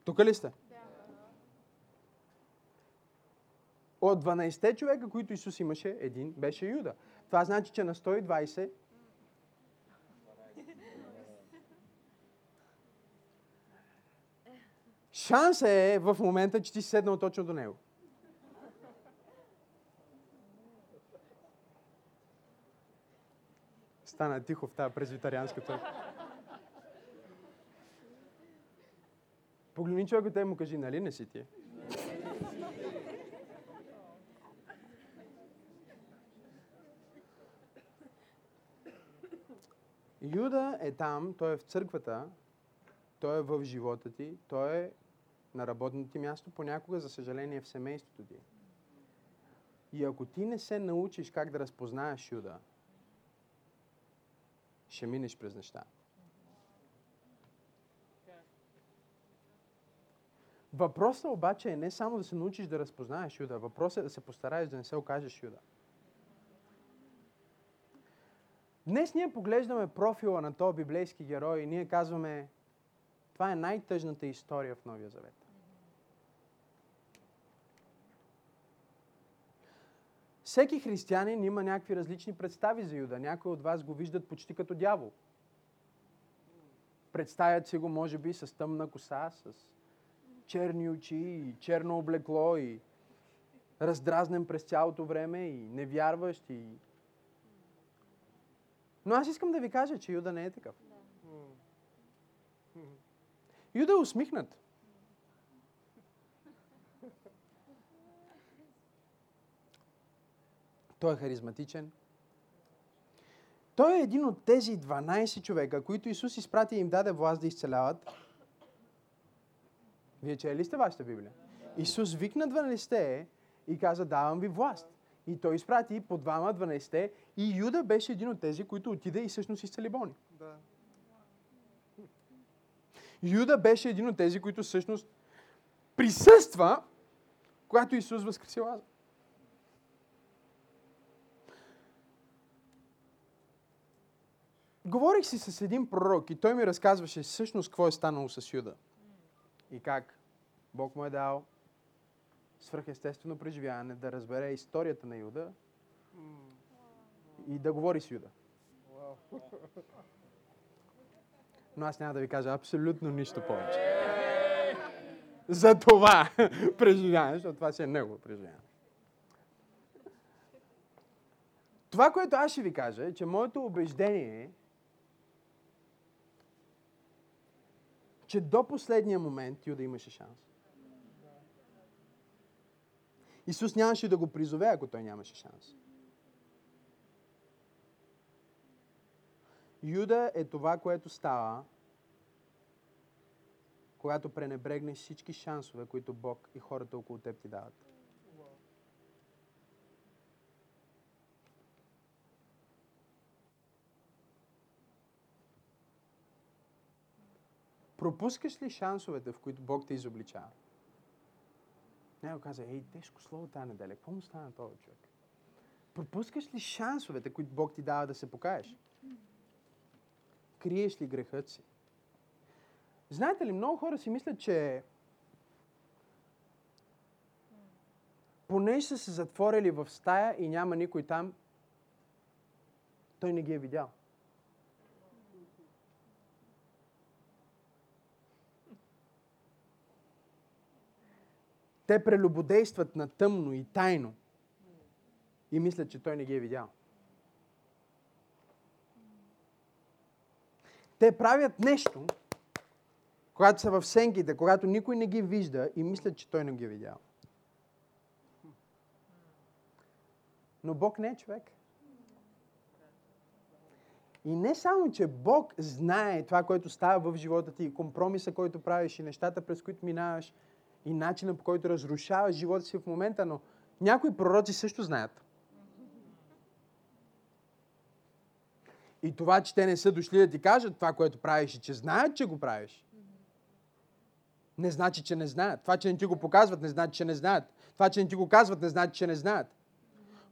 Тук 0.05 0.19
ли 0.19 0.35
сте? 0.35 0.53
От 4.01 4.25
12 4.25 4.77
човека, 4.77 5.09
които 5.09 5.33
Исус 5.33 5.61
имаше, 5.61 5.97
един 6.01 6.33
беше 6.33 6.67
Юда. 6.67 6.95
Това 7.27 7.45
значи, 7.45 7.73
че 7.73 7.85
на 7.85 7.95
120 7.95 8.71
Шанса 15.13 15.69
е 15.69 15.99
в 15.99 16.17
момента, 16.21 16.63
че 16.63 16.73
ти 16.73 16.83
си 16.83 16.89
седнал 16.89 17.17
точно 17.17 17.45
до 17.45 17.53
него. 17.53 17.77
Стана 24.19 24.45
тихо 24.45 24.67
в 24.67 24.73
тази 24.73 24.95
презвитарианска 24.95 25.61
църква. 25.61 25.89
Погледни 29.75 30.07
човек 30.07 30.35
те 30.35 30.45
му 30.45 30.57
кажи, 30.57 30.79
нали 30.79 31.01
не 31.01 31.13
си 31.13 31.27
ти? 31.27 31.45
Юда 40.23 40.79
е 40.81 40.93
там, 40.93 41.35
той 41.39 41.53
е 41.53 41.57
в 41.57 41.63
църквата, 41.63 42.29
той 43.21 43.39
е 43.39 43.43
в 43.43 43.65
живота 43.65 44.11
ти, 44.11 44.39
той 44.49 44.77
е 44.77 44.91
на 45.55 45.67
работното 45.67 46.11
ти 46.11 46.19
място, 46.19 46.51
понякога, 46.51 47.01
за 47.01 47.09
съжаление, 47.09 47.61
в 47.61 47.69
семейството 47.69 48.23
ти. 48.23 48.37
И 49.93 50.05
ако 50.05 50.25
ти 50.25 50.47
не 50.47 50.59
се 50.59 50.79
научиш 50.79 51.31
как 51.31 51.51
да 51.51 51.59
разпознаеш 51.59 52.33
Юда, 52.33 52.59
ще 54.89 55.07
минеш 55.07 55.39
през 55.39 55.55
неща. 55.55 55.85
Въпросът 60.73 61.31
обаче 61.31 61.71
е 61.71 61.77
не 61.77 61.91
само 61.91 62.19
да 62.19 62.25
се 62.25 62.35
научиш 62.35 62.67
да 62.67 62.79
разпознаеш 62.79 63.41
Юда, 63.41 63.59
въпросът 63.59 63.99
е 63.99 64.03
да 64.03 64.11
се 64.11 64.21
постараеш 64.21 64.69
да 64.69 64.77
не 64.77 64.85
се 64.85 64.97
окажеш 64.97 65.43
Юда. 65.43 65.59
Днес 68.87 69.15
ние 69.15 69.33
поглеждаме 69.33 69.87
профила 69.87 70.41
на 70.41 70.53
този 70.55 70.77
библейски 70.77 71.25
герой 71.25 71.61
и 71.61 71.67
ние 71.67 71.89
казваме, 71.89 72.49
това 73.33 73.53
е 73.53 73.57
най-тъжната 73.57 74.27
история 74.27 74.75
в 74.75 74.85
Новия 74.85 75.09
Завет. 75.09 75.48
Всеки 80.49 80.81
християнин 80.81 81.45
има 81.45 81.63
някакви 81.63 81.97
различни 81.97 82.33
представи 82.33 82.83
за 82.83 82.97
Юда. 82.97 83.19
Някои 83.19 83.53
от 83.53 83.63
вас 83.63 83.85
го 83.85 83.95
виждат 83.95 84.29
почти 84.29 84.55
като 84.55 84.75
дявол. 84.75 85.13
Представят 87.13 87.67
си 87.67 87.79
го, 87.79 87.89
може 87.89 88.19
би, 88.19 88.33
с 88.33 88.57
тъмна 88.57 88.91
коса, 88.91 89.31
с 89.31 89.53
черни 90.47 90.91
очи 90.91 91.17
и 91.17 91.55
черно 91.61 91.99
облекло 91.99 92.57
и 92.57 92.81
раздразнен 93.83 94.47
през 94.47 94.63
цялото 94.63 95.05
време 95.05 95.49
и 95.49 95.69
невярващ 95.69 96.51
и... 96.51 96.79
Но 99.07 99.15
аз 99.15 99.29
искам 99.29 99.53
да 99.53 99.61
ви 99.61 99.71
кажа, 99.71 99.99
че 99.99 100.13
Юда 100.13 100.33
не 100.33 100.45
е 100.45 100.51
такъв. 100.51 100.75
Юда 103.75 103.93
е 103.93 104.01
усмихнат. 104.01 104.68
Той 110.99 111.13
е 111.13 111.17
харизматичен. 111.17 111.91
Той 113.77 113.95
е 113.95 114.03
един 114.03 114.25
от 114.25 114.45
тези 114.45 114.79
12 114.79 115.43
човека, 115.43 115.85
които 115.85 116.09
Исус 116.09 116.37
изпрати 116.37 116.77
и 116.77 116.79
им 116.79 116.89
даде 116.89 117.13
власт 117.13 117.41
да 117.41 117.47
изцеляват. 117.47 118.11
Вие 120.23 120.37
чели 120.37 120.65
сте 120.65 120.77
вашата 120.77 121.05
Библия? 121.05 121.31
Исус 121.77 122.15
викна 122.15 122.49
12 122.49 123.27
и 123.69 123.79
каза, 123.79 124.05
давам 124.05 124.41
ви 124.41 124.49
власт. 124.49 124.89
И 125.27 125.41
той 125.41 125.55
изпрати 125.55 126.01
по 126.01 126.19
двама 126.19 126.55
12 126.55 127.11
и 127.37 127.59
Юда 127.59 127.83
беше 127.83 128.13
един 128.13 128.29
от 128.29 128.41
тези, 128.41 128.65
които 128.65 128.91
отиде 128.91 129.21
и 129.21 129.29
всъщност 129.29 129.63
изцели 129.63 129.89
болни. 129.89 130.13
Да. 130.31 130.57
Юда 133.23 133.59
беше 133.59 133.89
един 133.89 134.09
от 134.09 134.17
тези, 134.17 134.41
които 134.41 134.63
всъщност 134.63 135.07
присъства, 135.97 136.83
когато 137.69 137.97
Исус 137.97 138.25
възкреси 138.25 138.61
Лазар. 138.61 138.85
Говорих 144.89 145.27
си 145.27 145.39
с 145.39 145.61
един 145.61 145.91
пророк 145.91 146.31
и 146.31 146.37
той 146.37 146.55
ми 146.55 146.67
разказваше 146.67 147.23
всъщност 147.23 147.69
какво 147.69 147.89
е 147.89 147.93
станало 147.93 148.29
с 148.29 148.53
Юда. 148.53 148.75
И 149.71 149.81
как 149.81 150.19
Бог 150.75 150.97
му 150.97 151.05
е 151.05 151.11
дал 151.11 151.45
свръхестествено 152.61 153.39
преживяване 153.39 153.95
да 153.95 154.13
разбере 154.13 154.53
историята 154.53 155.07
на 155.07 155.17
Юда 155.17 155.53
и 157.47 157.59
да 157.59 157.73
говори 157.73 158.01
с 158.01 158.11
Юда. 158.11 158.29
Но 161.77 161.87
аз 161.87 162.01
няма 162.01 162.15
да 162.15 162.21
ви 162.21 162.29
кажа 162.29 162.53
абсолютно 162.53 163.11
нищо 163.11 163.43
повече. 163.47 163.79
За 165.49 165.75
това 165.75 166.31
преживяване, 166.79 167.35
защото 167.35 167.55
това 167.55 167.73
си 167.73 167.83
е 167.83 167.87
негово 167.87 168.19
преживяване. 168.19 168.63
Това, 171.91 172.13
което 172.13 172.37
аз 172.37 172.53
ще 172.53 172.63
ви 172.63 172.73
кажа, 172.73 173.05
е, 173.05 173.15
че 173.15 173.27
моето 173.27 173.65
убеждение 173.65 174.43
е, 174.43 174.51
че 178.29 178.41
до 178.41 178.67
последния 178.67 179.19
момент 179.19 179.67
Юда 179.67 179.83
имаше 179.83 180.11
шанс. 180.11 180.39
Исус 183.47 183.77
нямаше 183.77 184.09
да 184.09 184.17
го 184.17 184.27
призове, 184.27 184.67
ако 184.67 184.87
той 184.87 185.03
нямаше 185.03 185.35
шанс. 185.35 185.75
Юда 189.83 190.31
е 190.35 190.45
това, 190.45 190.79
което 190.79 191.09
става, 191.09 191.65
когато 193.99 194.29
пренебрегнеш 194.29 194.99
всички 194.99 195.33
шансове, 195.33 195.87
които 195.87 196.13
Бог 196.13 196.49
и 196.55 196.59
хората 196.59 196.99
около 196.99 197.19
теб 197.19 197.39
ти 197.39 197.49
дават. 197.49 197.75
Пропускаш 207.99 208.63
ли 208.63 208.71
шансовете, 208.71 209.33
в 209.33 209.39
които 209.39 209.63
Бог 209.63 209.87
те 209.87 209.95
изобличава? 209.95 210.51
Някой 212.23 212.41
каза, 212.41 212.63
ей, 212.63 212.83
тежко 212.93 213.21
слово 213.23 213.47
тази 213.47 213.69
неделя. 213.69 213.95
Какво 213.95 214.13
му 214.13 214.23
стана 214.23 214.45
на 214.45 214.53
този 214.53 214.77
човек? 214.77 214.99
Пропускаш 215.95 216.55
ли 216.55 216.59
шансовете, 216.59 217.33
които 217.33 217.55
Бог 217.55 217.75
ти 217.75 217.83
дава 217.83 218.07
да 218.07 218.15
се 218.15 218.31
покаеш? 218.31 218.77
Криеш 220.59 221.01
ли 221.01 221.07
грехът 221.07 221.49
си? 221.49 221.63
Знаете 223.11 223.47
ли, 223.47 223.53
много 223.53 223.77
хора 223.77 223.99
си 223.99 224.11
мислят, 224.11 224.39
че 224.39 224.83
понеже 228.49 228.87
са 228.87 228.99
се 228.99 229.11
затворили 229.11 229.71
в 229.71 229.91
стая 229.91 230.37
и 230.39 230.49
няма 230.49 230.77
никой 230.77 231.03
там, 231.03 231.33
той 233.21 233.33
не 233.33 233.43
ги 233.43 233.53
е 233.53 233.59
видял. 233.59 233.91
Те 241.89 242.05
прелюбодействат 242.05 242.97
на 242.97 243.09
тъмно 243.09 243.53
и 243.53 243.65
тайно 243.65 244.15
и 245.53 245.61
мислят, 245.61 245.91
че 245.91 246.03
той 246.03 246.17
не 246.17 246.25
ги 246.25 246.35
е 246.35 246.41
видял. 246.41 246.69
Те 250.99 251.19
правят 251.19 251.59
нещо, 251.59 252.07
когато 253.35 253.61
са 253.61 253.71
в 253.71 253.87
сенките, 253.87 254.37
когато 254.37 254.67
никой 254.67 254.97
не 254.97 255.07
ги 255.07 255.23
вижда 255.23 255.71
и 255.77 255.83
мислят, 255.83 256.17
че 256.17 256.31
той 256.31 256.45
не 256.45 256.53
ги 256.53 256.65
е 256.65 256.69
видял. 256.69 256.97
Но 260.65 260.75
Бог 260.75 260.99
не 260.99 261.09
е 261.09 261.17
човек. 261.17 261.51
И 264.25 264.37
не 264.37 264.55
само, 264.55 264.91
че 264.91 265.07
Бог 265.07 265.55
знае 265.59 266.27
това, 266.27 266.43
което 266.43 266.71
става 266.71 267.13
в 267.13 267.17
живота 267.17 267.55
ти, 267.55 267.75
компромиса, 267.75 268.33
който 268.33 268.63
правиш 268.63 268.99
и 268.99 269.03
нещата, 269.03 269.41
през 269.41 269.63
които 269.63 269.87
минаваш, 269.87 270.35
и 270.89 270.95
начина 270.95 271.35
по 271.35 271.45
който 271.45 271.69
разрушаваш 271.69 272.35
живота 272.35 272.65
си 272.65 272.79
в 272.79 272.87
момента, 272.87 273.27
но 273.27 273.41
някои 273.81 274.17
пророци 274.17 274.53
също 274.53 274.83
знаят. 274.83 275.25
И 279.03 279.17
това, 279.17 279.41
че 279.41 279.55
те 279.55 279.67
не 279.67 279.77
са 279.77 279.93
дошли 279.93 280.19
да 280.19 280.31
ти 280.31 280.41
кажат 280.41 280.75
това, 280.75 280.93
което 280.93 281.19
правиш 281.19 281.55
и 281.55 281.61
че 281.61 281.75
знаят, 281.75 282.17
че 282.17 282.25
го 282.25 282.41
правиш, 282.41 282.85
не 284.59 284.71
значи, 284.71 285.03
че 285.03 285.17
не 285.17 285.27
знаят. 285.27 285.63
Това, 285.63 285.77
че 285.77 285.93
не 285.93 285.99
ти 285.99 286.07
го 286.07 286.17
показват, 286.17 286.63
не 286.63 286.69
значи, 286.69 286.97
че 286.97 287.05
не 287.05 287.15
знаят. 287.15 287.45
Това, 287.75 287.91
че 287.91 288.03
не 288.03 288.09
ти 288.09 288.15
го 288.15 288.29
казват, 288.29 288.61
не 288.61 288.69
значи, 288.69 288.99
че 288.99 289.07
не 289.07 289.15
знаят. 289.15 289.47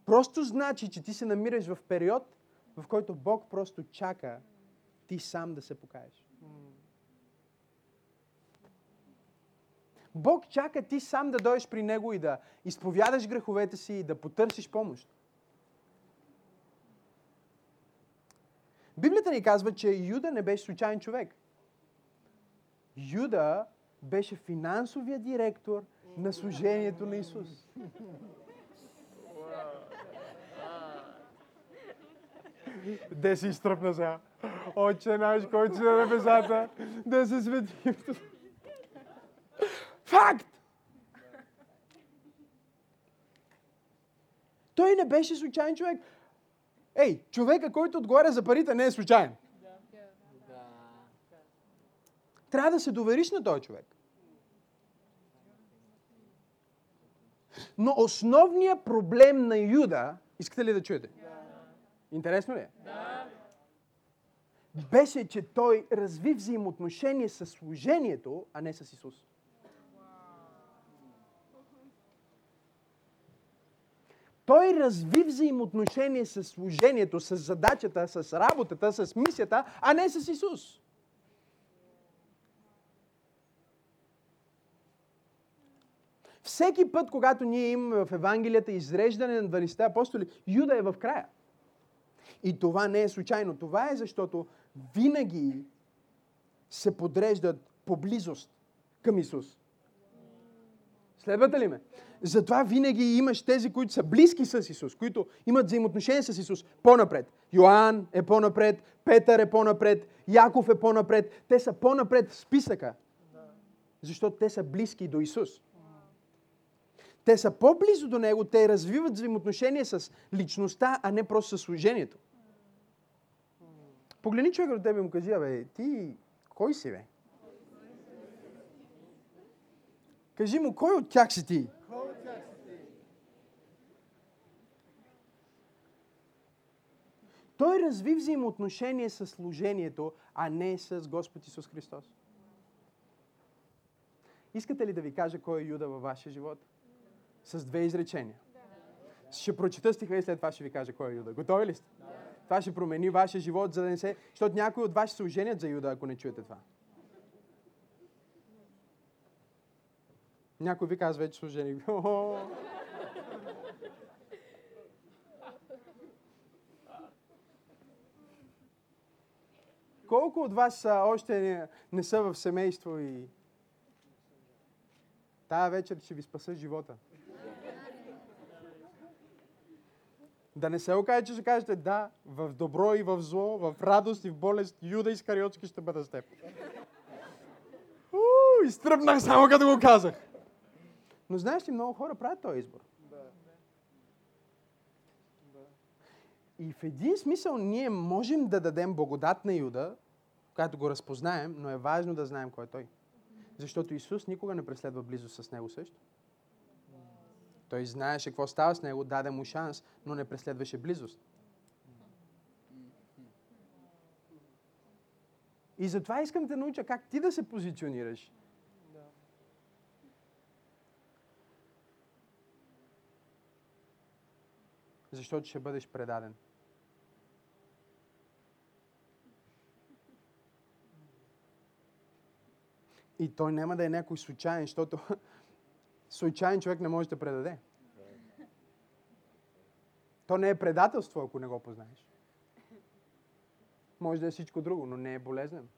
Просто 0.06 0.44
значи, 0.44 0.90
че 0.90 1.02
ти 1.02 1.14
се 1.14 1.24
намираш 1.24 1.66
в 1.66 1.78
период, 1.88 2.22
в 2.76 2.86
който 2.86 3.14
Бог 3.14 3.50
просто 3.50 3.82
чака 3.82 4.38
ти 5.06 5.18
сам 5.18 5.54
да 5.54 5.62
се 5.62 5.74
покаеш. 5.74 6.25
Бог 10.16 10.48
чака 10.48 10.82
ти 10.82 11.00
сам 11.00 11.30
да 11.30 11.38
дойдеш 11.38 11.68
при 11.68 11.82
Него 11.82 12.12
и 12.12 12.18
да 12.18 12.38
изповядаш 12.64 13.28
греховете 13.28 13.76
си 13.76 13.92
и 13.92 14.02
да 14.02 14.14
потърсиш 14.14 14.70
помощ. 14.70 15.08
Библията 18.98 19.30
ни 19.30 19.42
казва, 19.42 19.74
че 19.74 19.88
Юда 19.88 20.30
не 20.30 20.42
беше 20.42 20.64
случайен 20.64 21.00
човек. 21.00 21.34
Юда 22.96 23.64
беше 24.02 24.36
финансовия 24.36 25.18
директор 25.18 25.82
на 26.16 26.32
служението 26.32 27.06
на 27.06 27.16
Исус. 27.16 27.68
Де 33.12 33.36
си 33.36 33.48
изтръпна 33.48 33.94
сега? 33.94 34.18
Отче 34.76 35.18
наш, 35.18 35.46
който 35.50 35.76
си 35.76 35.82
на 35.82 35.96
небесата, 35.96 36.68
да 37.06 37.26
се 37.26 37.40
свети. 37.40 37.94
Факт! 40.06 40.46
Той 44.74 44.96
не 44.96 45.04
беше 45.04 45.36
случайен 45.36 45.76
човек. 45.76 46.00
Ей, 46.94 47.22
човека, 47.30 47.72
който 47.72 47.98
отговаря 47.98 48.32
за 48.32 48.42
парите, 48.42 48.74
не 48.74 48.84
е 48.84 48.90
случайен. 48.90 49.36
Трябва 52.50 52.70
да 52.70 52.80
се 52.80 52.92
довериш 52.92 53.30
на 53.30 53.44
този 53.44 53.62
човек. 53.62 53.86
Но 57.78 57.94
основният 57.96 58.84
проблем 58.84 59.46
на 59.46 59.58
Юда, 59.58 60.16
искате 60.38 60.64
ли 60.64 60.72
да 60.72 60.82
чуете? 60.82 61.08
Интересно 62.12 62.54
ли 62.54 62.60
е? 62.60 62.68
Беше, 64.90 65.28
че 65.28 65.42
той 65.42 65.86
разви 65.92 66.34
взаимоотношение 66.34 67.28
с 67.28 67.46
служението, 67.46 68.46
а 68.52 68.60
не 68.60 68.72
с 68.72 68.92
Исус. 68.92 69.26
Той 74.46 74.74
разви 74.74 75.24
взаимоотношение 75.24 76.26
с 76.26 76.44
служението, 76.44 77.20
с 77.20 77.36
задачата, 77.36 78.08
с 78.08 78.32
работата, 78.32 78.92
с 78.92 79.16
мисията, 79.16 79.64
а 79.80 79.94
не 79.94 80.08
с 80.08 80.28
Исус. 80.28 80.80
Всеки 86.42 86.92
път, 86.92 87.10
когато 87.10 87.44
ние 87.44 87.70
имаме 87.70 88.04
в 88.04 88.12
Евангелията 88.12 88.72
изреждане 88.72 89.40
на 89.40 89.50
12 89.50 89.90
апостоли, 89.90 90.28
Юда 90.46 90.76
е 90.76 90.82
в 90.82 90.94
края. 90.98 91.26
И 92.42 92.58
това 92.58 92.88
не 92.88 93.02
е 93.02 93.08
случайно. 93.08 93.56
Това 93.56 93.90
е 93.90 93.96
защото 93.96 94.46
винаги 94.94 95.64
се 96.70 96.96
подреждат 96.96 97.56
по 97.84 97.96
близост 97.96 98.50
към 99.02 99.18
Исус. 99.18 99.58
Следвате 101.26 101.60
ли 101.60 101.68
ме? 101.68 101.80
Затова 102.22 102.62
винаги 102.62 103.16
имаш 103.16 103.42
тези, 103.42 103.72
които 103.72 103.92
са 103.92 104.02
близки 104.02 104.44
с 104.44 104.70
Исус, 104.70 104.94
които 104.94 105.26
имат 105.46 105.66
взаимоотношение 105.66 106.22
с 106.22 106.38
Исус 106.38 106.64
по-напред. 106.82 107.32
Йоанн 107.52 108.06
е 108.12 108.22
по-напред, 108.22 108.82
Петър 109.04 109.38
е 109.38 109.50
по-напред, 109.50 110.08
Яков 110.28 110.68
е 110.68 110.80
по-напред. 110.80 111.42
Те 111.48 111.58
са 111.60 111.72
по-напред 111.72 112.30
в 112.30 112.36
списъка. 112.36 112.94
Защото 114.02 114.36
те 114.36 114.50
са 114.50 114.62
близки 114.62 115.08
до 115.08 115.20
Исус. 115.20 115.48
Те 117.24 117.38
са 117.38 117.50
по-близо 117.50 118.08
до 118.08 118.18
Него, 118.18 118.44
те 118.44 118.68
развиват 118.68 119.12
взаимоотношение 119.12 119.84
с 119.84 120.12
личността, 120.34 121.00
а 121.02 121.10
не 121.10 121.22
просто 121.22 121.58
с 121.58 121.62
служението. 121.62 122.18
Погледни 124.22 124.52
човека 124.52 124.76
до 124.76 124.82
тебе 124.82 124.98
и 124.98 125.02
му 125.02 125.10
кажи, 125.10 125.32
абе, 125.32 125.64
ти 125.64 126.16
кой 126.48 126.74
си, 126.74 126.90
бе? 126.90 127.04
Кажи 130.36 130.58
му, 130.58 130.74
кой 130.74 130.94
от 130.94 131.08
тях 131.08 131.32
си 131.32 131.46
ти? 131.46 131.68
Той 137.56 137.82
разви 137.82 138.14
взаимоотношение 138.14 139.10
с 139.10 139.26
служението, 139.26 140.12
а 140.34 140.50
не 140.50 140.78
с 140.78 141.08
Господ 141.08 141.46
Исус 141.46 141.68
Христос. 141.68 142.10
Искате 144.54 144.86
ли 144.86 144.92
да 144.92 145.00
ви 145.00 145.14
кажа 145.14 145.40
кой 145.40 145.60
е 145.60 145.64
Юда 145.64 145.88
във 145.88 146.02
вашия 146.02 146.32
живот? 146.32 146.58
С 147.44 147.64
две 147.64 147.84
изречения. 147.84 148.36
Ще 149.32 149.56
прочита 149.56 149.94
стиха 149.94 150.16
и 150.16 150.22
след 150.22 150.38
това 150.38 150.52
ще 150.52 150.64
ви 150.64 150.70
кажа 150.70 150.92
кой 150.92 151.12
е 151.12 151.14
Юда. 151.14 151.32
Готови 151.32 151.66
ли 151.66 151.74
сте? 151.74 151.86
Това 152.44 152.60
ще 152.60 152.74
промени 152.74 153.10
вашия 153.10 153.40
живот, 153.40 153.74
за 153.74 153.82
да 153.82 153.88
не 153.88 153.96
се... 153.96 154.16
Защото 154.30 154.54
някои 154.54 154.82
от 154.82 154.94
вас 154.94 155.10
ще 155.10 155.16
се 155.16 155.22
оженят 155.22 155.60
за 155.60 155.68
Юда, 155.68 155.90
ако 155.90 156.06
не 156.06 156.16
чуете 156.16 156.42
това. 156.42 156.56
Някой 160.60 160.88
ви 160.88 160.98
казва, 160.98 161.24
вече 161.24 161.38
служени. 161.38 161.82
Колко 170.06 170.40
от 170.40 170.54
вас 170.54 170.80
са, 170.80 171.02
още 171.06 171.40
не, 171.40 171.66
не 171.92 172.02
са 172.02 172.22
в 172.22 172.34
семейство 172.34 172.98
и 172.98 173.28
тая 175.48 175.70
вечер 175.70 175.96
ще 176.00 176.14
ви 176.14 176.22
спаса 176.22 176.54
живота? 176.54 176.96
Да 180.56 180.70
не 180.70 180.78
се 180.78 180.94
окаже, 180.94 181.24
че 181.24 181.32
ще 181.32 181.42
кажете 181.42 181.76
да, 181.76 182.10
в 182.26 182.52
добро 182.52 182.94
и 182.94 183.02
в 183.02 183.22
зло, 183.22 183.58
в 183.58 183.74
радост 183.82 184.24
и 184.24 184.30
в 184.30 184.36
болест, 184.36 184.76
Юда 184.82 185.10
Искариотски 185.10 185.66
ще 185.66 185.80
бъда 185.80 186.02
с 186.02 186.08
теб. 186.08 186.24
Уу, 188.12 188.66
изтръпнах 188.66 189.22
само 189.22 189.48
като 189.48 189.66
го 189.66 189.80
казах. 189.80 190.14
Но 191.30 191.38
знаеш 191.38 191.68
ли, 191.68 191.72
много 191.72 191.92
хора 191.92 192.14
правят 192.14 192.40
този 192.40 192.58
избор. 192.58 192.80
И 196.58 196.72
в 196.72 196.84
един 196.84 197.16
смисъл 197.16 197.58
ние 197.58 197.90
можем 197.90 198.48
да 198.48 198.60
дадем 198.60 198.94
благодат 198.94 199.44
на 199.44 199.54
Юда, 199.54 199.96
когато 200.54 200.78
го 200.78 200.90
разпознаем, 200.90 201.54
но 201.58 201.70
е 201.70 201.76
важно 201.76 202.14
да 202.14 202.26
знаем 202.26 202.50
кой 202.50 202.64
е 202.64 202.66
той. 202.66 202.86
Защото 203.58 203.94
Исус 203.94 204.26
никога 204.26 204.54
не 204.54 204.66
преследва 204.66 205.02
близо 205.02 205.28
с 205.28 205.50
него 205.50 205.68
също. 205.68 206.00
Той 207.68 207.86
знаеше 207.86 208.30
какво 208.30 208.46
става 208.46 208.74
с 208.74 208.82
него, 208.82 209.04
даде 209.04 209.30
му 209.30 209.44
шанс, 209.44 209.84
но 210.06 210.14
не 210.14 210.24
преследваше 210.24 210.78
близост. 210.78 211.20
И 215.78 215.88
затова 215.88 216.22
искам 216.22 216.46
да 216.46 216.56
науча 216.56 216.84
как 216.84 217.08
ти 217.08 217.20
да 217.20 217.32
се 217.32 217.48
позиционираш. 217.48 218.32
Защото 225.16 225.46
ще 225.46 225.60
бъдеш 225.60 225.88
предаден. 225.88 226.34
И 233.18 233.34
той 233.34 233.52
няма 233.52 233.76
да 233.76 233.84
е 233.84 233.88
някой 233.88 234.18
случайен, 234.18 234.62
защото 234.62 234.98
случайен 236.08 236.60
човек 236.60 236.80
не 236.80 236.88
може 236.88 237.08
да 237.08 237.18
предаде. 237.18 237.58
То 240.26 240.38
не 240.38 240.48
е 240.48 240.58
предателство, 240.58 241.20
ако 241.20 241.38
не 241.38 241.46
го 241.46 241.60
познаеш. 241.60 242.06
Може 244.00 244.20
да 244.20 244.26
е 244.26 244.30
всичко 244.30 244.62
друго, 244.62 244.86
но 244.86 244.96
не 244.96 245.14
е 245.14 245.18
болезнен. 245.18 245.68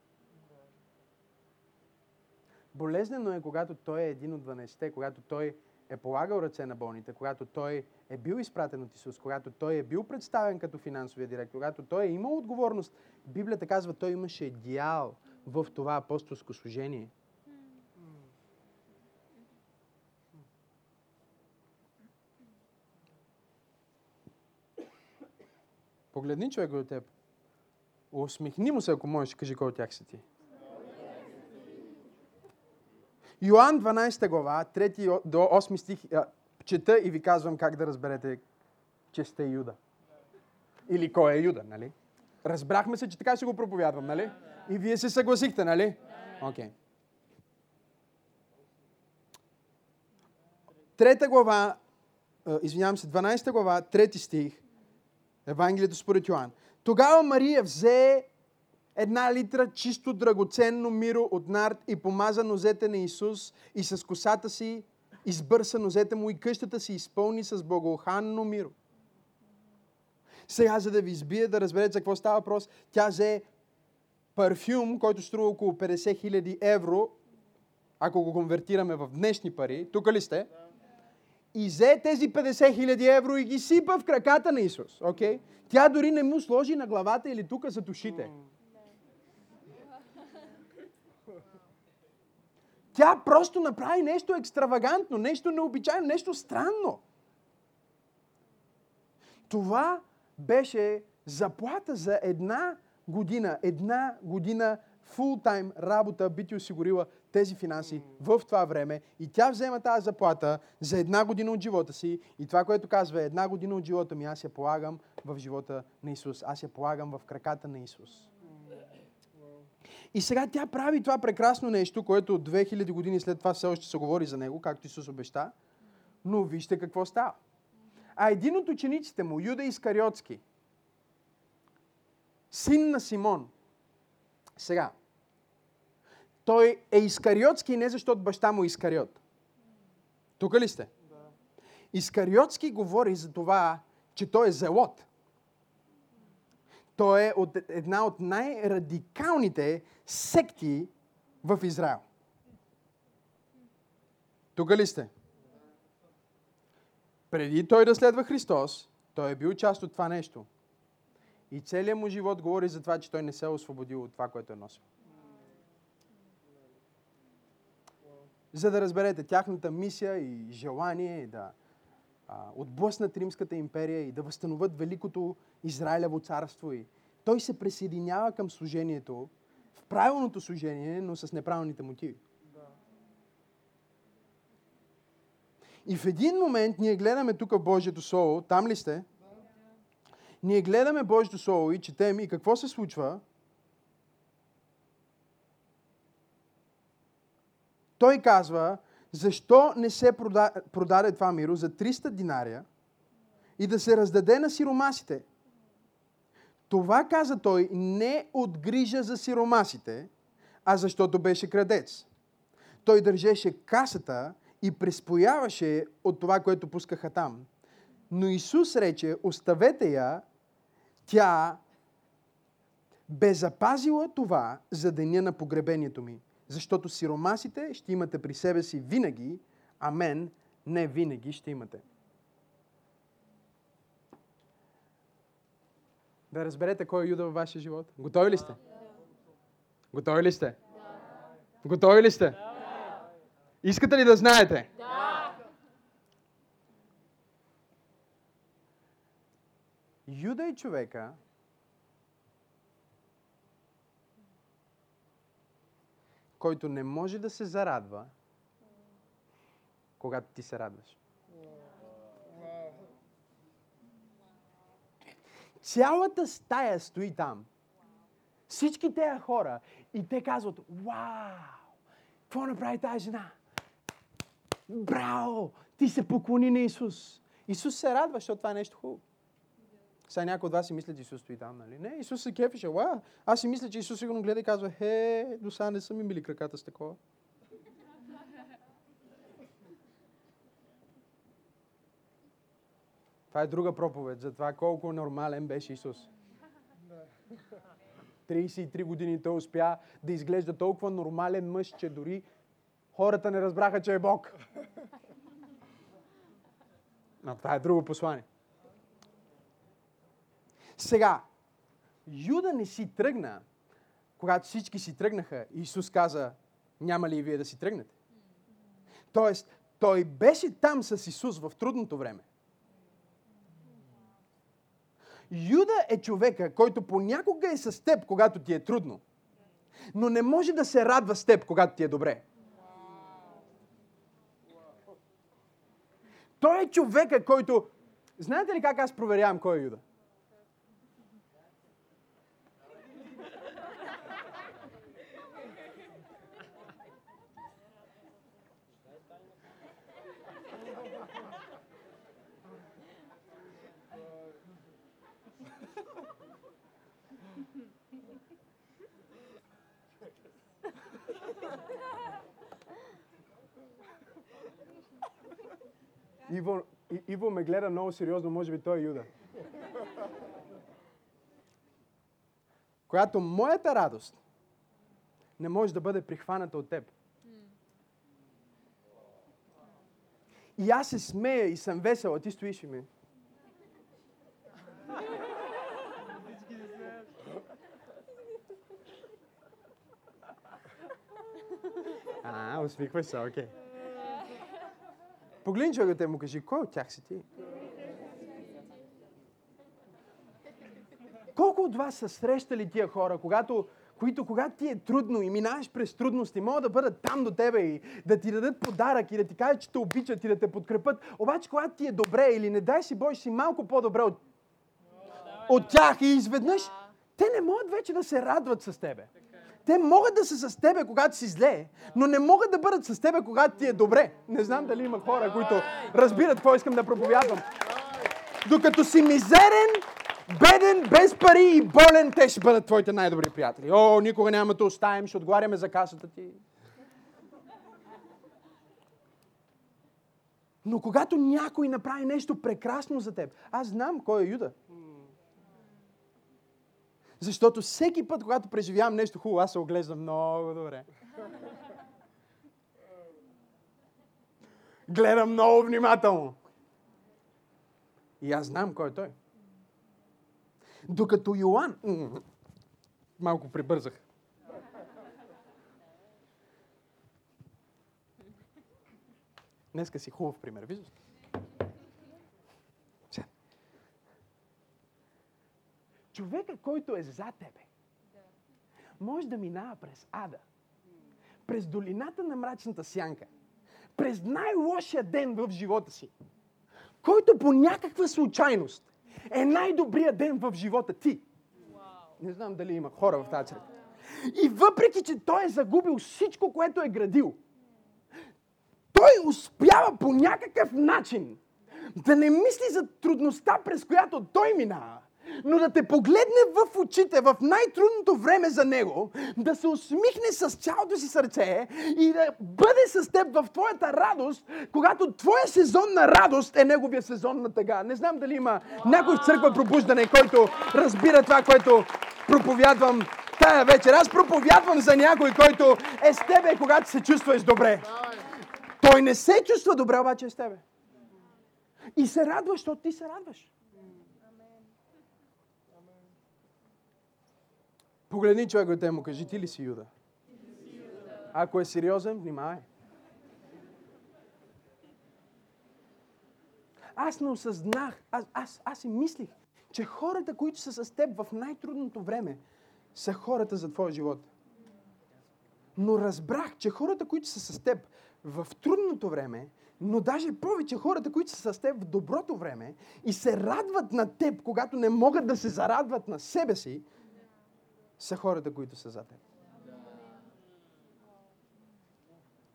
Болезнено 2.74 3.32
е, 3.32 3.40
когато 3.40 3.74
той 3.74 4.00
е 4.00 4.10
един 4.10 4.34
от 4.34 4.44
12-те, 4.44 4.92
когато 4.92 5.20
той 5.20 5.56
е 5.90 5.96
полагал 5.96 6.42
ръце 6.42 6.66
на 6.66 6.76
болните, 6.76 7.12
когато 7.12 7.46
той 7.46 7.84
е 8.10 8.16
бил 8.16 8.36
изпратен 8.36 8.82
от 8.82 8.94
Исус, 8.94 9.18
когато 9.18 9.50
той 9.50 9.74
е 9.74 9.82
бил 9.82 10.04
представен 10.04 10.58
като 10.58 10.78
финансовия 10.78 11.28
директор, 11.28 11.52
когато 11.52 11.82
той 11.82 12.04
е 12.04 12.10
имал 12.10 12.38
отговорност. 12.38 12.92
Библията 13.26 13.66
казва, 13.66 13.94
той 13.94 14.10
имаше 14.10 14.50
дял 14.50 15.14
в 15.46 15.66
това 15.74 15.96
апостолско 15.96 16.54
служение. 16.54 17.10
Погледни 26.12 26.50
човек 26.50 26.70
до 26.70 26.84
теб. 26.84 27.04
Усмихни 28.12 28.70
му 28.70 28.80
се, 28.80 28.90
ако 28.90 29.06
можеш, 29.06 29.34
кажи 29.34 29.54
кой 29.54 29.68
от 29.68 29.76
тях 29.76 29.94
си 29.94 30.04
ти. 30.04 30.20
Йоан 33.42 33.80
12 33.80 34.28
глава, 34.28 34.64
3 34.74 35.20
до 35.24 35.38
8 35.38 35.76
стих, 35.76 36.04
чета 36.64 36.98
и 36.98 37.10
ви 37.10 37.22
казвам 37.22 37.56
как 37.56 37.76
да 37.76 37.86
разберете, 37.86 38.38
че 39.12 39.24
сте 39.24 39.44
Юда. 39.44 39.74
Или 40.88 41.12
кой 41.12 41.32
е 41.32 41.40
Юда, 41.40 41.62
нали? 41.68 41.92
Разбрахме 42.46 42.96
се, 42.96 43.08
че 43.08 43.18
така 43.18 43.36
ще 43.36 43.44
го 43.44 43.54
проповядвам, 43.54 44.06
нали? 44.06 44.30
И 44.68 44.78
вие 44.78 44.96
се 44.96 45.10
съгласихте, 45.10 45.64
нали? 45.64 45.96
Окей. 46.42 46.64
Okay. 46.64 46.70
Трета 50.96 51.28
глава, 51.28 51.76
извинявам 52.62 52.96
се, 52.96 53.06
12 53.06 53.52
глава, 53.52 53.80
трети 53.80 54.18
стих, 54.18 54.62
Евангелието 55.46 55.94
според 55.94 56.28
Йоанн. 56.28 56.50
Тогава 56.84 57.22
Мария 57.22 57.62
взе 57.62 58.26
една 58.98 59.34
литра 59.34 59.70
чисто 59.74 60.12
драгоценно 60.12 60.90
миро 60.90 61.28
от 61.30 61.48
нарт 61.48 61.78
и 61.88 61.96
помаза 61.96 62.44
нозете 62.44 62.88
на 62.88 62.96
Исус 62.96 63.54
и 63.74 63.84
с 63.84 64.06
косата 64.06 64.50
си 64.50 64.82
избърса 65.26 65.78
нозете 65.78 66.14
му 66.14 66.30
и 66.30 66.40
къщата 66.40 66.80
си 66.80 66.92
изпълни 66.92 67.44
с 67.44 67.62
благоуханно 67.62 68.44
миро. 68.44 68.70
Сега, 70.48 70.80
за 70.80 70.90
да 70.90 71.02
ви 71.02 71.10
избие, 71.10 71.48
да 71.48 71.60
разберете 71.60 71.92
за 71.92 71.98
какво 71.98 72.16
става 72.16 72.38
въпрос, 72.38 72.68
тя 72.92 73.08
взе 73.08 73.42
парфюм, 74.34 74.98
който 74.98 75.22
струва 75.22 75.48
около 75.48 75.72
50 75.72 76.30
000 76.30 76.58
евро, 76.60 77.08
ако 78.00 78.22
го 78.22 78.32
конвертираме 78.32 78.96
в 78.96 79.08
днешни 79.14 79.50
пари. 79.50 79.88
Тук 79.92 80.12
ли 80.12 80.20
сте? 80.20 80.46
И 81.54 81.66
взе 81.66 82.00
тези 82.02 82.32
50 82.32 82.52
000 82.52 83.16
евро 83.16 83.36
и 83.36 83.44
ги 83.44 83.58
сипа 83.58 83.98
в 83.98 84.04
краката 84.04 84.52
на 84.52 84.60
Исус. 84.60 84.98
Okay? 84.98 85.40
Тя 85.68 85.88
дори 85.88 86.10
не 86.10 86.22
му 86.22 86.40
сложи 86.40 86.76
на 86.76 86.86
главата 86.86 87.30
или 87.30 87.48
тук 87.48 87.68
за 87.68 87.80
душите. 87.80 88.30
Тя 92.98 93.22
просто 93.24 93.60
направи 93.60 94.02
нещо 94.02 94.34
екстравагантно, 94.34 95.18
нещо 95.18 95.50
необичайно, 95.50 96.06
нещо 96.06 96.34
странно. 96.34 96.98
Това 99.48 100.00
беше 100.38 101.02
заплата 101.26 101.96
за 101.96 102.20
една 102.22 102.76
година. 103.08 103.58
Една 103.62 104.16
година 104.22 104.78
фултайм 105.02 105.72
работа 105.82 106.30
би 106.30 106.46
ти 106.46 106.54
осигурила 106.54 107.06
тези 107.32 107.54
финанси 107.54 108.02
в 108.20 108.40
това 108.46 108.64
време 108.64 109.00
и 109.20 109.32
тя 109.32 109.50
взема 109.50 109.80
тази 109.80 110.04
заплата 110.04 110.58
за 110.80 110.98
една 110.98 111.24
година 111.24 111.52
от 111.52 111.60
живота 111.60 111.92
си 111.92 112.20
и 112.38 112.46
това, 112.46 112.64
което 112.64 112.88
казва 112.88 113.22
една 113.22 113.48
година 113.48 113.74
от 113.74 113.84
живота 113.84 114.14
ми, 114.14 114.24
аз 114.24 114.44
я 114.44 114.50
полагам 114.50 114.98
в 115.24 115.38
живота 115.38 115.82
на 116.02 116.10
Исус. 116.10 116.44
Аз 116.46 116.62
я 116.62 116.68
полагам 116.68 117.10
в 117.10 117.20
краката 117.26 117.68
на 117.68 117.78
Исус. 117.78 118.28
И 120.14 120.20
сега 120.20 120.46
тя 120.46 120.66
прави 120.66 121.02
това 121.02 121.18
прекрасно 121.18 121.70
нещо, 121.70 122.02
което 122.02 122.34
от 122.34 122.48
2000 122.50 122.92
години 122.92 123.20
след 123.20 123.38
това 123.38 123.54
все 123.54 123.66
още 123.66 123.86
се 123.86 123.98
говори 123.98 124.26
за 124.26 124.36
него, 124.36 124.60
както 124.60 124.86
Исус 124.86 125.08
обеща. 125.08 125.52
Но 126.24 126.44
вижте 126.44 126.78
какво 126.78 127.04
става. 127.04 127.32
А 128.16 128.30
един 128.30 128.56
от 128.56 128.68
учениците 128.68 129.22
му, 129.22 129.40
Юда 129.40 129.64
Искариотски, 129.64 130.40
син 132.50 132.90
на 132.90 133.00
Симон, 133.00 133.48
сега, 134.56 134.92
той 136.44 136.80
е 136.90 136.98
Искариотски 136.98 137.76
не 137.76 137.88
защото 137.88 138.20
баща 138.20 138.52
му 138.52 138.64
е 138.64 138.66
Искариот. 138.66 139.20
Тук 140.38 140.54
ли 140.54 140.68
сте? 140.68 140.88
Да. 141.08 141.16
Искариотски 141.92 142.70
говори 142.70 143.14
за 143.14 143.32
това, 143.32 143.80
че 144.14 144.30
той 144.30 144.48
е 144.48 144.52
зелот. 144.52 145.04
Той 146.98 147.22
е 147.22 147.32
от 147.36 147.56
една 147.68 148.06
от 148.06 148.20
най-радикалните 148.20 149.82
секти 150.06 150.88
в 151.44 151.60
Израел. 151.62 151.98
Тук 154.54 154.70
ли 154.70 154.86
сте? 154.86 155.08
Преди 157.30 157.68
той 157.68 157.84
да 157.84 157.94
следва 157.94 158.24
Христос, 158.24 158.90
той 159.14 159.30
е 159.30 159.34
бил 159.34 159.54
част 159.54 159.82
от 159.82 159.92
това 159.92 160.08
нещо. 160.08 160.46
И 161.50 161.60
целият 161.60 161.98
му 161.98 162.08
живот 162.08 162.42
говори 162.42 162.68
за 162.68 162.80
това, 162.80 162.98
че 162.98 163.10
той 163.10 163.22
не 163.22 163.32
се 163.32 163.44
е 163.44 163.48
освободил 163.48 164.02
от 164.02 164.12
това, 164.12 164.28
което 164.28 164.52
е 164.52 164.56
носил. 164.56 164.82
За 168.52 168.70
да 168.70 168.80
разберете 168.80 169.24
тяхната 169.24 169.70
мисия 169.70 170.18
и 170.18 170.52
желание 170.52 171.26
да 171.26 171.38
а, 171.38 171.52
отблъснат 172.56 173.16
Римската 173.16 173.56
империя 173.56 174.00
и 174.00 174.12
да 174.12 174.22
възстановят 174.22 174.78
Великото 174.78 175.36
Израилево 175.64 176.20
царство. 176.20 176.72
И 176.72 176.86
той 177.24 177.40
се 177.40 177.58
присъединява 177.58 178.32
към 178.32 178.50
служението 178.50 179.28
в 179.74 179.84
правилното 179.84 180.40
служение, 180.40 181.00
но 181.00 181.16
с 181.16 181.32
неправилните 181.32 181.82
мотиви. 181.82 182.16
И 185.86 185.96
в 185.96 186.06
един 186.06 186.36
момент 186.36 186.78
ние 186.78 186.96
гледаме 186.96 187.34
тук 187.34 187.50
в 187.50 187.58
Божието 187.58 188.02
Слово, 188.02 188.42
там 188.42 188.66
ли 188.66 188.76
сте? 188.76 189.04
Ние 190.42 190.62
гледаме 190.62 191.02
Божието 191.02 191.38
Слово 191.38 191.72
и 191.72 191.80
четем 191.80 192.20
и 192.20 192.28
какво 192.28 192.56
се 192.56 192.68
случва. 192.68 193.20
Той 197.98 198.18
казва, 198.18 198.78
защо 199.12 199.72
не 199.76 199.90
се 199.90 200.12
продаде 200.72 201.12
това 201.12 201.32
миро 201.32 201.56
за 201.56 201.70
300 201.70 202.10
динария 202.10 202.64
и 203.58 203.66
да 203.66 203.80
се 203.80 203.96
раздаде 203.96 204.38
на 204.38 204.50
сиромасите? 204.50 205.22
Това, 206.68 207.04
каза 207.04 207.38
той, 207.38 207.68
не 207.72 208.26
от 208.32 208.58
грижа 208.58 209.02
за 209.02 209.16
сиромасите, 209.16 210.08
а 210.64 210.76
защото 210.76 211.18
беше 211.18 211.50
крадец. 211.50 212.06
Той 212.84 213.00
държеше 213.00 213.52
касата 213.52 214.34
и 214.62 214.70
преспояваше 214.70 215.84
от 216.04 216.20
това, 216.20 216.40
което 216.40 216.70
пускаха 216.70 217.10
там. 217.10 217.44
Но 218.10 218.26
Исус 218.26 218.76
рече, 218.76 219.16
оставете 219.22 219.90
я, 219.90 220.22
тя 221.06 221.56
бе 223.08 223.34
запазила 223.34 224.08
това 224.14 224.58
за 224.70 224.92
деня 224.92 225.22
на 225.22 225.32
погребението 225.32 226.02
ми. 226.02 226.20
Защото 226.48 226.88
сиромасите 226.88 227.74
ще 227.74 227.92
имате 227.92 228.22
при 228.22 228.34
себе 228.34 228.62
си 228.62 228.80
винаги, 228.80 229.38
а 229.80 229.90
мен 229.90 230.30
не 230.66 230.86
винаги 230.86 231.32
ще 231.32 231.50
имате. 231.50 231.78
Да 236.32 236.44
разберете 236.44 236.84
кой 236.84 237.04
е 237.04 237.08
Юда 237.08 237.24
във 237.24 237.34
вашия 237.34 237.62
живот. 237.62 237.92
Готови 237.98 238.30
ли 238.30 238.38
сте? 238.38 238.52
Готови 239.94 240.22
ли 240.22 240.32
сте? 240.32 240.54
Готови 241.64 242.02
ли 242.02 242.10
сте? 242.10 242.34
Искате 243.62 243.96
ли 243.96 244.04
да 244.04 244.16
знаете? 244.16 244.70
Юда 250.08 250.46
е 250.46 250.54
човека, 250.54 251.12
който 256.38 256.68
не 256.68 256.82
може 256.82 257.18
да 257.18 257.30
се 257.30 257.44
зарадва, 257.44 258.06
когато 259.98 260.26
ти 260.34 260.42
се 260.42 260.58
радваш. 260.58 260.98
Цялата 265.62 266.26
стая 266.26 266.80
стои 266.80 267.14
там. 267.14 267.44
Всички 268.48 268.94
тези 268.94 269.20
хора 269.20 269.60
и 269.94 270.08
те 270.08 270.22
казват, 270.22 270.60
вау, 270.70 271.36
какво 272.22 272.46
направи 272.46 272.78
тази 272.78 273.04
жена? 273.04 273.30
Браво! 274.68 275.52
Ти 275.76 275.88
се 275.88 276.08
поклони 276.08 276.50
на 276.50 276.58
Исус. 276.58 277.22
Исус 277.48 277.76
се 277.76 277.94
радва, 277.94 278.16
защото 278.16 278.36
това 278.36 278.50
е 278.50 278.54
нещо 278.54 278.76
хубаво. 278.76 279.00
Сега 280.08 280.24
някой 280.24 280.46
от 280.46 280.52
вас 280.52 280.66
си 280.66 280.82
че 280.82 281.02
Исус 281.02 281.20
стои 281.20 281.36
там, 281.36 281.58
нали? 281.58 281.78
Не, 281.78 281.96
Исус 282.00 282.22
се 282.22 282.32
кефише. 282.32 282.68
Ла, 282.68 283.00
аз 283.26 283.40
си 283.40 283.48
мисля, 283.48 283.70
че 283.70 283.78
Исус 283.78 283.98
сигурно 283.98 284.22
гледа 284.22 284.40
и 284.40 284.44
казва, 284.44 284.70
хе, 284.70 285.38
до 285.40 285.50
сега 285.50 285.70
не 285.70 285.80
са 285.80 285.94
ми 285.94 286.02
мили 286.02 286.22
краката 286.22 286.58
с 286.58 286.62
такова. 286.62 286.94
Това 293.28 293.42
е 293.42 293.46
друга 293.46 293.74
проповед 293.74 294.20
за 294.20 294.32
това 294.32 294.52
колко 294.52 294.92
нормален 294.92 295.46
беше 295.46 295.72
Исус. 295.72 296.10
33 298.28 298.84
години 298.84 299.22
той 299.22 299.36
успя 299.36 299.76
да 300.02 300.12
изглежда 300.12 300.56
толкова 300.56 300.90
нормален 300.90 301.50
мъж, 301.50 301.74
че 301.78 301.88
дори 301.88 302.22
хората 302.92 303.30
не 303.30 303.40
разбраха, 303.40 303.80
че 303.80 303.94
е 303.94 303.98
Бог. 303.98 304.32
Но 307.24 307.36
това 307.36 307.54
е 307.54 307.58
друго 307.58 307.84
послание. 307.84 308.24
Сега, 310.78 311.22
Юда 312.06 312.52
не 312.52 312.66
си 312.66 312.88
тръгна, 312.96 313.40
когато 314.18 314.48
всички 314.48 314.78
си 314.78 314.96
тръгнаха. 314.96 315.46
Исус 315.54 315.90
каза, 315.90 316.32
няма 316.80 317.08
ли 317.08 317.16
и 317.16 317.22
вие 317.22 317.38
да 317.38 317.44
си 317.44 317.58
тръгнете? 317.58 317.94
Тоест, 319.12 319.48
той 319.78 320.04
беше 320.04 320.60
там 320.60 320.82
с 320.82 321.06
Исус 321.06 321.38
в 321.38 321.52
трудното 321.58 321.98
време. 321.98 322.20
Юда 325.30 325.72
е 325.88 326.00
човека, 326.00 326.54
който 326.54 326.82
понякога 326.82 327.52
е 327.52 327.56
с 327.56 327.84
теб, 327.84 328.06
когато 328.06 328.38
ти 328.38 328.54
е 328.54 328.64
трудно. 328.64 329.00
Но 329.94 330.10
не 330.10 330.22
може 330.22 330.52
да 330.52 330.64
се 330.64 330.84
радва 330.84 331.16
с 331.16 331.24
теб, 331.24 331.44
когато 331.44 331.76
ти 331.76 331.84
е 331.84 331.88
добре. 331.88 332.22
Той 336.40 336.62
е 336.62 336.70
човека, 336.70 337.24
който... 337.24 337.66
Знаете 338.18 338.54
ли 338.54 338.60
как 338.60 338.78
аз 338.78 338.92
проверявам 338.92 339.38
кой 339.38 339.58
е 339.58 339.62
Юда? 339.62 339.78
Иво, 366.30 366.62
Иво 367.08 367.30
ме 367.30 367.44
гледа 367.44 367.70
много 367.70 367.92
сериозно, 367.92 368.30
може 368.30 368.52
би 368.52 368.60
той 368.60 368.78
е 368.78 368.82
Юда. 368.82 369.04
Която 372.88 373.20
моята 373.20 373.74
радост 373.74 374.16
не 375.40 375.48
може 375.48 375.74
да 375.74 375.80
бъде 375.80 376.02
прихваната 376.02 376.58
от 376.58 376.68
теб. 376.68 376.84
И 380.58 380.70
аз 380.70 380.88
се 380.88 380.98
смея 380.98 381.46
и 381.46 381.56
съм 381.56 381.80
весел, 381.80 382.14
а 382.14 382.20
ти 382.20 382.30
стоиш 382.30 382.62
и 382.62 382.66
ми. 382.66 382.84
А, 392.22 392.60
усмихваш 392.60 393.06
се, 393.06 393.18
окей. 393.18 393.46
Погледни 395.48 395.74
човекът 395.74 396.00
и 396.00 396.06
му 396.06 396.18
кажи, 396.18 396.40
кой 396.40 396.58
от 396.58 396.70
тях 396.70 396.92
си 396.92 397.04
ти? 397.04 397.22
Колко 401.36 401.62
от 401.62 401.76
вас 401.76 401.94
са 401.94 402.08
срещали 402.08 402.70
тия 402.70 402.88
хора, 402.88 403.18
когато, 403.18 403.66
които 403.98 404.26
когато 404.26 404.56
ти 404.56 404.68
е 404.68 404.78
трудно 404.78 405.22
и 405.22 405.30
минаваш 405.30 405.70
през 405.70 405.94
трудности, 405.94 406.40
могат 406.40 406.62
да 406.62 406.70
бъдат 406.70 407.00
там 407.02 407.24
до 407.24 407.30
тебе 407.30 407.60
и 407.60 407.80
да 408.06 408.20
ти 408.20 408.32
дадат 408.32 408.60
подарък 408.60 409.12
и 409.12 409.16
да 409.16 409.24
ти 409.24 409.34
кажат, 409.34 409.60
че 409.60 409.72
те 409.72 409.78
обичат 409.78 410.24
и 410.24 410.28
да 410.28 410.38
те 410.38 410.50
подкрепят. 410.50 411.00
Обаче, 411.18 411.50
когато 411.50 411.74
ти 411.76 411.86
е 411.86 411.92
добре 411.92 412.28
или 412.32 412.50
не 412.50 412.60
дай 412.60 412.82
си 412.82 412.94
Боже, 412.94 413.20
си 413.20 413.30
малко 413.30 413.68
по-добре 413.68 414.02
от, 414.02 414.20
от 415.48 415.68
тях 415.68 416.00
и 416.00 416.06
изведнъж, 416.06 416.62
те 417.16 417.24
не 417.34 417.40
могат 417.40 417.70
вече 417.70 417.92
да 417.92 418.04
се 418.04 418.22
радват 418.22 418.62
с 418.62 418.80
тебе. 418.80 419.06
Те 419.68 419.78
могат 419.78 420.14
да 420.14 420.24
са 420.24 420.50
с 420.50 420.56
тебе, 420.56 420.84
когато 420.86 421.16
си 421.16 421.26
зле, 421.26 421.66
но 421.96 422.06
не 422.06 422.18
могат 422.18 422.50
да 422.50 422.58
бъдат 422.58 422.84
с 422.84 423.00
тебе, 423.00 423.18
когато 423.24 423.56
ти 423.56 423.66
е 423.66 423.72
добре. 423.72 424.12
Не 424.28 424.44
знам 424.44 424.66
дали 424.66 424.84
има 424.84 425.00
хора, 425.00 425.32
които 425.32 425.54
разбират 425.94 426.34
какво 426.34 426.54
искам 426.54 426.74
да 426.74 426.84
проповядвам. 426.84 427.38
Докато 428.48 428.84
си 428.84 429.02
мизерен, 429.02 429.70
беден, 430.40 430.90
без 430.90 431.14
пари 431.14 431.50
и 431.54 431.60
болен, 431.60 432.12
те 432.16 432.28
ще 432.28 432.40
бъдат 432.40 432.66
твоите 432.66 432.92
най-добри 432.92 433.30
приятели. 433.30 433.70
О, 433.72 434.00
никога 434.00 434.30
няма 434.30 434.54
да 434.54 434.64
оставим, 434.64 435.06
ще 435.06 435.16
отговаряме 435.16 435.56
за 435.56 435.68
касата 435.68 436.08
ти. 436.08 436.30
Но 440.66 440.80
когато 440.80 441.16
някой 441.16 441.68
направи 441.68 442.06
нещо 442.06 442.42
прекрасно 442.42 443.00
за 443.00 443.14
теб, 443.14 443.30
аз 443.52 443.66
знам 443.66 444.00
кой 444.00 444.22
е 444.22 444.26
Юда. 444.26 444.50
Защото 447.20 447.62
всеки 447.62 448.08
път, 448.08 448.22
когато 448.22 448.48
преживявам 448.48 448.94
нещо 448.94 449.18
хубаво, 449.18 449.40
аз 449.40 449.52
се 449.52 449.58
оглеждам 449.58 450.00
много 450.00 450.54
добре. 450.54 450.84
Гледам 454.88 455.32
много 455.32 455.62
внимателно. 455.62 456.34
И 458.22 458.32
аз 458.32 458.46
знам 458.46 458.74
кой 458.74 458.88
е 458.88 458.94
той. 458.94 459.10
Докато 460.88 461.34
Йоан... 461.34 461.76
Малко 463.20 463.48
прибързах. 463.48 464.00
Днеска 469.72 469.98
си 469.98 470.10
хубав 470.10 470.40
пример, 470.40 470.64
виждаш? 470.64 470.88
ли? 470.88 470.92
Сега. 473.10 473.26
Човека, 476.18 476.56
който 476.56 476.96
е 476.96 477.02
за 477.02 477.24
тебе, 477.38 477.66
може 479.00 479.28
да 479.28 479.38
минава 479.38 479.76
през 479.76 480.08
ада, 480.12 480.36
през 481.46 481.66
долината 481.66 482.24
на 482.24 482.36
мрачната 482.36 482.84
сянка, 482.84 483.24
през 483.96 484.22
най-лошия 484.22 485.02
ден 485.02 485.34
в 485.34 485.50
живота 485.50 485.90
си, 485.90 486.10
който 487.02 487.38
по 487.38 487.52
някаква 487.52 488.08
случайност 488.08 488.92
е 489.30 489.44
най-добрият 489.44 490.16
ден 490.16 490.38
в 490.38 490.52
живота 490.54 490.92
ти. 490.92 491.20
Не 492.20 492.32
знам 492.32 492.54
дали 492.54 492.72
има 492.72 492.90
хора 492.90 493.24
в 493.24 493.30
тази 493.30 493.48
църква. 493.48 493.68
И 494.44 494.48
въпреки, 494.48 495.02
че 495.02 495.24
той 495.24 495.44
е 495.44 495.48
загубил 495.48 495.98
всичко, 495.98 496.52
което 496.52 496.82
е 496.82 496.88
градил, 496.88 497.34
той 498.92 499.28
успява 499.28 499.96
по 500.00 500.12
някакъв 500.12 500.72
начин 500.72 501.38
да 501.96 502.16
не 502.16 502.30
мисли 502.30 502.64
за 502.70 502.86
трудността, 503.00 503.58
през 503.64 503.84
която 503.84 504.24
той 504.32 504.54
минава, 504.56 504.98
но 505.44 505.58
да 505.58 505.70
те 505.70 505.82
погледне 505.82 506.42
в 506.54 506.78
очите 506.78 507.20
в 507.20 507.36
най-трудното 507.40 508.16
време 508.16 508.50
за 508.50 508.64
него, 508.64 509.10
да 509.36 509.54
се 509.54 509.68
усмихне 509.68 510.32
с 510.32 510.50
цялото 510.50 510.96
си 510.96 511.08
сърце 511.08 511.68
и 511.98 512.12
да 512.12 512.26
бъде 512.40 512.86
с 512.86 513.12
теб 513.12 513.34
в 513.34 513.46
твоята 513.52 513.92
радост, 513.92 514.46
когато 514.72 515.12
твоя 515.12 515.46
сезон 515.46 515.94
на 515.94 516.08
радост 516.08 516.56
е 516.56 516.64
неговия 516.64 517.02
сезон 517.02 517.42
на 517.42 517.54
тъга. 517.54 517.82
Не 517.82 517.96
знам 517.96 518.18
дали 518.18 518.34
има 518.34 518.60
някой 518.86 519.16
в 519.16 519.24
църква 519.26 519.52
пробуждане, 519.54 520.06
който 520.06 520.46
разбира 520.74 521.22
това, 521.22 521.42
което 521.42 521.84
проповядвам 522.28 523.00
тая 523.40 523.64
вечер. 523.64 523.92
Аз 523.92 524.08
проповядвам 524.08 524.80
за 524.80 524.96
някой, 524.96 525.30
който 525.32 525.76
е 526.02 526.12
с 526.12 526.18
тебе, 526.18 526.56
когато 526.58 526.90
се 526.90 527.00
чувстваш 527.00 527.42
добре. 527.42 527.80
Той 528.82 529.02
не 529.02 529.14
се 529.14 529.44
чувства 529.44 529.74
добре, 529.74 529.98
обаче 529.98 530.26
е 530.26 530.30
с 530.30 530.34
тебе. 530.34 530.56
И 531.96 532.06
се 532.06 532.26
радва, 532.26 532.52
защото 532.52 532.80
ти 532.82 532.92
се 532.92 533.04
радваш. 533.04 533.52
Погледни 538.08 538.48
човек 538.48 538.82
и 538.82 538.90
му 538.90 539.02
кажи, 539.02 539.26
ти 539.26 539.40
ли 539.40 539.48
си 539.48 539.62
Юда? 539.62 539.86
Ако 541.32 541.60
е 541.60 541.64
сериозен, 541.64 542.18
внимавай. 542.18 542.58
Аз 546.96 547.20
не 547.20 547.30
осъзнах, 547.30 548.02
аз, 548.10 548.26
аз, 548.34 548.60
аз 548.64 548.78
си 548.78 548.88
мислих, 548.88 549.28
че 549.70 549.84
хората, 549.84 550.34
които 550.34 550.58
са 550.58 550.84
с 550.84 550.90
теб 550.90 551.16
в 551.16 551.26
най-трудното 551.32 552.02
време, 552.02 552.38
са 552.94 553.12
хората 553.12 553.56
за 553.56 553.72
твоя 553.72 553.92
живот. 553.92 554.18
Но 555.78 555.98
разбрах, 555.98 556.56
че 556.56 556.70
хората, 556.70 557.04
които 557.04 557.28
са 557.28 557.40
с 557.40 557.58
теб 557.58 557.78
в 558.24 558.46
трудното 558.62 559.08
време, 559.08 559.48
но 559.80 560.00
даже 560.00 560.40
повече 560.40 560.76
хората, 560.76 561.12
които 561.12 561.30
са 561.30 561.54
с 561.54 561.58
теб 561.58 561.80
в 561.80 561.84
доброто 561.84 562.36
време 562.36 562.74
и 563.04 563.12
се 563.12 563.36
радват 563.36 563.92
на 563.92 564.12
теб, 564.12 564.42
когато 564.42 564.76
не 564.76 564.88
могат 564.88 565.26
да 565.26 565.36
се 565.36 565.48
зарадват 565.48 566.08
на 566.08 566.20
себе 566.20 566.56
си, 566.56 566.82
са 567.98 568.16
хората, 568.16 568.54
които 568.54 568.76
са 568.76 568.90
за 568.90 569.04
теб. 569.04 569.18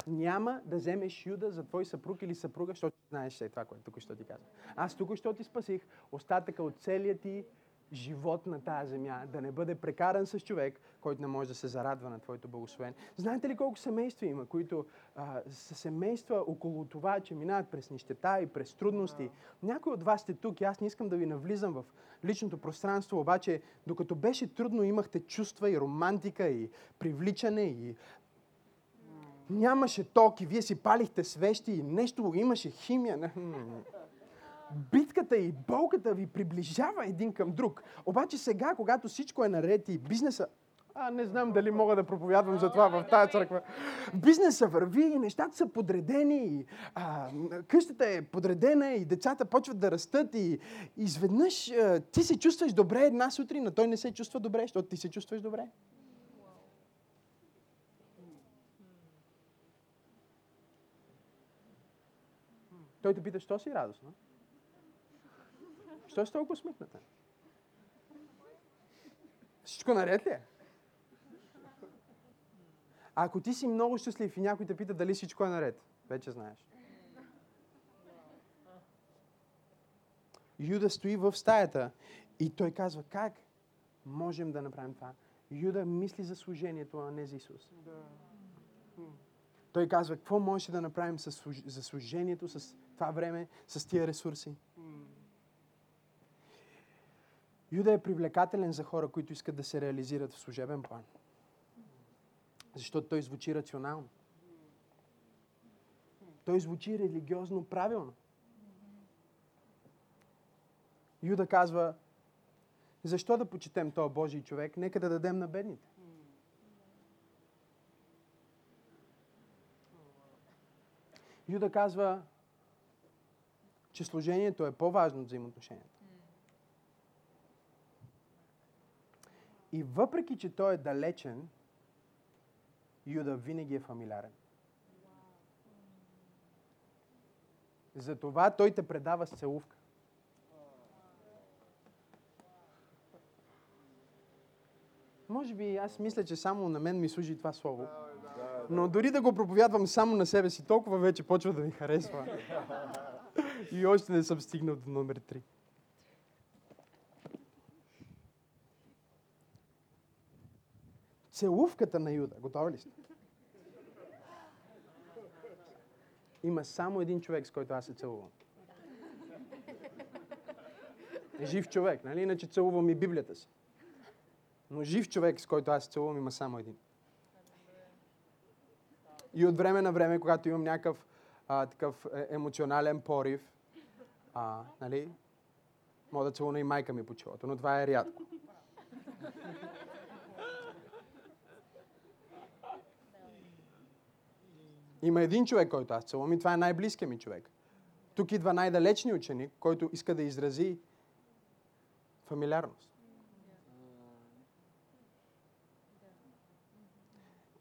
Няма 0.08 0.62
да 0.66 0.78
вземеш 0.78 1.26
Юда 1.26 1.52
за 1.52 1.64
твой 1.64 1.86
съпруг 1.86 2.22
или 2.22 2.36
съпруга, 2.36 2.72
защото 2.72 2.98
знаеш 3.10 3.34
все 3.34 3.50
това, 3.50 3.66
което 3.66 3.84
тук 3.84 4.00
що 4.00 4.16
ти 4.16 4.24
казвам. 4.24 4.50
Аз 4.76 4.98
тук 4.98 5.16
що 5.16 5.34
ти 5.34 5.44
спасих 5.44 5.82
остатъка 6.12 6.64
от 6.64 6.78
целият 6.78 7.22
ти 7.22 7.46
живот 7.94 8.46
на 8.48 8.62
тази 8.62 8.90
земя, 8.90 9.22
да 9.28 9.42
не 9.42 9.52
бъде 9.52 9.76
прекаран 9.76 10.26
с 10.26 10.40
човек, 10.40 10.80
който 11.02 11.22
не 11.22 11.28
може 11.28 11.50
да 11.50 11.56
се 11.56 11.68
зарадва 11.68 12.10
на 12.10 12.20
твоето 12.20 12.48
благословение. 12.48 12.96
Знаете 13.18 13.50
ли 13.50 13.56
колко 13.56 13.78
семейства 13.78 14.26
има, 14.26 14.46
които 14.46 14.86
а, 15.16 15.42
са 15.52 15.76
семейства 15.76 16.44
около 16.48 16.86
това, 16.86 17.20
че 17.20 17.36
минават 17.36 17.70
през 17.70 17.92
нищета 17.92 18.40
и 18.42 18.48
през 18.48 18.74
трудности? 18.74 19.30
Някой 19.64 19.94
от 19.94 20.04
вас 20.04 20.22
сте 20.22 20.34
тук 20.34 20.62
и 20.62 20.64
аз 20.64 20.82
не 20.82 20.88
искам 20.88 21.10
да 21.10 21.18
ви 21.18 21.26
навлизам 21.26 21.74
в 21.74 21.84
личното 22.26 22.58
пространство, 22.58 23.20
обаче 23.20 23.62
докато 23.88 24.16
беше 24.16 24.56
трудно, 24.56 24.84
имахте 24.84 25.20
чувства 25.20 25.72
и 25.72 25.80
романтика 25.80 26.48
и 26.48 26.70
привличане 27.00 27.64
и 27.64 27.96
нямаше 29.50 30.04
ток 30.04 30.42
и 30.42 30.46
вие 30.46 30.62
си 30.62 30.76
палихте 30.76 31.24
свещи 31.24 31.72
и 31.72 31.84
нещо, 31.84 32.32
имаше 32.36 32.70
химия. 32.70 33.32
Битката 34.92 35.38
и 35.38 35.52
болката 35.68 36.14
ви 36.14 36.28
приближава 36.28 37.06
един 37.06 37.34
към 37.34 37.52
друг. 37.52 37.84
Обаче 38.06 38.38
сега, 38.38 38.74
когато 38.76 39.08
всичко 39.08 39.46
е 39.46 39.50
наред 39.50 39.90
и 39.90 39.98
бизнеса 39.98 40.48
а, 40.96 41.12
не 41.12 41.26
знам 41.26 41.52
дали 41.52 41.72
мога 41.72 41.96
да 41.96 42.04
проповядвам 42.04 42.60
за 42.60 42.72
това 42.72 42.88
в 42.88 43.06
тази 43.10 43.32
църква. 43.32 43.62
Бизнеса 44.14 44.68
върви 44.68 45.04
и 45.04 45.20
нещата 45.20 45.56
са 45.56 45.68
подредени. 45.68 46.46
И, 46.46 46.66
а, 46.96 47.30
къщата 47.68 48.06
е 48.06 48.22
подредена 48.22 48.92
и 48.94 49.06
децата 49.06 49.46
почват 49.46 49.80
да 49.80 49.92
растат 49.92 50.36
и, 50.36 50.60
изведнъж 50.98 51.72
а, 51.72 52.00
ти 52.00 52.24
се 52.24 52.40
чувстваш 52.40 52.74
добре 52.74 53.06
една 53.06 53.32
сутрин, 53.32 53.68
а 53.68 53.72
той 53.72 53.88
не 53.88 53.98
се 53.98 54.14
чувства 54.14 54.40
добре, 54.40 54.62
защото 54.62 54.88
ти 54.88 54.98
се 54.98 55.12
чувстваш 55.12 55.42
добре. 55.42 55.68
Той 63.02 63.14
те 63.14 63.24
пита, 63.24 63.40
що 63.40 63.60
си 63.60 63.72
радостно? 63.74 64.14
Що 66.14 66.26
си 66.26 66.32
толкова 66.32 66.54
усмихната? 66.54 67.00
Всичко 69.64 69.94
наред 69.94 70.26
ли 70.26 70.30
е? 70.30 70.42
А 73.16 73.26
ако 73.26 73.42
ти 73.42 73.54
си 73.54 73.68
много 73.68 73.98
щастлив 73.98 74.38
и 74.38 74.42
някой 74.42 74.66
те 74.66 74.76
пита 74.76 74.94
дали 74.94 75.14
всичко 75.14 75.46
е 75.46 75.50
наред, 75.50 75.82
вече 76.10 76.32
знаеш. 76.32 76.68
Юда 80.60 80.90
стои 80.90 81.16
в 81.16 81.34
стаята 81.34 81.92
и 82.40 82.50
той 82.50 82.72
казва, 82.72 83.04
как 83.04 83.34
можем 84.06 84.52
да 84.52 84.62
направим 84.62 84.94
това? 84.94 85.14
Юда 85.52 85.86
мисли 85.86 86.24
за 86.24 86.36
служението, 86.36 87.00
а 87.00 87.12
не 87.12 87.26
за 87.26 87.36
Исус. 87.36 87.70
Той 89.72 89.88
казва, 89.88 90.16
какво 90.16 90.40
можеше 90.40 90.72
да 90.72 90.82
направим 90.82 91.20
за 91.66 91.84
служението, 91.84 92.50
с 92.50 92.76
това 92.94 93.12
време, 93.12 93.48
с 93.68 93.88
тия 93.88 94.08
ресурси? 94.08 94.56
Юда 97.74 97.92
е 97.92 97.98
привлекателен 97.98 98.74
за 98.74 98.84
хора, 98.84 99.08
които 99.08 99.34
искат 99.34 99.56
да 99.56 99.64
се 99.64 99.82
реализират 99.82 100.34
в 100.34 100.40
служебен 100.40 100.82
план. 100.82 101.04
Защото 102.76 103.08
той 103.08 103.22
звучи 103.22 103.56
рационално. 103.56 104.10
Той 106.46 106.60
звучи 106.60 107.00
религиозно 107.00 107.66
правилно. 107.66 108.14
Юда 111.24 111.48
казва, 111.48 111.94
защо 113.04 113.38
да 113.38 113.46
почетем 113.46 113.92
този 113.92 114.14
Божий 114.14 114.44
човек? 114.44 114.78
Нека 114.78 115.00
да 115.00 115.10
дадем 115.10 115.38
на 115.38 115.48
бедните. 115.48 115.88
Юда 121.50 121.72
казва, 121.72 122.22
че 123.92 124.04
служението 124.04 124.66
е 124.66 124.72
по-важно 124.72 125.22
от 125.22 125.28
взаимоотношението. 125.28 125.93
И 129.74 129.84
въпреки, 129.84 130.38
че 130.38 130.56
той 130.56 130.74
е 130.74 130.78
далечен, 130.78 131.50
Юда 133.08 133.36
винаги 133.36 133.76
е 133.76 133.80
фамилярен. 133.80 134.32
Затова 137.96 138.52
той 138.52 138.72
те 138.72 138.84
предава 138.84 139.26
с 139.28 139.36
целувка. 139.36 139.76
Може 145.30 145.54
би 145.54 145.78
аз 145.78 146.00
мисля, 146.00 146.24
че 146.24 146.36
само 146.36 146.70
на 146.70 146.80
мен 146.80 147.00
ми 147.00 147.10
служи 147.10 147.38
това 147.38 147.54
слово. 147.54 147.88
Но 148.70 148.88
дори 148.88 149.12
да 149.12 149.22
го 149.22 149.34
проповядвам 149.34 149.88
само 149.88 150.16
на 150.16 150.26
себе 150.26 150.50
си, 150.50 150.66
толкова 150.66 150.98
вече 150.98 151.24
почва 151.24 151.54
да 151.54 151.62
ми 151.62 151.72
харесва. 151.72 152.28
И 153.72 153.86
още 153.86 154.12
не 154.12 154.24
съм 154.24 154.42
стигнал 154.42 154.76
до 154.76 154.90
номер 154.90 155.20
3. 155.20 155.42
Целувката 161.44 162.00
на 162.00 162.12
Юда. 162.12 162.36
Готови 162.40 162.72
ли 162.72 162.78
сте? 162.78 162.90
Има 166.44 166.66
само 166.66 167.02
един 167.02 167.22
човек, 167.22 167.48
с 167.48 167.52
който 167.52 167.74
аз 167.74 167.86
се 167.86 167.94
целувам. 167.94 168.30
Жив 171.42 171.70
човек, 171.70 172.04
нали? 172.04 172.22
Иначе 172.22 172.48
целувам 172.48 172.90
и 172.90 172.96
Библията 172.96 173.36
си. 173.36 173.50
Но 174.72 174.84
жив 174.84 175.10
човек, 175.10 175.40
с 175.40 175.46
който 175.46 175.72
аз 175.72 175.84
се 175.84 175.90
целувам, 175.90 176.18
има 176.18 176.32
само 176.32 176.60
един. 176.60 176.78
И 179.34 179.46
от 179.46 179.58
време 179.58 179.82
на 179.82 179.92
време, 179.92 180.20
когато 180.20 180.50
имам 180.50 180.64
някакъв 180.64 181.08
а, 181.48 181.66
такъв 181.66 182.06
е, 182.14 182.28
емоционален 182.30 183.02
порив, 183.02 183.52
а, 184.34 184.64
нали, 184.82 185.10
мога 186.12 186.26
да 186.26 186.32
целуна 186.32 186.60
и 186.60 186.64
майка 186.64 186.94
ми 186.94 187.06
по 187.06 187.16
челото, 187.16 187.48
но 187.48 187.58
това 187.58 187.82
е 187.82 187.88
рядко. 187.88 188.24
Има 195.04 195.22
един 195.22 195.46
човек, 195.46 195.70
който 195.70 195.94
аз 195.94 196.04
целувам 196.04 196.34
и 196.34 196.40
това 196.40 196.54
е 196.54 196.58
най-близкият 196.58 197.10
ми 197.10 197.20
човек. 197.20 197.50
Тук 198.16 198.32
идва 198.32 198.54
най-далечният 198.54 199.20
ученик, 199.20 199.52
който 199.60 199.90
иска 199.94 200.16
да 200.16 200.24
изрази 200.24 200.80
фамилиарност. 202.26 202.90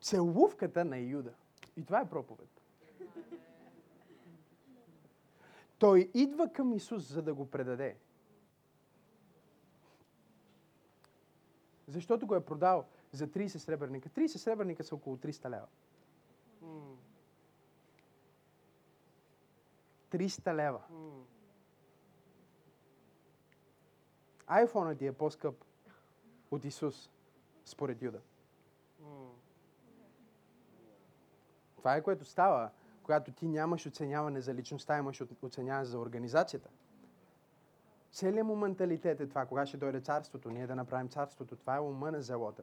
Целувката 0.01 0.85
на 0.85 0.99
Юда. 0.99 1.35
И 1.77 1.85
това 1.85 2.01
е 2.01 2.09
проповед. 2.09 2.49
Той 5.79 6.11
идва 6.15 6.53
към 6.53 6.73
Исус, 6.73 7.09
за 7.09 7.23
да 7.23 7.35
го 7.35 7.51
предаде. 7.51 7.97
Защото 11.89 12.27
го 12.27 12.35
е 12.35 12.45
продал 12.45 12.85
за 13.13 13.29
30 13.29 13.47
сребърника. 13.47 14.09
30 14.09 14.27
сребърника 14.27 14.85
са 14.85 14.95
около 14.95 15.17
300 15.17 15.51
лева. 15.51 15.67
300 20.13 20.55
лева. 20.55 20.81
Айфонът 24.47 24.99
ти 24.99 25.07
е 25.07 25.13
по-скъп 25.13 25.65
от 26.51 26.65
Исус, 26.65 27.11
според 27.65 28.03
Юда. 28.03 28.21
Това 31.77 31.97
е 31.97 32.03
което 32.03 32.25
става, 32.25 32.71
когато 33.03 33.33
ти 33.33 33.49
нямаш 33.49 33.87
оценяване 33.87 34.41
за 34.41 34.55
личността, 34.55 34.99
имаш 34.99 35.23
оценяване 35.43 35.85
за 35.85 35.99
организацията. 35.99 36.69
Целият 38.13 38.47
му 38.47 38.57
менталитет 38.57 39.21
е 39.21 39.29
това, 39.29 39.47
кога 39.47 39.67
ще 39.67 39.77
дойде 39.77 40.01
царството, 40.01 40.51
ние 40.51 40.67
да 40.67 40.77
направим 40.77 41.09
царството. 41.09 41.57
Това 41.57 41.77
е 41.77 41.81
ума 41.81 42.13
на 42.13 42.23
зелота. 42.23 42.63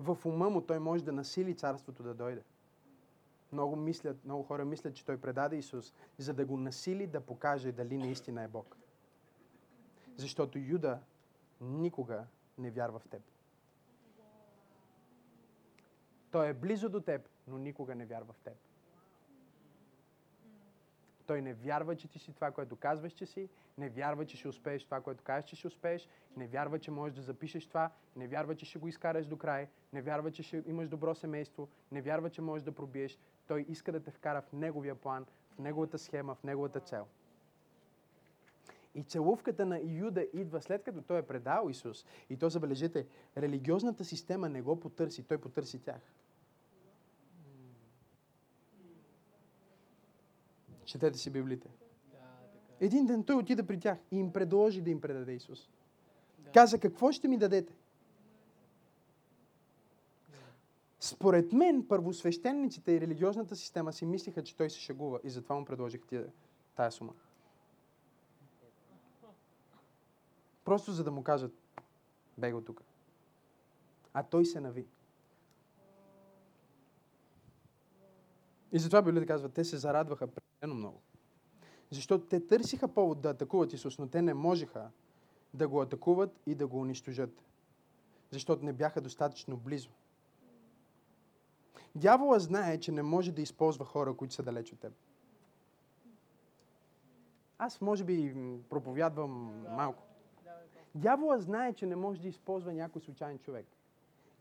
В 0.00 0.18
ума 0.24 0.50
му 0.50 0.60
той 0.60 0.78
може 0.78 1.04
да 1.04 1.12
насили 1.12 1.56
царството 1.56 2.02
да 2.02 2.14
дойде. 2.14 2.42
Много, 3.52 3.76
мислят, 3.76 4.24
много 4.24 4.42
хора 4.42 4.64
мислят, 4.64 4.94
че 4.94 5.04
той 5.04 5.20
предаде 5.20 5.56
Исус, 5.56 5.94
за 6.18 6.34
да 6.34 6.46
го 6.46 6.56
насили 6.56 7.06
да 7.06 7.20
покаже 7.20 7.72
дали 7.72 7.98
наистина 7.98 8.42
е 8.42 8.48
Бог. 8.48 8.76
Защото 10.16 10.58
Юда 10.58 11.00
никога 11.60 12.24
не 12.58 12.70
вярва 12.70 12.98
в 12.98 13.08
теб. 13.08 13.22
Той 16.30 16.48
е 16.48 16.54
близо 16.54 16.88
до 16.88 17.00
теб, 17.00 17.28
но 17.46 17.58
никога 17.58 17.94
не 17.94 18.06
вярва 18.06 18.32
в 18.32 18.40
теб. 18.40 18.56
Той 21.26 21.42
не 21.42 21.54
вярва, 21.54 21.96
че 21.96 22.08
ти 22.08 22.18
си 22.18 22.32
това, 22.32 22.50
което 22.50 22.76
казваш, 22.76 23.12
че 23.12 23.26
си, 23.26 23.48
не 23.78 23.88
вярва, 23.88 24.26
че 24.26 24.36
ще 24.36 24.48
успееш 24.48 24.84
това, 24.84 25.00
което 25.00 25.24
кажеш, 25.24 25.50
че 25.50 25.56
ще 25.56 25.66
успееш, 25.66 26.08
не 26.36 26.46
вярва, 26.46 26.78
че 26.78 26.90
можеш 26.90 27.16
да 27.16 27.22
запишеш 27.22 27.66
това, 27.66 27.90
не 28.16 28.28
вярва, 28.28 28.54
че 28.54 28.66
ще 28.66 28.78
го 28.78 28.88
изкараш 28.88 29.26
до 29.26 29.36
край, 29.36 29.68
не 29.92 30.02
вярва, 30.02 30.30
че 30.30 30.42
ще 30.42 30.62
имаш 30.66 30.88
добро 30.88 31.14
семейство, 31.14 31.68
не 31.92 32.02
вярва, 32.02 32.30
че 32.30 32.42
можеш 32.42 32.64
да 32.64 32.72
пробиеш. 32.72 33.18
Той 33.46 33.66
иска 33.68 33.92
да 33.92 34.00
те 34.00 34.10
вкара 34.10 34.42
в 34.42 34.52
неговия 34.52 34.94
план, 34.94 35.26
в 35.50 35.58
неговата 35.58 35.98
схема, 35.98 36.34
в 36.34 36.44
неговата 36.44 36.80
цел. 36.80 37.06
И 38.94 39.02
целувката 39.02 39.66
на 39.66 39.80
Юда 39.84 40.26
идва 40.32 40.62
след 40.62 40.82
като 40.82 41.02
той 41.02 41.18
е 41.18 41.22
предал 41.22 41.68
Исус. 41.70 42.06
И 42.30 42.36
то, 42.36 42.48
забележете, 42.48 43.06
религиозната 43.36 44.04
система 44.04 44.48
не 44.48 44.62
го 44.62 44.80
потърси, 44.80 45.22
той 45.22 45.38
потърси 45.38 45.78
тях. 45.78 46.00
Четете 50.84 51.18
си 51.18 51.30
Библите. 51.30 51.68
Един 52.80 53.06
ден 53.06 53.24
той 53.24 53.36
отида 53.36 53.66
при 53.66 53.80
тях 53.80 53.98
и 54.10 54.16
им 54.16 54.32
предложи 54.32 54.82
да 54.82 54.90
им 54.90 55.00
предаде 55.00 55.32
Исус. 55.32 55.70
Каза, 56.54 56.78
какво 56.78 57.12
ще 57.12 57.28
ми 57.28 57.38
дадете? 57.38 57.74
Според 61.04 61.52
мен, 61.52 61.86
първосвещениците 61.88 62.92
и 62.92 63.00
религиозната 63.00 63.56
система 63.56 63.92
си 63.92 64.06
мислиха, 64.06 64.44
че 64.44 64.56
той 64.56 64.70
се 64.70 64.78
шегува 64.78 65.20
и 65.24 65.30
затова 65.30 65.56
му 65.56 65.64
предложих 65.64 66.06
тия, 66.06 66.26
тая 66.74 66.92
сума. 66.92 67.12
Просто 70.64 70.92
за 70.92 71.04
да 71.04 71.10
му 71.10 71.22
кажат, 71.22 71.52
бей 72.38 72.52
го 72.52 72.60
тук. 72.60 72.82
А 74.14 74.22
той 74.22 74.46
се 74.46 74.60
нави. 74.60 74.86
И 78.72 78.78
затова 78.78 79.02
Библията 79.02 79.26
казва, 79.26 79.48
те 79.48 79.64
се 79.64 79.76
зарадваха 79.76 80.26
прекалено 80.26 80.74
много. 80.74 81.00
Защото 81.90 82.26
те 82.26 82.46
търсиха 82.46 82.88
повод 82.88 83.20
да 83.20 83.30
атакуват 83.30 83.72
Исус, 83.72 83.98
но 83.98 84.06
те 84.08 84.22
не 84.22 84.34
можеха 84.34 84.90
да 85.54 85.68
го 85.68 85.80
атакуват 85.80 86.40
и 86.46 86.54
да 86.54 86.66
го 86.66 86.80
унищожат. 86.80 87.42
Защото 88.30 88.64
не 88.64 88.72
бяха 88.72 89.00
достатъчно 89.00 89.56
близо. 89.56 89.90
Дявола 91.94 92.38
знае, 92.38 92.80
че 92.80 92.92
не 92.92 93.02
може 93.02 93.32
да 93.32 93.42
използва 93.42 93.84
хора, 93.84 94.16
които 94.16 94.34
са 94.34 94.42
далеч 94.42 94.72
от 94.72 94.80
теб. 94.80 94.92
Аз 97.58 97.80
може 97.80 98.04
би 98.04 98.34
проповядвам 98.70 99.64
малко. 99.70 100.02
Дявола 100.94 101.38
знае, 101.38 101.72
че 101.72 101.86
не 101.86 101.96
може 101.96 102.20
да 102.20 102.28
използва 102.28 102.72
някой 102.72 103.02
случайен 103.02 103.38
човек. 103.38 103.66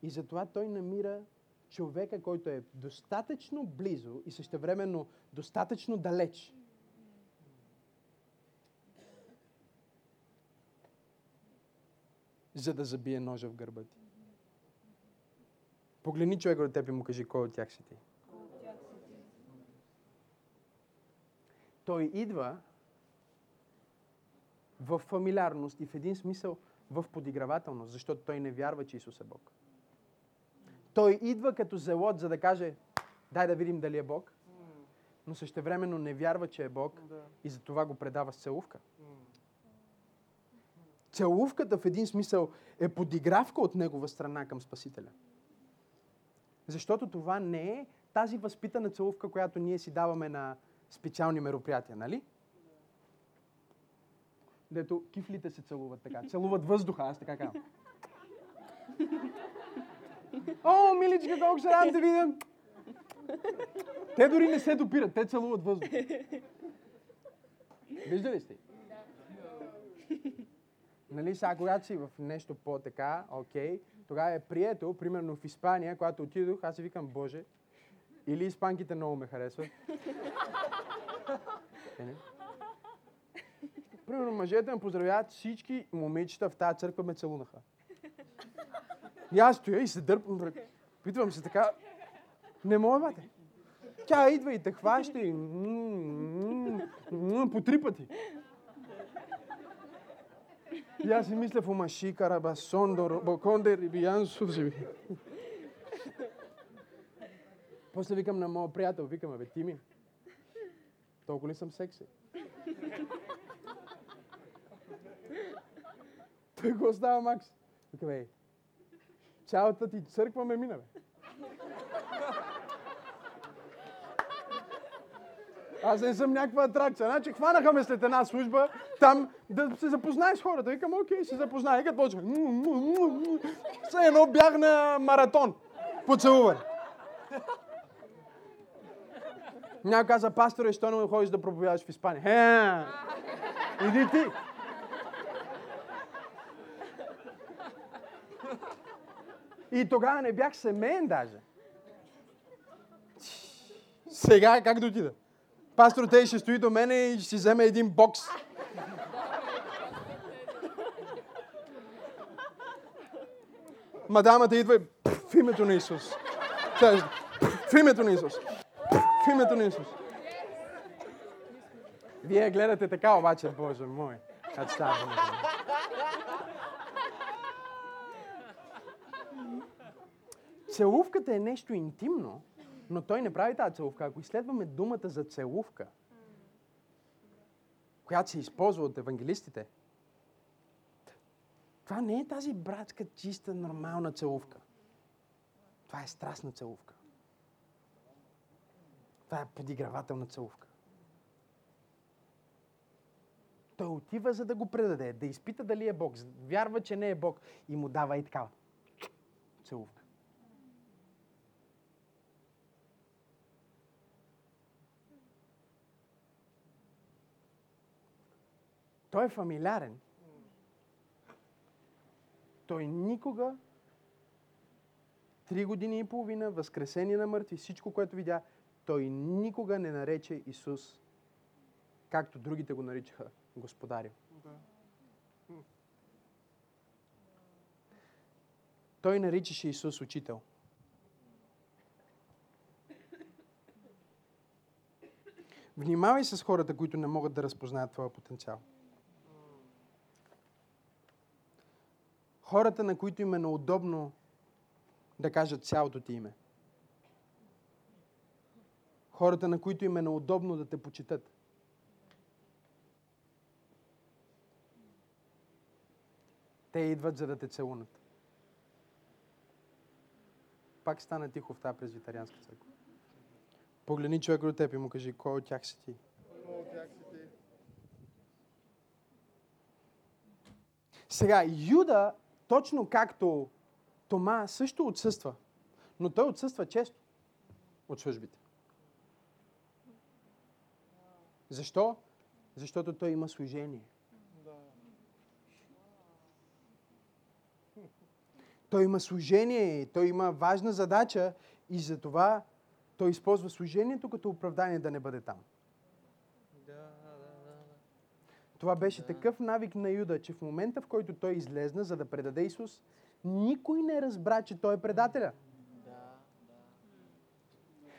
И 0.02 0.10
затова 0.10 0.46
той 0.46 0.68
намира 0.70 1.22
човека, 1.70 2.22
който 2.22 2.50
е 2.50 2.64
достатъчно 2.74 3.64
близо 3.64 4.22
и 4.26 4.32
същевременно 4.32 5.08
достатъчно 5.34 5.98
далеч. 5.98 6.56
За 12.56 12.74
да 12.74 12.86
забие 12.86 13.20
ножа 13.20 13.50
в 13.50 13.56
гърба 13.56 13.84
ти. 13.84 14.01
Погледни 16.04 16.40
човека 16.40 16.64
от 16.64 16.74
теб 16.74 16.88
и 16.90 16.92
му 16.92 17.04
кажи, 17.04 17.26
кой 17.26 17.42
от 17.42 17.54
тях 17.54 17.72
си 17.72 17.84
ти. 17.84 17.96
Той 21.86 22.04
идва 22.04 22.58
в 24.82 25.00
фамилиарност 25.00 25.80
и 25.80 25.86
в 25.86 25.96
един 25.96 26.16
смисъл 26.16 26.58
в 26.92 27.06
подигравателност, 27.12 27.92
защото 27.92 28.22
той 28.22 28.40
не 28.40 28.52
вярва, 28.52 28.86
че 28.86 28.98
Исус 28.98 29.22
е 29.22 29.24
Бог. 29.24 29.52
Той 30.94 31.20
идва 31.22 31.54
като 31.54 31.78
зелот, 31.78 32.20
за 32.20 32.30
да 32.30 32.40
каже, 32.40 32.76
дай 33.32 33.48
да 33.48 33.56
видим 33.56 33.80
дали 33.80 33.98
е 33.98 34.04
Бог, 34.04 34.32
но 35.28 35.36
същевременно 35.36 35.98
не 35.98 36.14
вярва, 36.14 36.48
че 36.48 36.64
е 36.64 36.70
Бог 36.70 37.02
и 37.44 37.50
затова 37.50 37.86
го 37.86 37.96
предава 37.96 38.34
с 38.34 38.38
целувка. 38.38 38.80
Целувката 41.12 41.78
в 41.78 41.86
един 41.86 42.08
смисъл 42.08 42.52
е 42.80 42.90
подигравка 42.90 43.62
от 43.62 43.76
негова 43.76 44.08
страна 44.08 44.46
към 44.46 44.62
Спасителя. 44.62 45.10
Защото 46.68 47.08
това 47.08 47.40
не 47.40 47.72
е 47.72 47.86
тази 48.14 48.38
възпитана 48.38 48.90
целувка, 48.90 49.32
която 49.32 49.60
ние 49.60 49.78
си 49.78 49.92
даваме 49.92 50.30
на 50.30 50.56
специални 50.90 51.40
мероприятия, 51.40 51.96
нали? 51.96 52.22
Дето 54.72 55.04
кифлите 55.12 55.50
се 55.50 55.62
целуват 55.62 56.02
така. 56.02 56.24
Целуват 56.28 56.66
въздуха, 56.66 57.04
аз 57.04 57.20
така 57.20 57.38
казвам. 57.38 57.64
О, 60.64 60.94
миличка, 61.00 61.40
колко 61.40 61.60
се 61.60 61.70
радвам 61.70 61.92
да 61.94 62.00
видя. 62.00 62.34
Те 64.16 64.28
дори 64.28 64.48
не 64.48 64.60
се 64.60 64.76
допират, 64.76 65.14
те 65.14 65.26
целуват 65.26 65.64
въздух. 65.64 65.90
Виждали 68.08 68.40
сте? 68.40 68.56
Нали, 71.12 71.36
сега, 71.36 71.56
когато 71.56 71.86
си 71.86 71.98
в 71.98 72.10
нещо 72.20 72.56
по-така, 72.56 73.24
окей, 73.32 73.82
тогава 74.12 74.32
е 74.32 74.40
прието, 74.40 74.94
примерно 74.94 75.36
в 75.36 75.46
Испания, 75.46 75.98
когато 75.98 76.24
отидох, 76.24 76.64
аз 76.64 76.76
си 76.76 76.82
викам, 76.82 77.08
Боже, 77.08 77.44
или 78.28 78.46
испанките 78.46 78.96
много 78.96 79.16
ме 79.16 79.28
харесват. 79.28 79.68
Е? 82.00 82.16
Примерно 84.06 84.32
мъжете 84.32 84.72
ме 84.72 84.80
поздравяват, 84.80 85.32
всички 85.32 85.88
момичета 85.94 86.50
в 86.50 86.56
тази 86.56 86.78
църква 86.78 87.04
ме 87.04 87.14
целунаха. 87.14 87.58
И 89.34 89.40
аз 89.40 89.58
стоя 89.58 89.82
и 89.82 89.88
се 89.88 90.02
дърпам. 90.02 90.52
Питвам 91.04 91.32
се 91.32 91.42
така, 91.42 91.72
не 92.66 92.78
мога, 92.78 93.00
бате. 93.00 93.30
Тя 94.08 94.30
идва 94.30 94.54
и 94.54 94.60
те 94.60 94.72
хваща 94.72 95.20
и 95.20 95.34
по 97.52 97.62
три 97.66 97.82
пъти. 97.82 98.08
И 101.04 101.12
аз 101.12 101.28
си 101.28 101.36
мисля 101.36 101.62
в 101.62 101.70
ума, 101.70 101.90
шикара, 101.90 102.40
басондо, 102.40 103.22
боконде, 103.26 103.78
рибиян, 103.78 104.26
сувзеви. 104.26 104.88
После 107.94 108.16
викам 108.16 108.40
на 108.40 108.48
моя 108.48 108.74
приятел, 108.74 109.06
викам, 109.06 109.38
бе, 109.38 109.46
Тими, 109.46 109.80
толкова 111.26 111.50
ли 111.50 111.56
съм 111.56 111.72
секси? 111.72 112.06
Той 116.62 116.72
го 116.72 116.88
остава 116.88 117.22
Макс. 117.22 117.54
Вика, 117.94 118.06
бе, 118.06 118.28
цялата 119.46 119.90
ти 119.90 120.04
църква 120.04 120.46
ме 120.46 120.58
мина, 120.58 120.78
бе. 120.78 121.02
Аз 125.84 126.02
не 126.02 126.14
съм 126.14 126.34
някаква 126.34 126.64
атракция. 126.64 127.10
Значи 127.10 127.34
хванаха 127.34 127.74
ме 127.74 127.84
след 127.84 128.04
една 128.04 128.26
служба, 128.26 128.70
там 129.00 129.30
да 129.50 129.76
се 129.76 129.90
запознаеш 129.90 130.40
с 130.40 130.42
хората. 130.42 130.70
Викам, 130.70 130.94
окей, 130.94 131.24
се 131.24 131.36
запознай. 131.36 131.82
И 131.82 131.84
като 131.84 132.18
му, 132.24 133.40
Все 133.88 133.98
едно 133.98 134.26
бях 134.26 134.58
на 134.58 134.98
маратон. 135.00 135.54
Поцелуване. 136.06 136.60
Някой 139.84 140.08
каза, 140.08 140.32
пасторе, 140.32 140.74
що 140.74 140.92
не 140.92 141.08
ходиш 141.08 141.30
да 141.30 141.42
проповядаш 141.42 141.86
в 141.86 141.90
Испания? 141.90 142.24
Е, 143.82 143.88
иди 143.88 144.08
ти. 144.12 144.26
И 149.72 149.90
тогава 149.90 150.22
не 150.22 150.32
бях 150.32 150.56
семейен 150.56 151.08
даже. 151.08 151.38
Сега 154.10 154.62
как 154.62 154.80
да 154.80 154.88
отида? 154.88 155.12
Пастор 155.82 156.08
Тей 156.08 156.26
ще 156.26 156.40
стои 156.40 156.58
до 156.58 156.70
мене 156.70 156.96
и 156.96 157.20
ще 157.20 157.30
си 157.30 157.36
вземе 157.36 157.64
един 157.64 157.90
бокс. 157.90 158.20
Мадамата 164.10 164.56
идва 164.56 164.76
и 164.76 164.80
в 165.30 165.36
името 165.36 165.66
на 165.66 165.74
Исус. 165.74 166.12
Пф, 166.80 167.04
В 167.72 167.74
името 167.80 168.04
на 168.04 168.12
Исус. 168.12 168.34
В 168.92 169.32
името 169.32 169.56
на 169.56 169.64
Исус. 169.64 169.88
Вие 172.24 172.50
гледате 172.50 172.88
така, 172.88 173.14
обаче, 173.14 173.50
Боже 173.50 173.84
мой. 173.84 174.16
Как? 174.56 174.70
Целувката 180.72 181.36
е 181.36 181.40
нещо 181.40 181.74
интимно, 181.74 182.42
но 182.92 183.02
той 183.02 183.22
не 183.22 183.34
прави 183.34 183.56
тази 183.56 183.76
целувка. 183.76 184.06
Ако 184.06 184.20
изследваме 184.20 184.66
думата 184.66 185.00
за 185.04 185.24
целувка, 185.24 185.88
която 188.06 188.30
се 188.30 188.40
използва 188.40 188.86
от 188.86 188.98
евангелистите, 188.98 189.68
това 191.84 192.02
не 192.02 192.20
е 192.20 192.28
тази 192.28 192.54
братска, 192.54 193.06
чиста, 193.06 193.54
нормална 193.54 194.12
целувка. 194.12 194.60
Това 195.88 196.04
е 196.04 196.08
страстна 196.08 196.52
целувка. 196.52 196.94
Това 199.26 199.42
е 199.42 199.48
подигравателна 199.56 200.26
целувка. 200.26 200.68
Той 203.78 203.88
отива, 203.88 204.34
за 204.34 204.46
да 204.46 204.56
го 204.56 204.66
предаде, 204.66 205.14
да 205.14 205.26
изпита 205.26 205.64
дали 205.64 205.88
е 205.88 205.94
Бог. 205.94 206.16
Вярва, 206.48 206.82
че 206.82 206.96
не 206.96 207.10
е 207.10 207.16
Бог 207.16 207.42
и 207.70 207.76
му 207.76 207.90
дава 207.90 208.18
и 208.18 208.24
такава 208.24 208.50
целувка. 209.64 210.01
Той 219.12 219.26
е 219.26 219.30
фамилиарен. 219.30 220.00
Той 222.68 222.88
никога 222.88 223.58
три 225.48 225.66
години 225.66 226.00
и 226.00 226.04
половина, 226.04 226.52
възкресение 226.52 227.18
на 227.18 227.28
мъртви, 227.28 227.58
всичко, 227.58 227.94
което 227.94 228.16
видя, 228.16 228.42
той 228.86 229.10
никога 229.10 229.80
не 229.80 229.92
нарече 229.92 230.44
Исус, 230.48 231.00
както 232.10 232.40
другите 232.40 232.74
го 232.74 232.84
наричаха, 232.84 233.26
Господарю. 233.58 234.10
Да. 234.44 234.50
Той 239.02 239.20
наричаше 239.20 239.68
Исус 239.68 240.02
учител. 240.02 240.42
Внимавай 245.78 246.24
с 246.24 246.44
хората, 246.44 246.78
които 246.78 246.98
не 246.98 247.08
могат 247.08 247.34
да 247.34 247.44
разпознаят 247.44 247.92
твоя 247.92 248.10
потенциал. 248.10 248.60
Хората, 252.52 252.84
на 252.84 252.98
които 252.98 253.22
им 253.22 253.34
е 253.34 253.40
неудобно 253.40 254.12
да 255.20 255.32
кажат 255.32 255.66
цялото 255.66 256.00
ти 256.00 256.14
име. 256.14 256.34
Хората, 259.12 259.48
на 259.48 259.62
които 259.62 259.86
им 259.86 259.98
е 259.98 260.02
неудобно 260.02 260.58
да 260.58 260.66
те 260.66 260.78
почитат. 260.78 261.32
Те 266.72 266.80
идват, 266.80 267.18
за 267.18 267.28
да 267.28 267.36
те 267.36 267.48
целунат. 267.48 268.00
Пак 270.84 271.02
стана 271.02 271.32
тихо 271.32 271.54
в 271.54 271.60
тази 271.60 271.78
презвитарианска 271.78 272.38
църква. 272.40 272.72
Погледни 273.86 274.22
човек 274.22 274.42
до 274.42 274.54
теб 274.54 274.74
и 274.74 274.78
му 274.78 274.90
кажи, 274.90 275.14
кой 275.14 275.38
от 275.38 275.46
тях 275.46 275.66
си 275.66 275.78
ти? 275.86 275.96
Тях 276.72 276.90
си 276.90 277.04
ти? 277.12 277.18
Сега, 281.10 281.44
Юда, 281.48 282.14
точно 282.52 282.86
както 282.90 283.50
Тома, 284.08 284.48
също 284.48 284.88
отсъства. 284.88 285.36
Но 286.00 286.10
той 286.10 286.26
отсъства 286.28 286.66
често 286.66 286.96
от 287.90 288.00
службите. 288.00 288.38
Защо? 291.50 291.96
Защото 292.56 292.94
той 292.94 293.12
има 293.12 293.30
служение. 293.30 293.86
Той 298.70 298.84
има 298.84 299.00
служение, 299.00 299.86
той 299.86 300.08
има 300.08 300.32
важна 300.32 300.72
задача 300.72 301.34
и 301.70 301.80
затова 301.80 302.44
той 302.98 303.10
използва 303.10 303.50
служението 303.50 304.10
като 304.10 304.30
оправдание 304.30 304.80
да 304.80 304.92
не 304.92 305.00
бъде 305.00 305.22
там. 305.22 305.38
Това 308.62 308.76
беше 308.76 309.06
такъв 309.06 309.40
навик 309.40 309.76
на 309.76 309.90
Юда, 309.90 310.22
че 310.22 310.34
в 310.34 310.42
момента, 310.42 310.82
в 310.82 310.88
който 310.88 311.14
той 311.14 311.34
излезна, 311.34 311.84
за 311.84 311.96
да 311.98 312.06
предаде 312.06 312.44
Исус, 312.44 312.82
никой 313.24 313.82
не 313.82 314.02
разбра, 314.02 314.42
че 314.42 314.62
той 314.62 314.74
е 314.74 314.78
предателя. 314.78 315.32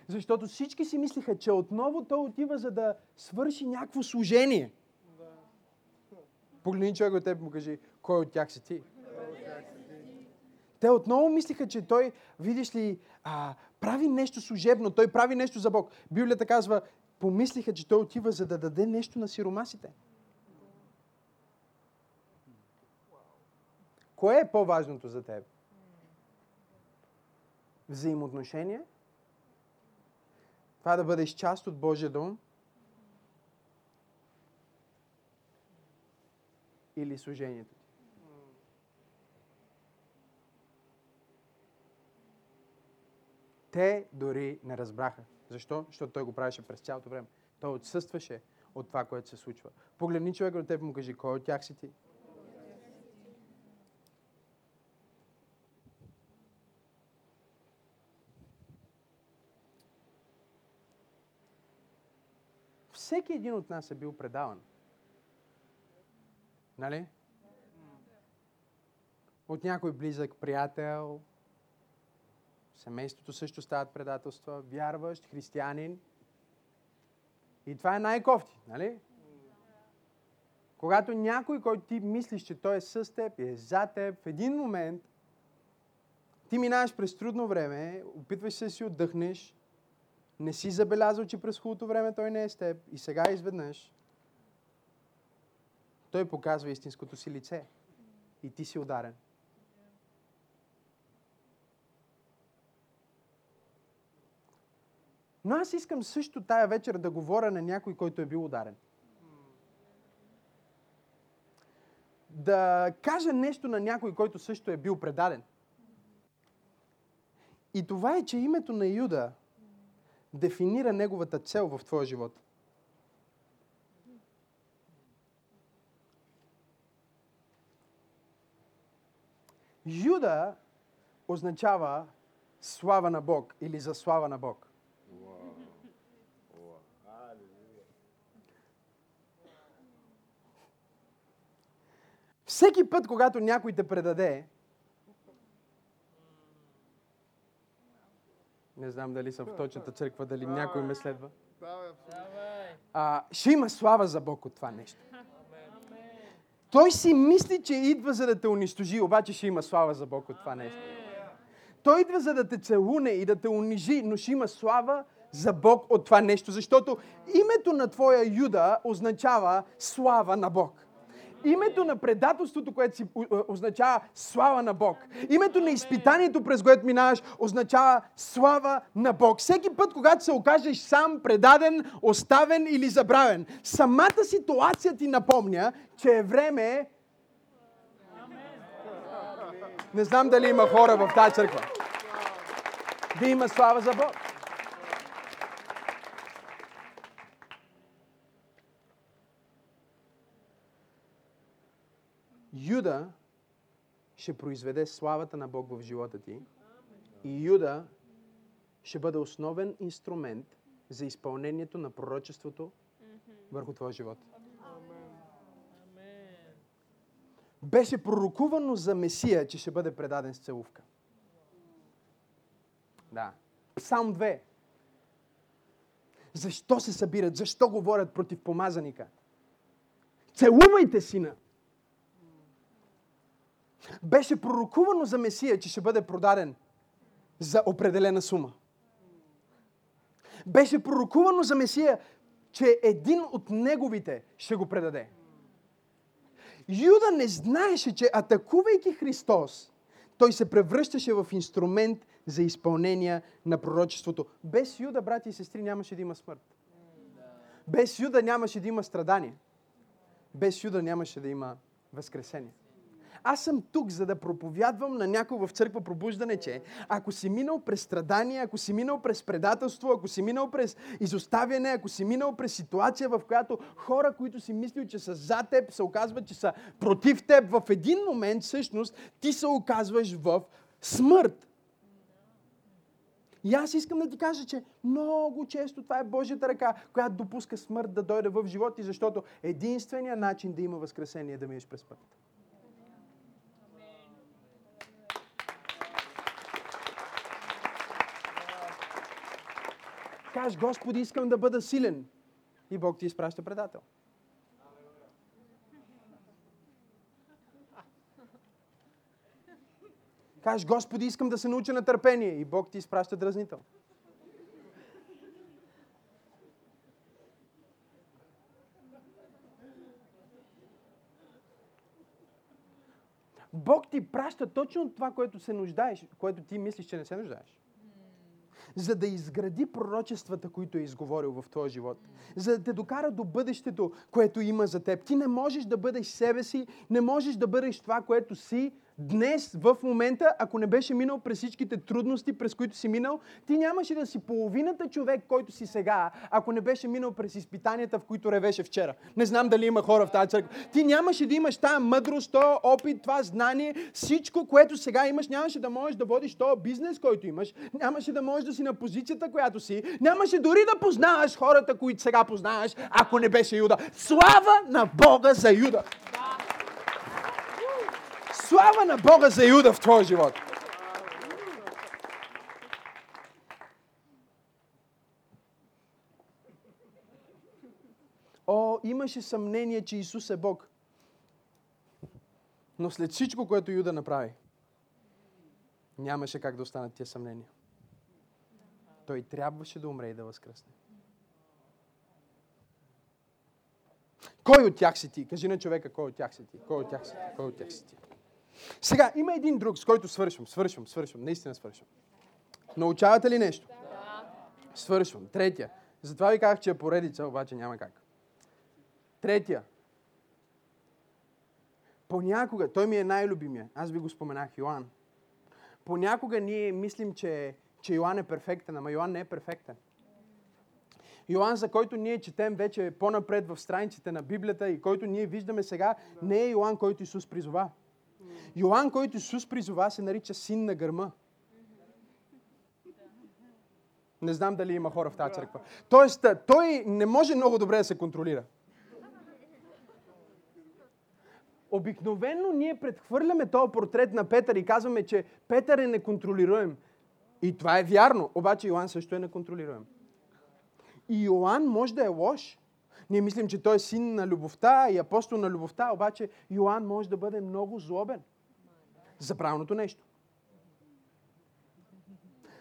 Защото 0.09 0.47
всички 0.47 0.85
си 0.85 0.99
мислиха, 0.99 1.39
че 1.39 1.53
отново 1.53 2.05
той 2.05 2.19
отива, 2.19 2.59
за 2.59 2.71
да 2.71 2.95
свърши 3.17 3.67
някакво 3.67 4.03
служение. 4.03 4.73
Погледни 6.63 6.95
човек 6.95 7.13
от 7.13 7.25
теб 7.25 7.39
и 7.39 7.43
му 7.43 7.51
кажи, 7.51 7.79
кой 8.03 8.21
от 8.21 8.33
тях 8.33 8.53
си 8.53 8.63
ти? 8.63 8.83
Те 10.81 10.91
отново 10.91 11.29
мислиха, 11.29 11.67
че 11.67 11.83
той, 11.83 12.13
видиш 12.41 12.75
ли, 12.75 12.99
а, 13.25 13.55
прави 13.81 14.09
нещо 14.09 14.41
служебно, 14.41 14.91
той 14.91 15.09
прави 15.09 15.35
нещо 15.35 15.59
за 15.59 15.71
Бог. 15.71 15.91
Библията 16.11 16.47
казва, 16.47 16.81
помислиха, 17.19 17.73
че 17.73 17.89
той 17.89 17.99
отива, 17.99 18.33
за 18.33 18.47
да 18.47 18.59
даде 18.59 18.87
нещо 18.87 19.19
на 19.19 19.29
сиромасите. 19.29 19.89
Кое 24.23 24.41
е 24.41 24.51
по-важното 24.51 25.09
за 25.09 25.23
теб? 25.23 25.45
Взаимоотношение? 27.89 28.83
Това 30.79 30.97
да 30.97 31.05
бъдеш 31.05 31.31
част 31.31 31.67
от 31.67 31.79
Божия 31.79 32.11
дом? 32.11 32.39
Или 36.97 37.19
служението 37.19 37.75
ти? 37.75 37.87
Те 43.71 44.07
дори 44.13 44.61
не 44.65 44.79
разбраха. 44.79 45.23
Защо? 45.49 45.85
Защото 45.89 46.13
той 46.13 46.23
го 46.23 46.33
правеше 46.33 46.67
през 46.67 46.81
цялото 46.81 47.09
време. 47.09 47.27
Той 47.61 47.71
отсъстваше 47.71 48.43
от 48.75 48.89
това, 48.89 49.05
което 49.05 49.29
се 49.29 49.37
случва. 49.37 49.71
Погледни 49.99 50.35
човек 50.35 50.55
от 50.55 50.67
теб 50.67 50.81
и 50.81 50.85
му 50.85 50.93
кажи, 50.93 51.15
кой 51.15 51.37
от 51.37 51.45
тях 51.45 51.65
си 51.65 51.75
ти? 51.75 51.93
Всеки 63.13 63.33
един 63.33 63.55
от 63.55 63.71
нас 63.71 63.91
е 63.91 63.95
бил 63.95 64.17
предаван. 64.17 64.61
Нали? 66.79 67.07
От 69.49 69.65
някой 69.65 69.93
близък 69.93 70.37
приятел, 70.37 71.21
семейството 72.77 73.33
също 73.33 73.63
стават 73.63 73.91
предателства, 73.91 74.63
вярващ, 74.63 75.27
християнин. 75.27 76.01
И 77.67 77.77
това 77.77 77.97
е 77.97 78.01
най-кофти, 78.01 78.61
нали? 78.69 78.99
Когато 80.79 81.15
някой, 81.15 81.61
който 81.61 81.83
ти 81.87 82.01
мислиш, 82.01 82.43
че 82.43 82.61
той 82.61 82.77
е 82.77 82.81
с 82.81 83.15
теб 83.15 83.39
и 83.39 83.49
е 83.49 83.57
за 83.57 83.87
теб, 83.87 84.23
в 84.23 84.27
един 84.27 84.57
момент 84.57 85.03
ти 86.49 86.59
минаваш 86.59 86.97
през 86.97 87.17
трудно 87.17 87.47
време, 87.47 88.05
опитваш 88.15 88.55
се 88.55 88.65
да 88.65 88.71
си 88.71 88.85
отдъхнеш, 88.85 89.55
не 90.41 90.53
си 90.53 90.71
забелязал, 90.71 91.25
че 91.25 91.41
през 91.41 91.59
хубавото 91.59 91.87
време 91.87 92.15
той 92.15 92.31
не 92.31 92.45
е 92.45 92.49
с 92.49 92.57
теб 92.57 92.77
и 92.93 92.99
сега 92.99 93.31
изведнъж 93.31 93.93
той 96.13 96.29
показва 96.29 96.71
истинското 96.71 97.17
си 97.17 97.31
лице 97.31 97.67
и 98.43 98.51
ти 98.51 98.65
си 98.65 98.79
ударен. 98.79 99.15
Но 105.45 105.55
аз 105.55 105.73
искам 105.73 106.03
също 106.03 106.43
тая 106.43 106.69
вечер 106.69 106.99
да 106.99 107.11
говоря 107.11 107.51
на 107.51 107.63
някой, 107.63 107.97
който 107.97 108.23
е 108.23 108.27
бил 108.27 108.45
ударен. 108.45 108.77
Да 112.31 112.93
кажа 113.03 113.33
нещо 113.33 113.69
на 113.69 113.81
някой, 113.81 114.15
който 114.15 114.39
също 114.39 114.71
е 114.71 114.77
бил 114.77 115.01
предаден. 115.01 115.43
И 117.75 117.87
това 117.87 118.17
е, 118.17 118.25
че 118.25 118.39
името 118.39 118.73
на 118.73 118.87
Юда 118.87 119.33
дефинира 120.35 120.93
неговата 120.93 121.39
цел 121.39 121.69
в 121.69 121.85
твоя 121.85 122.05
живот. 122.05 122.41
Юда 129.87 130.57
означава 131.29 132.07
слава 132.61 133.11
на 133.11 133.21
Бог 133.21 133.55
или 133.61 133.81
за 133.81 133.95
слава 133.95 134.29
на 134.29 134.39
Бог. 134.39 134.69
Всеки 142.47 142.91
път, 142.91 143.07
когато 143.07 143.41
някой 143.41 143.73
те 143.73 143.89
предаде, 143.89 144.47
не 148.83 148.91
знам 148.91 149.13
дали 149.13 149.33
съм 149.33 149.47
в 149.47 149.57
точната 149.57 149.93
църква, 149.93 150.27
дали 150.27 150.47
някой 150.47 150.83
ме 150.83 150.95
следва, 150.95 151.29
а, 152.93 153.25
ще 153.31 153.51
има 153.51 153.71
слава 153.71 154.07
за 154.07 154.21
Бог 154.21 154.45
от 154.45 154.55
това 154.55 154.71
нещо. 154.71 155.01
Той 156.71 156.91
си 156.91 157.15
мисли, 157.15 157.63
че 157.63 157.75
идва 157.75 158.13
за 158.13 158.27
да 158.27 158.41
те 158.41 158.49
унищожи, 158.49 159.01
обаче 159.01 159.33
ще 159.33 159.47
има 159.47 159.63
слава 159.63 159.95
за 159.95 160.07
Бог 160.07 160.29
от 160.29 160.39
това 160.39 160.55
нещо. 160.55 160.79
Той 161.83 162.01
идва 162.01 162.21
за 162.21 162.35
да 162.35 162.49
те 162.49 162.59
целуне 162.59 163.11
и 163.11 163.25
да 163.25 163.37
те 163.37 163.49
унижи, 163.49 164.03
но 164.03 164.17
ще 164.17 164.33
има 164.33 164.49
слава 164.49 165.05
за 165.31 165.53
Бог 165.53 165.87
от 165.91 166.05
това 166.05 166.21
нещо, 166.21 166.51
защото 166.51 166.99
името 167.35 167.73
на 167.73 167.89
твоя 167.89 168.25
Юда 168.35 168.79
означава 168.85 169.63
слава 169.79 170.37
на 170.37 170.51
Бог. 170.51 170.87
Името 171.45 171.85
на 171.85 171.97
предателството, 171.97 172.75
което 172.75 172.97
си 172.97 173.05
означава 173.49 174.01
слава 174.15 174.63
на 174.63 174.75
Бог. 174.75 174.97
Името 175.31 175.61
на 175.61 175.71
изпитанието, 175.71 176.45
през 176.45 176.63
което 176.63 176.87
минаваш, 176.87 177.23
означава 177.39 178.01
слава 178.17 178.81
на 178.97 179.13
Бог. 179.13 179.39
Всеки 179.39 179.71
път, 179.77 179.93
когато 179.93 180.25
се 180.25 180.33
окажеш 180.33 180.79
сам, 180.79 181.21
предаден, 181.23 181.93
оставен 182.03 182.67
или 182.71 182.89
забравен, 182.89 183.47
самата 183.63 184.25
ситуация 184.25 184.97
ти 184.97 185.07
напомня, 185.09 185.73
че 185.97 186.09
е 186.09 186.23
време. 186.23 186.89
Не 189.95 190.05
знам 190.05 190.29
дали 190.29 190.49
има 190.49 190.67
хора 190.67 190.97
в 190.97 191.11
тази 191.15 191.35
църква. 191.35 191.61
Да 193.21 193.29
има 193.29 193.49
слава 193.49 193.81
за 193.81 193.91
Бог. 193.91 194.32
Юда 202.53 203.13
ще 204.17 204.39
произведе 204.39 204.87
славата 204.87 205.37
на 205.37 205.49
Бог 205.49 205.69
в 205.71 205.81
живота 205.81 206.19
ти 206.19 206.41
и 207.25 207.47
Юда 207.47 207.87
ще 208.83 208.99
бъде 208.99 209.19
основен 209.19 209.77
инструмент 209.81 210.57
за 210.89 211.07
изпълнението 211.07 211.79
на 211.79 211.91
пророчеството 211.91 212.73
върху 213.53 213.73
твоя 213.73 213.93
живот. 213.93 214.19
Беше 217.63 218.03
пророкувано 218.03 218.77
за 218.77 218.95
Месия, 218.95 219.47
че 219.47 219.59
ще 219.59 219.71
бъде 219.71 219.97
предаден 219.97 220.35
с 220.35 220.39
целувка. 220.39 220.83
Да. 223.13 223.33
Псалм 223.75 224.15
2. 224.15 224.41
Защо 226.33 226.81
се 226.81 226.93
събират? 226.93 227.37
Защо 227.37 227.69
говорят 227.69 228.15
против 228.15 228.41
помазаника? 228.41 229.07
Целувайте 230.35 231.01
сина! 231.01 231.35
Беше 234.03 234.41
пророкувано 234.41 235.05
за 235.05 235.19
Месия, 235.19 235.59
че 235.59 235.69
ще 235.69 235.81
бъде 235.81 236.03
продаден 236.03 236.55
за 237.39 237.63
определена 237.67 238.23
сума. 238.23 238.53
Беше 240.47 240.83
пророкувано 240.83 241.43
за 241.43 241.55
Месия, 241.55 241.99
че 242.53 242.79
един 242.83 243.21
от 243.33 243.51
неговите 243.51 244.25
ще 244.37 244.57
го 244.57 244.67
предаде. 244.67 245.09
Юда 246.69 247.17
не 247.17 247.29
знаеше, 247.29 247.95
че 247.95 248.11
атакувайки 248.13 248.93
Христос, 248.93 249.73
той 250.19 250.33
се 250.33 250.51
превръщаше 250.51 251.13
в 251.13 251.27
инструмент 251.33 252.07
за 252.27 252.43
изпълнение 252.43 253.23
на 253.47 253.59
пророчеството. 253.59 254.27
Без 254.45 254.81
Юда, 254.81 255.03
брати 255.03 255.29
и 255.29 255.33
сестри, 255.33 255.63
нямаше 255.63 255.97
да 255.97 256.03
има 256.03 256.15
смърт. 256.15 256.57
Без 257.69 257.99
Юда 257.99 258.23
нямаше 258.23 258.61
да 258.61 258.69
има 258.69 258.85
страдание. 258.85 259.35
Без 260.35 260.65
Юда 260.65 260.83
нямаше 260.83 261.21
да 261.21 261.29
има 261.29 261.57
възкресение. 261.93 262.53
Аз 263.25 263.45
съм 263.45 263.63
тук, 263.73 263.91
за 263.91 264.07
да 264.07 264.17
проповядвам 264.17 264.97
на 264.97 265.07
някой 265.07 265.39
в 265.39 265.51
църква 265.51 265.81
пробуждане, 265.81 266.37
че 266.37 266.63
ако 266.89 267.13
си 267.13 267.29
минал 267.29 267.61
през 267.61 267.81
страдание, 267.81 268.41
ако 268.41 268.59
си 268.59 268.73
минал 268.73 269.03
през 269.03 269.23
предателство, 269.23 269.93
ако 269.93 270.09
си 270.09 270.23
минал 270.23 270.51
през 270.51 270.77
изоставяне, 271.01 271.69
ако 271.69 271.89
си 271.89 272.05
минал 272.05 272.37
през 272.37 272.55
ситуация, 272.55 273.09
в 273.09 273.21
която 273.29 273.59
хора, 273.77 274.15
които 274.19 274.41
си 274.41 274.53
мислил, 274.53 274.87
че 274.87 274.99
са 274.99 275.15
за 275.15 275.43
теб, 275.51 275.73
се 275.73 275.83
оказват, 275.83 276.27
че 276.27 276.35
са 276.35 276.53
против 276.81 277.27
теб, 277.27 277.51
в 277.51 277.63
един 277.71 277.99
момент 278.09 278.43
всъщност 278.43 278.95
ти 279.21 279.33
се 279.33 279.47
оказваш 279.47 280.15
в 280.15 280.43
смърт. 280.81 281.49
И 283.45 283.55
аз 283.55 283.75
искам 283.75 283.99
да 283.99 284.09
ти 284.09 284.19
кажа, 284.19 284.47
че 284.47 284.65
много 284.85 285.47
често 285.47 285.83
това 285.83 285.99
е 285.99 286.05
Божията 286.05 286.49
ръка, 286.49 286.75
която 286.93 287.15
допуска 287.15 287.57
смърт 287.57 287.93
да 287.95 288.03
дойде 288.03 288.29
в 288.29 288.47
живота 288.47 288.75
ти, 288.75 288.83
защото 288.83 289.23
единственият 289.43 290.19
начин 290.19 290.53
да 290.53 290.63
има 290.63 290.79
възкресение 290.79 291.35
е 291.35 291.39
да 291.39 291.49
минеш 291.49 291.67
през 291.67 291.85
път. 291.85 291.99
Кажеш, 300.33 300.59
Господи, 300.59 301.01
искам 301.01 301.29
да 301.29 301.39
бъда 301.39 301.63
силен. 301.63 302.07
И 302.71 302.79
Бог 302.79 302.99
ти 302.99 303.07
изпраща 303.07 303.43
предател. 303.43 303.81
Кажеш, 310.43 310.67
Господи, 310.67 311.07
искам 311.07 311.29
да 311.29 311.39
се 311.39 311.49
науча 311.49 311.73
на 311.73 311.85
търпение. 311.85 312.31
И 312.33 312.45
Бог 312.45 312.71
ти 312.71 312.79
изпраща 312.79 313.17
дразнител. 313.17 313.61
Бог 323.53 323.91
ти 323.91 324.13
праща 324.13 324.53
точно 324.53 324.95
това, 324.95 325.11
което 325.11 325.39
се 325.39 325.53
нуждаеш, 325.53 326.07
което 326.19 326.43
ти 326.43 326.59
мислиш, 326.59 326.87
че 326.87 326.97
не 326.97 327.05
се 327.05 327.17
нуждаеш 327.17 327.63
за 328.77 328.95
да 328.95 329.07
изгради 329.07 329.67
пророчествата, 329.67 330.49
които 330.49 330.79
е 330.79 330.81
изговорил 330.81 331.33
в 331.33 331.49
твоя 331.49 331.69
живот. 331.69 331.99
За 332.37 332.59
да 332.59 332.65
те 332.65 332.73
докара 332.73 333.11
до 333.11 333.25
бъдещето, 333.25 333.93
което 334.11 334.41
има 334.41 334.67
за 334.67 334.81
теб. 334.81 335.05
Ти 335.05 335.17
не 335.17 335.27
можеш 335.27 335.65
да 335.65 335.77
бъдеш 335.77 336.07
себе 336.07 336.43
си, 336.43 336.67
не 336.91 337.01
можеш 337.01 337.37
да 337.37 337.47
бъдеш 337.47 337.81
това, 337.81 338.01
което 338.01 338.35
си, 338.35 338.73
днес, 339.09 339.57
в 339.61 339.77
момента, 339.83 340.33
ако 340.39 340.59
не 340.59 340.67
беше 340.67 340.95
минал 340.95 341.19
през 341.19 341.39
всичките 341.39 341.77
трудности, 341.77 342.33
през 342.33 342.55
които 342.55 342.77
си 342.77 342.89
минал, 342.89 343.21
ти 343.47 343.59
нямаше 343.59 343.95
да 343.95 344.07
си 344.07 344.19
половината 344.19 344.89
човек, 344.89 345.25
който 345.29 345.53
си 345.53 345.67
сега, 345.67 346.11
ако 346.31 346.53
не 346.53 346.61
беше 346.61 346.89
минал 346.89 347.11
през 347.13 347.35
изпитанията, 347.35 347.99
в 347.99 348.05
които 348.05 348.33
ревеше 348.33 348.63
вчера. 348.63 348.95
Не 349.17 349.27
знам 349.27 349.49
дали 349.49 349.67
има 349.67 349.83
хора 349.83 350.07
в 350.07 350.11
тази 350.11 350.29
църква. 350.29 350.51
Ти 350.73 350.85
нямаше 350.85 351.27
да 351.27 351.35
имаш 351.35 351.57
тази 351.57 351.83
мъдрост, 351.83 352.33
този 352.33 352.59
опит, 352.63 353.03
това 353.03 353.23
знание, 353.23 353.75
всичко, 353.93 354.47
което 354.47 354.77
сега 354.77 355.07
имаш, 355.07 355.29
нямаше 355.29 355.61
да 355.61 355.71
можеш 355.71 355.97
да 355.97 356.05
водиш 356.05 356.35
този 356.35 356.61
бизнес, 356.61 356.99
който 356.99 357.27
имаш, 357.27 357.55
нямаше 357.81 358.13
да 358.13 358.23
можеш 358.23 358.45
да 358.45 358.53
си 358.53 358.63
на 358.63 358.75
позицията, 358.75 359.31
която 359.31 359.61
си, 359.61 359.83
нямаше 360.01 360.39
дори 360.39 360.61
да 360.75 360.81
познаваш 360.81 361.37
хората, 361.37 361.79
които 361.79 362.03
сега 362.03 362.25
познаваш, 362.25 362.75
ако 362.91 363.19
не 363.19 363.29
беше 363.29 363.57
Юда. 363.57 363.77
Слава 363.93 364.53
на 364.69 364.91
Бога 364.97 365.35
за 365.35 365.53
Юда! 365.53 365.83
Слава 368.53 368.85
на 368.85 368.97
Бога 368.97 369.31
за 369.31 369.47
Юда 369.47 369.73
в 369.73 369.81
твоя 369.81 370.05
живот. 370.05 370.33
О, 378.47 378.79
имаше 378.85 379.23
съмнение, 379.23 379.85
че 379.85 379.97
Исус 379.97 380.31
е 380.31 380.37
Бог. 380.37 380.69
Но 382.79 382.91
след 382.91 383.11
всичко, 383.11 383.49
което 383.49 383.71
Юда 383.71 383.93
направи, 383.93 384.35
нямаше 385.99 386.41
как 386.41 386.57
да 386.57 386.63
останат 386.63 386.95
тия 386.95 387.07
съмнения. 387.07 387.49
Той 389.07 389.23
трябваше 389.23 389.79
да 389.79 389.89
умре 389.89 390.09
и 390.09 390.15
да 390.15 390.25
възкръсне. 390.25 390.73
Кой 394.45 394.65
от 394.65 394.77
тях 394.77 394.99
си 394.99 395.09
ти? 395.09 395.29
Кажи 395.29 395.49
на 395.49 395.59
човека, 395.59 395.93
кой 395.93 396.09
от 396.09 396.17
тях 396.17 396.35
си 396.35 396.47
ти? 396.47 396.59
Кой 396.69 396.85
от 396.85 396.91
тях 396.91 397.07
си 397.07 397.13
ти? 397.13 397.37
Кой 397.37 397.47
от 397.47 397.57
тях 397.57 397.73
си 397.73 397.85
ти? 397.85 397.97
Сега, 398.81 399.13
има 399.17 399.35
един 399.35 399.59
друг, 399.59 399.79
с 399.79 399.85
който 399.85 400.09
свършвам, 400.09 400.47
свършвам, 400.47 400.89
свършвам, 400.89 401.25
наистина 401.25 401.55
свършвам. 401.55 401.87
Научавате 402.77 403.31
ли 403.31 403.39
нещо? 403.39 403.67
Да. 403.69 404.25
Свършвам. 404.75 405.27
Третия. 405.27 405.71
Затова 406.03 406.31
ви 406.31 406.39
казах, 406.39 406.61
че 406.61 406.71
е 406.71 406.75
поредица, 406.75 407.27
обаче 407.27 407.55
няма 407.55 407.77
как. 407.77 407.93
Третия. 409.21 409.63
Понякога, 412.09 412.73
той 412.73 412.87
ми 412.87 412.97
е 412.97 413.05
най-любимия, 413.05 413.69
аз 413.75 413.91
ви 413.91 413.99
го 413.99 414.09
споменах, 414.09 414.59
Йоан. 414.59 414.87
Понякога 415.85 416.41
ние 416.41 416.73
мислим, 416.73 417.15
че, 417.15 417.55
че 417.83 417.95
Йоан 417.95 418.19
е 418.19 418.23
перфектен, 418.23 418.77
ама 418.77 418.91
Йоан 418.91 419.13
не 419.13 419.21
е 419.21 419.25
перфектен. 419.25 419.77
Йоан, 421.29 421.57
за 421.57 421.69
който 421.69 421.97
ние 421.97 422.21
четем 422.21 422.55
вече 422.55 422.91
по-напред 422.91 423.49
в 423.49 423.57
страниците 423.57 424.13
на 424.13 424.23
Библията 424.23 424.69
и 424.69 424.81
който 424.81 425.07
ние 425.07 425.27
виждаме 425.27 425.63
сега, 425.63 425.95
не 426.23 426.43
е 426.43 426.49
Йоан, 426.49 426.77
който 426.77 427.03
Исус 427.03 427.27
призова. 427.27 427.71
Йоан, 428.57 428.91
който 428.91 429.17
Исус 429.17 429.49
призова, 429.49 429.91
се 429.91 430.03
нарича 430.03 430.35
син 430.35 430.65
на 430.65 430.75
гърма. 430.75 431.11
Не 434.23 434.35
знам 434.35 434.57
дали 434.57 434.73
има 434.73 434.91
хора 434.91 435.11
в 435.11 435.17
тази 435.17 435.35
църква. 435.35 435.61
Тоест, 435.89 436.27
той 436.47 436.85
не 436.87 437.07
може 437.07 437.35
много 437.35 437.59
добре 437.59 437.77
да 437.77 437.85
се 437.85 437.99
контролира. 437.99 438.45
Обикновено 441.71 442.53
ние 442.53 442.81
предхвърляме 442.81 443.47
този 443.47 443.73
портрет 443.73 444.13
на 444.13 444.25
Петър 444.25 444.57
и 444.57 444.65
казваме, 444.65 445.07
че 445.07 445.25
Петър 445.49 445.79
е 445.79 445.87
неконтролируем. 445.87 446.77
И 447.43 447.57
това 447.57 447.79
е 447.79 447.85
вярно, 447.85 448.31
обаче 448.35 448.69
Йоан 448.69 448.89
също 448.89 449.15
е 449.15 449.19
неконтролируем. 449.19 449.87
И 451.09 451.25
Йоан 451.25 451.67
може 451.67 451.95
да 451.95 452.05
е 452.05 452.09
лош. 452.09 452.59
Ние 453.13 453.21
мислим, 453.21 453.49
че 453.49 453.63
той 453.63 453.77
е 453.77 453.79
син 453.79 454.15
на 454.15 454.27
любовта 454.27 454.91
и 454.91 454.99
апостол 454.99 455.39
на 455.39 455.51
любовта, 455.51 455.91
обаче 455.93 456.29
Йоан 456.51 456.87
може 456.87 457.09
да 457.09 457.17
бъде 457.17 457.41
много 457.41 457.79
злобен 457.79 458.23
за 459.19 459.35
правилното 459.35 459.75
нещо. 459.75 460.03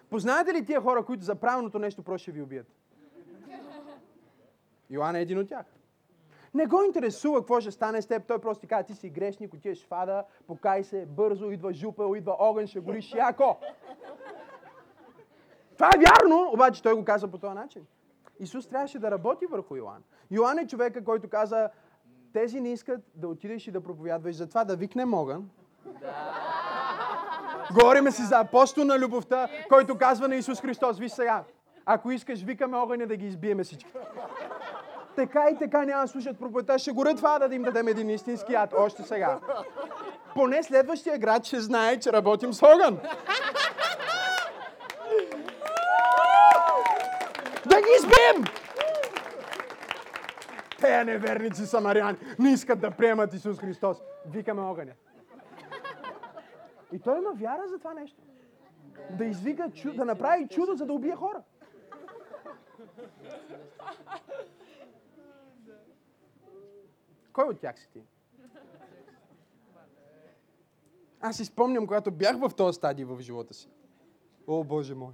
Познавате 0.09 0.53
ли 0.53 0.65
тия 0.65 0.81
хора, 0.81 1.05
които 1.05 1.23
за 1.23 1.35
правилното 1.35 1.79
нещо 1.79 2.03
просто 2.03 2.23
ще 2.23 2.31
ви 2.31 2.41
убият? 2.41 2.67
Йоан 4.89 5.15
е 5.15 5.21
един 5.21 5.39
от 5.39 5.47
тях. 5.47 5.65
Не 6.53 6.65
го 6.65 6.83
интересува 6.83 7.39
какво 7.39 7.61
ще 7.61 7.71
стане 7.71 8.01
с 8.01 8.07
теб. 8.07 8.27
Той 8.27 8.39
просто 8.39 8.61
ти 8.61 8.67
казва, 8.67 8.83
ти 8.83 8.95
си 8.95 9.09
грешник, 9.09 9.53
отиваш 9.53 9.85
в 9.85 9.91
ада, 9.91 10.23
покай 10.47 10.83
се, 10.83 11.05
бързо, 11.05 11.51
идва 11.51 11.73
жупел, 11.73 12.15
идва 12.15 12.35
огън, 12.39 12.67
ще 12.67 12.79
гориш 12.79 13.13
яко. 13.13 13.57
Това 15.73 15.89
е 15.95 15.99
вярно, 15.99 16.51
обаче 16.53 16.83
той 16.83 16.93
го 16.93 17.05
казва 17.05 17.27
по 17.27 17.37
този 17.37 17.53
начин. 17.53 17.85
Исус 18.41 18.67
трябваше 18.67 18.99
да 18.99 19.11
работи 19.11 19.45
върху 19.45 19.75
Йоан. 19.75 20.03
Йоан 20.31 20.59
е 20.59 20.67
човека, 20.67 21.03
който 21.03 21.29
каза, 21.29 21.69
тези 22.33 22.59
не 22.59 22.71
искат 22.71 23.01
да 23.15 23.27
отидеш 23.27 23.67
и 23.67 23.71
да 23.71 23.81
проповядваш, 23.81 24.35
затова 24.35 24.63
да 24.63 24.75
викнем 24.75 25.13
огън. 25.13 25.49
Да. 25.85 26.41
Говориме 27.73 28.11
си 28.11 28.21
за 28.21 28.39
апостол 28.39 28.83
на 28.83 28.99
любовта, 28.99 29.47
който 29.69 29.97
казва 29.97 30.27
на 30.27 30.35
Исус 30.35 30.61
Христос, 30.61 30.99
виж 30.99 31.11
сега, 31.11 31.43
ако 31.85 32.11
искаш, 32.11 32.43
викаме 32.43 32.77
огъня 32.77 33.07
да 33.07 33.15
ги 33.15 33.27
избиеме 33.27 33.63
всички. 33.63 33.91
Така 35.15 35.49
и 35.51 35.57
така 35.57 35.85
няма 35.85 36.01
да 36.01 36.07
слушат 36.07 36.39
проповедта, 36.39 36.79
ще 36.79 36.91
горят 36.91 37.17
това 37.17 37.39
да 37.39 37.55
им 37.55 37.63
дадем 37.63 37.87
един 37.87 38.09
истински 38.09 38.53
ад, 38.53 38.73
още 38.77 39.03
сега. 39.03 39.39
Поне 40.35 40.63
следващия 40.63 41.17
град 41.17 41.45
ще 41.45 41.59
знае, 41.59 41.99
че 41.99 42.13
работим 42.13 42.53
с 42.53 42.63
огън. 42.63 42.99
Избием! 48.11 48.45
Те 50.79 51.03
неверници 51.03 51.65
самаряни 51.65 52.17
не 52.39 52.49
искат 52.49 52.79
да 52.79 52.91
приемат 52.91 53.33
Исус 53.33 53.59
Христос. 53.59 53.97
Викаме 54.25 54.61
огъня. 54.61 54.93
И 56.91 56.99
той 56.99 57.17
има 57.17 57.31
вяра 57.33 57.67
за 57.67 57.77
това 57.77 57.93
нещо. 57.93 58.21
Да 59.09 59.25
извика, 59.25 59.71
да 59.95 60.05
направи 60.05 60.47
чудо, 60.47 60.75
за 60.75 60.85
да 60.85 60.93
убие 60.93 61.15
хора. 61.15 61.41
Кой 67.33 67.45
от 67.45 67.59
тях 67.59 67.79
си 67.79 67.89
ти? 67.93 68.03
Аз 71.21 71.37
си 71.37 71.45
спомням, 71.45 71.87
когато 71.87 72.11
бях 72.11 72.37
в 72.37 72.51
този 72.57 72.75
стадий 72.75 73.05
в 73.05 73.21
живота 73.21 73.53
си. 73.53 73.69
О, 74.47 74.63
Боже 74.63 74.95
мой! 74.95 75.13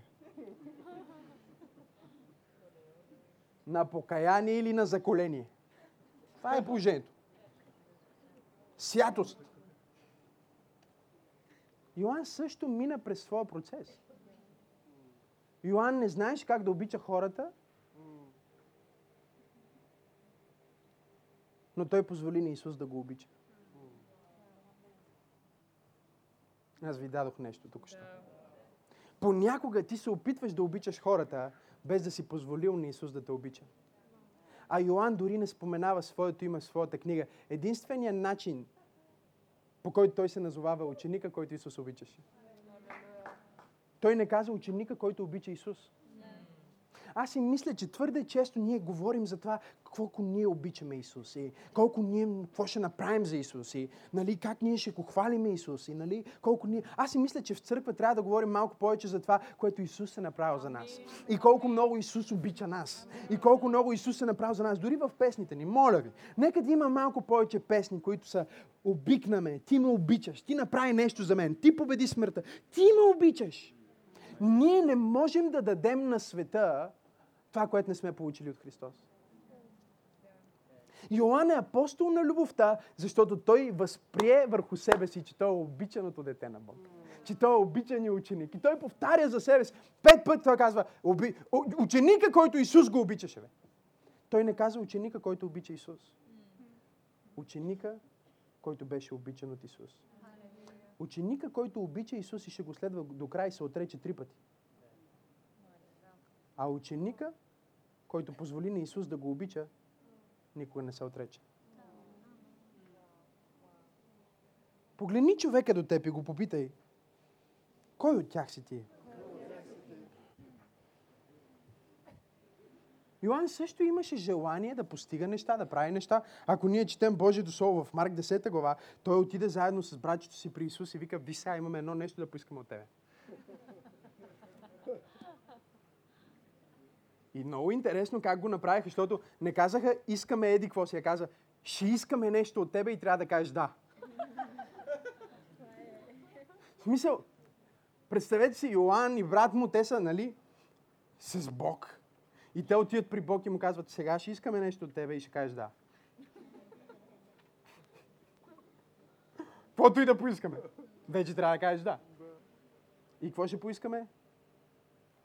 На 3.67 3.85
покаяние 3.85 4.53
или 4.53 4.73
на 4.73 4.85
заколение. 4.85 5.47
Това 6.37 6.57
е 6.57 6.65
положението. 6.65 7.13
Святост. 8.77 9.45
Йоанн 11.97 12.25
също 12.25 12.67
мина 12.67 12.99
през 12.99 13.23
своя 13.23 13.45
процес. 13.45 13.99
Йоанн 15.63 15.99
не 15.99 16.09
знаеш 16.09 16.45
как 16.45 16.63
да 16.63 16.71
обича 16.71 16.97
хората, 16.97 17.51
но 21.77 21.85
той 21.85 22.03
позволи 22.03 22.41
на 22.41 22.49
Исус 22.49 22.77
да 22.77 22.85
го 22.85 22.99
обича. 22.99 23.27
Аз 26.81 26.97
ви 26.97 27.07
дадох 27.07 27.39
нещо 27.39 27.69
тук 27.69 27.87
що. 27.87 27.97
Понякога 29.19 29.83
ти 29.83 29.97
се 29.97 30.09
опитваш 30.09 30.53
да 30.53 30.63
обичаш 30.63 31.01
хората, 31.01 31.51
без 31.87 32.03
да 32.03 32.11
си 32.11 32.27
позволил 32.27 32.77
на 32.77 32.87
Исус 32.87 33.11
да 33.11 33.25
те 33.25 33.31
обича. 33.31 33.63
А 34.69 34.79
Йоанн 34.79 35.15
дори 35.15 35.37
не 35.37 35.47
споменава 35.47 36.03
своето 36.03 36.45
име 36.45 36.59
в 36.59 36.63
своята 36.63 36.97
книга. 36.97 37.25
Единственият 37.49 38.15
начин, 38.15 38.65
по 39.83 39.91
който 39.91 40.15
той 40.15 40.29
се 40.29 40.39
назовава 40.39 40.85
ученика, 40.85 41.29
който 41.29 41.53
Исус 41.53 41.77
обичаше. 41.77 42.21
Той 43.99 44.15
не 44.15 44.25
каза 44.25 44.51
ученика, 44.51 44.95
който 44.95 45.23
обича 45.23 45.51
Исус. 45.51 45.91
Аз 47.19 47.29
си 47.29 47.39
мисля, 47.39 47.73
че 47.73 47.91
твърде 47.91 48.23
често 48.23 48.59
ние 48.59 48.79
говорим 48.79 49.25
за 49.25 49.37
това, 49.37 49.59
колко 49.83 50.21
ние 50.21 50.47
обичаме 50.47 50.95
Исус 50.95 51.35
и 51.35 51.51
колко 51.73 52.03
ние, 52.03 52.27
какво 52.41 52.65
ще 52.65 52.79
направим 52.79 53.25
за 53.25 53.37
Исус 53.37 53.75
и 53.75 53.89
нали, 54.13 54.35
как 54.35 54.61
ние 54.61 54.77
ще 54.77 54.91
го 54.91 55.03
хвалим 55.03 55.45
Исус 55.45 55.87
и 55.87 55.93
нали, 55.93 56.23
колко 56.41 56.67
ние... 56.67 56.83
Аз 56.97 57.11
си 57.11 57.17
мисля, 57.17 57.41
че 57.41 57.55
в 57.55 57.59
църква 57.59 57.93
трябва 57.93 58.15
да 58.15 58.21
говорим 58.21 58.49
малко 58.49 58.75
повече 58.75 59.07
за 59.07 59.19
това, 59.19 59.39
което 59.57 59.81
Исус 59.81 60.17
е 60.17 60.21
направил 60.21 60.59
за 60.59 60.69
нас. 60.69 60.99
И 61.29 61.37
колко 61.37 61.67
много 61.67 61.97
Исус 61.97 62.31
обича 62.31 62.67
нас. 62.67 63.07
И 63.29 63.37
колко 63.37 63.67
много 63.67 63.93
Исус 63.93 64.21
е 64.21 64.25
направил 64.25 64.53
за 64.53 64.63
нас. 64.63 64.79
Дори 64.79 64.95
в 64.95 65.11
песните 65.19 65.55
ни. 65.55 65.65
Моля 65.65 65.97
ви, 65.97 66.11
нека 66.37 66.61
да 66.61 66.71
има 66.71 66.89
малко 66.89 67.21
повече 67.21 67.59
песни, 67.59 68.01
които 68.01 68.27
са 68.27 68.45
обикнаме, 68.83 69.59
ти 69.59 69.79
ме 69.79 69.87
обичаш, 69.87 70.41
ти 70.41 70.55
направи 70.55 70.93
нещо 70.93 71.23
за 71.23 71.35
мен, 71.35 71.55
ти 71.55 71.75
победи 71.75 72.07
смъртта, 72.07 72.41
ти 72.71 72.81
ме 72.81 73.15
обичаш. 73.15 73.73
Ние 74.41 74.81
не 74.81 74.95
можем 74.95 75.49
да 75.49 75.61
дадем 75.61 76.09
на 76.09 76.19
света 76.19 76.89
това, 77.51 77.67
което 77.67 77.89
не 77.89 77.95
сме 77.95 78.11
получили 78.11 78.49
от 78.49 78.57
Христос. 78.57 79.05
Йоанн 81.11 81.51
е 81.51 81.53
апостол 81.53 82.09
на 82.09 82.23
любовта, 82.23 82.77
защото 82.95 83.37
той 83.37 83.71
възприе 83.71 84.45
върху 84.47 84.77
себе 84.77 85.07
си, 85.07 85.23
че 85.23 85.37
той 85.37 85.47
е 85.47 85.51
обичаното 85.51 86.23
дете 86.23 86.49
на 86.49 86.59
Бог. 86.59 86.77
Че 87.23 87.35
той 87.35 87.53
е 87.53 87.57
обичания 87.57 88.13
ученик. 88.13 88.55
И 88.55 88.59
той 88.59 88.79
повтаря 88.79 89.29
за 89.29 89.39
себе 89.39 89.65
си. 89.65 89.73
Пет 90.03 90.25
пъти 90.25 90.43
той 90.43 90.57
казва, 90.57 90.85
оби... 91.03 91.35
ученика, 91.79 92.31
който 92.31 92.57
Исус 92.57 92.89
го 92.89 92.99
обичаше. 92.99 93.41
Бе. 93.41 93.47
Той 94.29 94.43
не 94.43 94.53
каза 94.53 94.79
ученика, 94.79 95.19
който 95.19 95.45
обича 95.45 95.73
Исус. 95.73 96.13
Ученика, 97.37 97.95
който 98.61 98.85
беше 98.85 99.13
обичан 99.13 99.51
от 99.51 99.63
Исус. 99.63 99.97
Ученика, 100.99 101.49
който 101.49 101.81
обича 101.81 102.15
Исус 102.15 102.47
и 102.47 102.51
ще 102.51 102.63
го 102.63 102.73
следва 102.73 103.03
до 103.03 103.27
край, 103.27 103.51
се 103.51 103.63
отрече 103.63 103.97
три 103.97 104.13
пъти. 104.13 104.35
А 106.57 106.67
ученика, 106.67 107.33
който 108.07 108.33
позволи 108.33 108.69
на 108.69 108.79
Исус 108.79 109.07
да 109.07 109.17
го 109.17 109.31
обича, 109.31 109.67
никога 110.55 110.83
не 110.83 110.93
се 110.93 111.03
отрече. 111.03 111.39
Погледни 114.97 115.37
човека 115.37 115.73
до 115.73 115.83
теб 115.83 116.05
и 116.05 116.09
го 116.09 116.23
попитай, 116.23 116.71
кой 117.97 118.17
от 118.17 118.29
тях 118.29 118.51
си 118.51 118.63
ти? 118.63 118.85
Йоанн 123.23 123.49
също 123.49 123.83
имаше 123.83 124.15
желание 124.15 124.75
да 124.75 124.83
постига 124.83 125.27
неща, 125.27 125.57
да 125.57 125.65
прави 125.65 125.91
неща. 125.91 126.21
Ако 126.47 126.69
ние 126.69 126.85
четем 126.85 127.15
Божието 127.15 127.51
Слово 127.51 127.83
в 127.83 127.93
Марк 127.93 128.13
10 128.13 128.49
глава, 128.49 128.75
той 129.03 129.15
отиде 129.15 129.49
заедно 129.49 129.83
с 129.83 129.97
братчето 129.97 130.35
си 130.35 130.53
при 130.53 130.65
Исус 130.65 130.93
и 130.93 130.97
вика, 130.97 131.17
ви 131.17 131.33
сега 131.33 131.57
имаме 131.57 131.79
едно 131.79 131.95
нещо 131.95 132.21
да 132.21 132.29
поискаме 132.29 132.59
от 132.59 132.67
тебе. 132.67 132.83
И 137.37 137.43
много 137.43 137.71
интересно 137.71 138.21
как 138.21 138.39
го 138.39 138.49
направиха, 138.49 138.83
защото 138.83 139.19
не 139.41 139.51
казаха, 139.51 139.97
искаме 140.07 140.51
еди 140.51 140.67
какво 140.67 140.85
си, 140.85 140.95
я 140.95 141.01
каза, 141.01 141.27
ще 141.63 141.85
искаме 141.85 142.31
нещо 142.31 142.61
от 142.61 142.71
тебе 142.71 142.91
и 142.91 142.99
трябва 142.99 143.17
да 143.17 143.25
кажеш 143.25 143.51
да. 143.51 143.73
В 146.79 146.83
смисъл, 146.83 147.23
представете 148.09 148.53
си, 148.53 148.67
Йоанн 148.67 149.17
и 149.17 149.23
брат 149.23 149.53
му, 149.53 149.67
те 149.67 149.83
са, 149.83 149.99
нали, 149.99 150.35
с 151.19 151.51
Бог. 151.51 151.99
И 152.55 152.65
те 152.65 152.75
отиват 152.75 153.09
при 153.09 153.21
Бог 153.21 153.45
и 153.45 153.49
му 153.49 153.59
казват, 153.59 153.89
сега 153.89 154.19
ще 154.19 154.31
искаме 154.31 154.59
нещо 154.59 154.85
от 154.85 154.93
тебе 154.93 155.15
и 155.15 155.19
ще 155.19 155.31
кажеш 155.31 155.55
да. 155.55 155.69
Каквото 159.67 160.01
и 160.01 160.05
да 160.05 160.17
поискаме. 160.17 160.57
Вече 161.09 161.35
трябва 161.35 161.55
да 161.55 161.59
кажеш 161.59 161.83
да. 161.83 161.97
И 163.21 163.27
какво 163.27 163.47
ще 163.47 163.59
поискаме? 163.59 164.07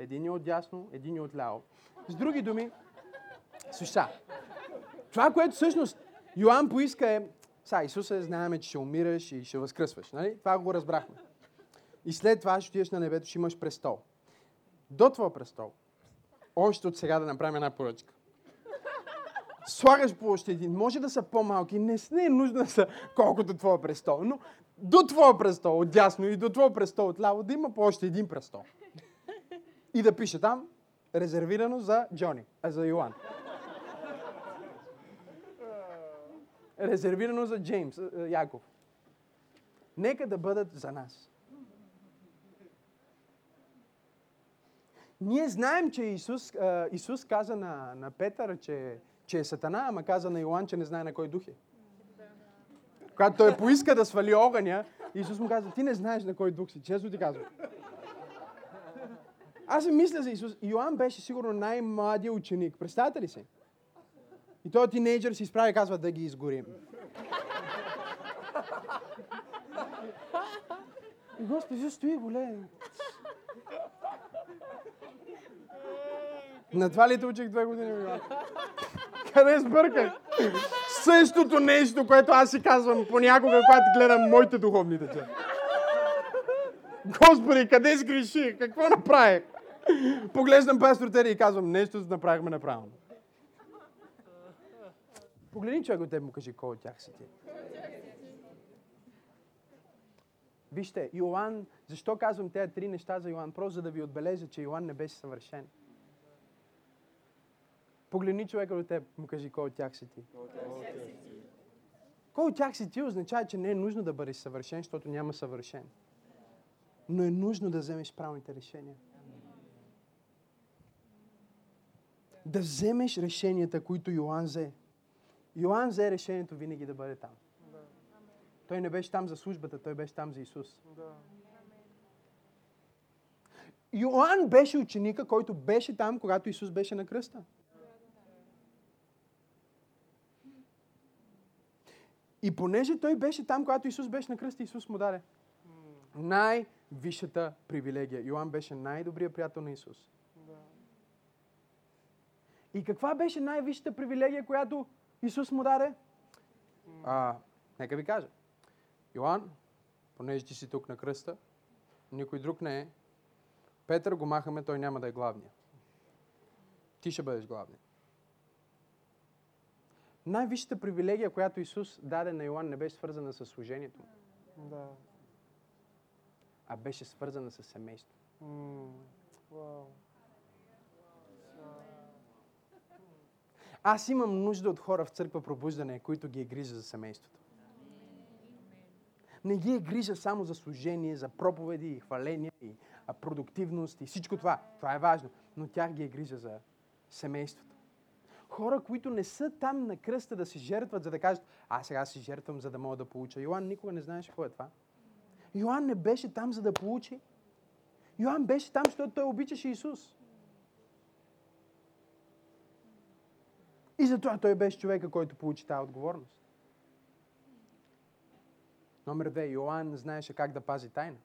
Един 0.03 0.27
е 0.27 0.31
от 0.31 0.43
дясно, 0.43 0.89
един 0.93 1.17
е 1.17 1.21
от 1.21 1.35
ляво. 1.35 1.63
С 2.09 2.15
други 2.15 2.43
думи, 2.43 2.71
слуша, 3.73 4.09
това, 5.11 5.31
което 5.31 5.55
всъщност 5.55 5.99
Йоанн 6.37 6.69
поиска 6.69 7.11
е, 7.11 7.23
са, 7.65 7.83
Исуса, 7.85 8.23
знаеме, 8.23 8.61
че 8.61 8.69
ще 8.69 8.79
умираш 8.79 9.33
и 9.33 9.45
ще 9.45 9.59
възкръсваш. 9.59 10.13
Нали? 10.13 10.39
Това 10.39 10.59
го 10.59 10.75
разбрахме. 10.75 11.15
И 12.05 12.13
след 12.13 12.41
това 12.41 12.61
ще 12.61 12.71
отидеш 12.71 12.91
на 12.91 13.01
небето, 13.01 13.29
ще 13.29 13.39
имаш 13.39 13.59
престол. 13.59 13.99
До 14.91 15.11
твоя 15.11 15.33
престол, 15.33 15.73
още 16.57 16.89
от 16.89 16.97
сега 16.97 17.19
да 17.19 17.27
направим 17.27 17.57
една 17.57 17.71
поръчка. 17.71 18.15
Слагаш 19.67 20.15
по 20.15 20.31
още 20.31 20.53
един. 20.53 20.73
Може 20.73 21.01
да 21.01 21.11
са 21.11 21.23
по-малки, 21.23 21.79
не, 21.79 21.97
не 22.11 22.25
е 22.25 22.29
нужно 22.29 22.67
са 22.67 22.87
колкото 23.17 23.55
твоя 23.55 23.81
престол, 23.81 24.25
но 24.25 24.39
до 24.79 25.07
твоя 25.09 25.39
престол 25.39 25.81
от 25.81 25.91
дясно 25.91 26.27
и 26.27 26.37
до 26.37 26.49
твоя 26.49 26.73
престол 26.73 27.09
от 27.09 27.21
ляво 27.21 27.43
да 27.43 27.53
има 27.53 27.71
по 27.75 27.81
още 27.81 28.07
един 28.07 28.29
престол. 28.29 28.65
И 29.95 30.03
да 30.03 30.17
пише 30.17 30.41
там, 30.41 30.69
резервирано 31.15 31.81
за 31.81 32.07
Джони, 32.15 32.45
а 32.63 32.71
за 32.71 32.87
Йоан. 32.87 33.13
Резервирано 36.81 37.47
за 37.47 37.63
Джеймс, 37.63 37.99
Яков. 38.29 38.63
Нека 39.97 40.27
да 40.27 40.39
бъдат 40.39 40.73
за 40.73 40.93
нас. 40.93 41.29
Ние 45.21 45.49
знаем, 45.49 45.91
че 45.91 46.03
Исус, 46.03 46.53
Исус 46.93 47.25
каза 47.25 47.57
на, 47.57 47.95
на 47.95 48.11
Петър, 48.11 48.59
че, 48.59 48.99
че 49.27 49.39
е 49.39 49.45
сатана, 49.45 49.85
ама 49.89 50.03
каза 50.03 50.31
на 50.31 50.41
Йоан, 50.41 50.67
че 50.67 50.77
не 50.77 50.85
знае 50.85 51.05
на 51.05 51.15
кой 51.15 51.29
дух 51.29 51.49
е. 51.49 51.53
Когато 53.17 53.37
той 53.37 53.57
поиска 53.57 53.95
да 53.95 54.05
свали 54.05 54.35
огъня, 54.35 54.85
Исус 55.15 55.39
му 55.39 55.49
каза, 55.49 55.71
ти 55.71 55.83
не 55.83 55.95
знаеш 55.95 56.25
на 56.25 56.35
кой 56.35 56.51
дух 56.51 56.71
си, 56.71 56.83
често 56.83 57.11
ти 57.11 57.19
казвам. 57.19 57.45
Аз 59.75 59.85
си 59.85 59.91
мисля 59.91 60.23
за 60.23 60.31
Исус. 60.31 60.57
Йоан 60.63 60.97
беше 60.97 61.21
сигурно 61.21 61.53
най-младия 61.53 62.33
ученик. 62.33 62.77
Представете 62.79 63.21
ли 63.21 63.29
си? 63.29 63.45
И 64.65 64.71
този 64.71 64.91
тинейджър 64.91 65.33
си 65.33 65.43
изправи 65.43 65.71
и 65.71 65.75
казва 65.75 65.99
да 65.99 66.11
ги 66.11 66.25
изгорим. 66.25 66.65
И 71.41 71.45
Господи, 71.45 71.91
стои 71.91 72.17
голе. 72.17 72.57
На 76.73 76.91
това 76.91 77.09
ли 77.09 77.19
те 77.19 77.27
учих 77.27 77.49
две 77.49 77.65
години? 77.65 78.07
Къде 79.35 79.59
сбърках? 79.59 80.13
Същото 81.03 81.61
нещо, 81.61 82.07
което 82.07 82.33
аз 82.33 82.51
си 82.51 82.63
казвам 82.63 83.07
понякога, 83.11 83.61
когато 83.71 83.85
гледам 83.99 84.31
моите 84.31 84.59
духовни 84.59 84.99
деца. 84.99 85.27
Господи, 87.07 87.69
къде 87.69 87.97
сгреших? 87.97 88.59
Какво 88.59 88.89
направих? 88.89 89.43
Поглеждам 90.35 90.79
пастор 90.79 91.09
Тери 91.09 91.31
и 91.31 91.37
казвам, 91.37 91.71
нещо 91.71 92.07
направихме 92.11 92.51
направилно. 92.51 92.93
Погледни 95.51 95.85
човек 95.85 96.01
от 96.01 96.11
теб 96.11 96.23
му 96.23 96.33
кажи, 96.33 96.53
кой 96.53 96.71
от 96.71 96.81
тях 96.81 97.03
си 97.03 97.13
ти. 97.13 97.25
Вижте, 100.73 101.11
Йоан, 101.13 101.67
защо 101.87 102.17
казвам 102.17 102.51
тези 102.51 102.73
три 102.73 102.89
неща 102.89 103.21
за 103.21 103.31
Йоан? 103.31 103.53
Просто 103.53 103.75
за 103.75 103.83
да 103.83 103.91
ви 103.91 104.03
отбележа, 104.03 104.47
че 104.47 104.63
Йоан 104.63 104.87
не 104.87 104.95
беше 104.95 105.15
съвършен. 105.15 105.69
Погледни 108.11 108.49
човека 108.49 108.75
от 108.75 108.89
теб, 108.89 109.19
му 109.19 109.27
кажи, 109.27 109.51
кой 109.51 109.65
от 109.65 109.75
тях 109.75 109.97
си 109.97 110.09
ти. 110.09 110.25
Кой 112.33 112.45
от 112.45 112.57
тях 112.57 112.77
си 112.77 112.91
ти 112.91 113.03
означава, 113.03 113.47
че 113.47 113.59
не 113.59 113.71
е 113.71 113.75
нужно 113.75 114.03
да 114.03 114.13
бъдеш 114.13 114.37
съвършен, 114.37 114.79
защото 114.79 115.09
няма 115.09 115.33
съвършен. 115.33 115.85
Но 117.09 117.23
е 117.23 117.31
нужно 117.31 117.71
да 117.71 117.79
вземеш 117.79 118.15
правилните 118.15 118.55
решения. 118.55 118.97
Да 122.47 122.59
вземеш 122.59 123.19
решенията, 123.19 123.81
които 123.81 124.11
Йоанн 124.11 124.45
взе. 124.45 124.73
Йоанн 125.57 125.89
взе 125.89 126.11
решението 126.11 126.57
винаги 126.57 126.87
да 126.87 126.95
бъде 126.95 127.17
там. 127.17 127.31
Той 128.69 128.81
не 128.81 128.91
беше 128.91 129.11
там 129.11 129.29
за 129.29 129.37
службата, 129.37 129.79
той 129.79 129.95
беше 129.95 130.15
там 130.15 130.33
за 130.33 130.41
Исус. 130.41 130.83
Да. 130.97 131.15
Йоанн 133.93 134.49
беше 134.49 134.79
ученика, 134.79 135.25
който 135.25 135.55
беше 135.55 135.97
там, 135.97 136.19
когато 136.19 136.49
Исус 136.49 136.71
беше 136.71 136.95
на 136.95 137.07
кръста. 137.07 137.45
И 142.43 142.57
понеже 142.57 142.99
той 142.99 143.17
беше 143.17 143.47
там, 143.47 143.65
когато 143.65 143.89
Исус 143.89 144.09
беше 144.09 144.33
на 144.33 144.39
кръста, 144.39 144.63
Исус 144.63 144.89
му 144.89 144.99
даде 144.99 145.21
най-висшата 146.15 147.53
привилегия. 147.69 148.27
Йоанн 148.27 148.51
беше 148.51 148.75
най-добрият 148.75 149.35
приятел 149.35 149.63
на 149.63 149.71
Исус. 149.71 150.11
И 152.75 152.85
каква 152.85 153.15
беше 153.15 153.41
най-висшата 153.41 153.97
привилегия, 153.97 154.47
която 154.47 154.87
Исус 155.23 155.51
му 155.53 155.63
даде? 155.63 155.95
А, 157.05 157.37
нека 157.79 157.97
ви 157.97 158.05
кажа. 158.05 158.29
Йоанн, 159.15 159.51
понеже 160.17 160.45
ти 160.45 160.55
си 160.55 160.71
тук 160.71 160.89
на 160.89 160.97
кръста, 160.97 161.37
никой 162.13 162.39
друг 162.39 162.61
не 162.63 162.81
е. 162.81 162.89
Петър 163.87 164.15
го 164.15 164.27
махаме, 164.27 164.63
той 164.65 164.79
няма 164.79 165.01
да 165.01 165.09
е 165.09 165.13
главния. 165.13 165.51
Ти 167.01 167.11
ще 167.11 167.23
бъдеш 167.23 167.47
главния. 167.47 167.79
Най-висшата 170.27 170.81
привилегия, 170.81 171.31
която 171.31 171.61
Исус 171.61 172.01
даде 172.03 172.33
на 172.33 172.45
Йоанн, 172.45 172.69
не 172.69 172.77
беше 172.77 172.97
свързана 172.97 173.33
с 173.33 173.47
служението 173.47 173.99
му, 173.99 174.09
Да. 174.69 174.89
а 176.67 176.77
беше 176.77 177.05
свързана 177.05 177.51
с 177.51 177.63
семейство. 177.63 178.19
М. 178.41 178.93
Вау. 179.51 179.85
Аз 183.85 184.09
имам 184.09 184.43
нужда 184.43 184.71
от 184.71 184.79
хора 184.79 185.05
в 185.05 185.11
църква 185.11 185.41
пробуждане, 185.41 185.99
които 185.99 186.29
ги 186.29 186.41
е 186.41 186.45
грижа 186.45 186.75
за 186.75 186.83
семейството. 186.83 187.39
Не 189.45 189.57
ги 189.57 189.75
е 189.75 189.79
грижа 189.79 190.17
само 190.17 190.45
за 190.45 190.55
служение, 190.55 191.17
за 191.17 191.29
проповеди 191.29 191.93
и 191.93 192.01
хваления 192.01 192.53
и 192.63 192.75
продуктивност 193.21 194.01
и 194.01 194.07
всичко 194.07 194.37
това. 194.37 194.61
Това 194.77 194.95
е 194.95 194.99
важно. 194.99 195.31
Но 195.57 195.69
тях 195.69 195.93
ги 195.93 196.03
е 196.03 196.09
грижа 196.09 196.37
за 196.37 196.59
семейството. 197.11 197.77
Хора, 198.49 198.81
които 198.81 199.11
не 199.11 199.25
са 199.25 199.51
там 199.61 199.87
на 199.87 199.97
кръста 199.97 200.37
да 200.37 200.47
се 200.47 200.59
жертват, 200.59 201.03
за 201.05 201.11
да 201.11 201.19
кажат, 201.19 201.45
а 201.69 201.83
сега 201.83 202.07
си 202.07 202.21
жертвам, 202.21 202.61
за 202.61 202.71
да 202.71 202.79
мога 202.79 202.97
да 202.97 203.05
получа. 203.05 203.41
Йоан 203.41 203.67
никога 203.67 203.93
не 203.93 204.01
знаеше 204.01 204.29
какво 204.29 204.45
е 204.45 204.49
това. 204.49 204.69
Йоан 205.55 205.87
не 205.87 205.95
беше 205.95 206.35
там, 206.35 206.53
за 206.53 206.63
да 206.63 206.73
получи. 206.73 207.21
Йоан 208.19 208.45
беше 208.45 208.73
там, 208.73 208.83
защото 208.87 209.15
той 209.15 209.25
обичаше 209.25 209.69
Исус. 209.69 210.15
И 214.03 214.07
затова 214.07 214.39
той 214.39 214.55
беше 214.55 214.79
човека, 214.79 215.11
който 215.11 215.37
получи 215.37 215.67
тази 215.67 215.85
отговорност. 215.85 216.33
Номер 219.07 219.31
две. 219.31 219.47
Йоанн 219.47 219.97
знаеше 219.97 220.35
как 220.35 220.53
да 220.53 220.61
пази 220.61 220.89
тайна. 220.89 221.17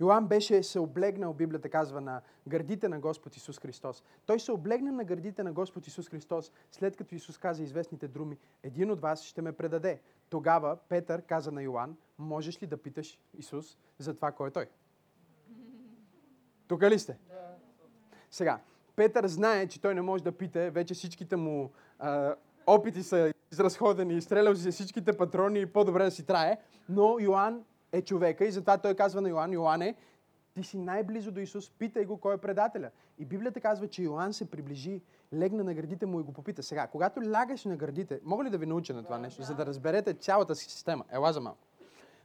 Йоанн 0.00 0.26
беше 0.26 0.62
се 0.62 0.78
облегнал, 0.78 1.34
Библията 1.34 1.70
казва, 1.70 2.00
на 2.00 2.22
гърдите 2.48 2.88
на 2.88 3.00
Господ 3.00 3.36
Исус 3.36 3.58
Христос. 3.58 4.04
Той 4.26 4.40
се 4.40 4.52
облегна 4.52 4.92
на 4.92 5.04
гърдите 5.04 5.42
на 5.42 5.52
Господ 5.52 5.86
Исус 5.86 6.08
Христос, 6.08 6.52
след 6.70 6.96
като 6.96 7.14
Исус 7.14 7.38
каза 7.38 7.62
известните 7.62 8.08
думи, 8.08 8.38
един 8.62 8.90
от 8.90 9.00
вас 9.00 9.22
ще 9.22 9.42
ме 9.42 9.52
предаде. 9.52 10.00
Тогава 10.28 10.76
Петър 10.88 11.22
каза 11.22 11.52
на 11.52 11.62
Йоанн, 11.62 11.96
можеш 12.18 12.62
ли 12.62 12.66
да 12.66 12.76
питаш 12.76 13.18
Исус 13.34 13.78
за 13.98 14.14
това 14.14 14.32
кой 14.32 14.48
е 14.48 14.50
той? 14.50 14.66
Тук 16.68 16.82
ли 16.82 16.98
сте? 16.98 17.18
Сега, 18.30 18.60
Петър 19.00 19.26
знае, 19.26 19.66
че 19.66 19.80
той 19.80 19.94
не 19.94 20.02
може 20.02 20.24
да 20.24 20.32
пита, 20.32 20.70
вече 20.70 20.94
всичките 20.94 21.36
му 21.36 21.70
а, 21.98 22.34
опити 22.66 23.02
са 23.02 23.32
изразходени, 23.52 24.14
изстрелял 24.14 24.56
си 24.56 24.70
всичките 24.70 25.12
патрони 25.12 25.60
и 25.60 25.66
по-добре 25.66 26.04
да 26.04 26.10
си 26.10 26.26
трае, 26.26 26.58
но 26.88 27.16
Йоанн 27.20 27.64
е 27.92 28.02
човека 28.02 28.44
и 28.44 28.50
затова 28.50 28.78
той 28.78 28.94
казва 28.94 29.20
на 29.20 29.28
Йоанн, 29.28 29.52
Йоанне, 29.52 29.94
ти 30.54 30.62
си 30.62 30.78
най-близо 30.78 31.30
до 31.30 31.40
Исус, 31.40 31.70
питай 31.70 32.04
го 32.04 32.16
кой 32.16 32.34
е 32.34 32.38
предателя. 32.38 32.90
И 33.18 33.24
Библията 33.24 33.60
казва, 33.60 33.88
че 33.88 34.02
Йоанн 34.02 34.32
се 34.32 34.50
приближи, 34.50 35.02
легна 35.34 35.64
на 35.64 35.74
гърдите 35.74 36.06
му 36.06 36.20
и 36.20 36.22
го 36.22 36.32
попита. 36.32 36.62
Сега, 36.62 36.86
когато 36.86 37.30
лягаш 37.30 37.64
на 37.64 37.76
гърдите, 37.76 38.20
мога 38.24 38.44
ли 38.44 38.50
да 38.50 38.58
ви 38.58 38.66
науча 38.66 38.94
на 38.94 39.04
това 39.04 39.18
нещо, 39.18 39.42
за 39.42 39.54
да 39.54 39.66
разберете 39.66 40.14
цялата 40.14 40.54
си 40.54 40.70
система? 40.70 41.04
Ела 41.12 41.32
за 41.32 41.40
малко. 41.40 41.66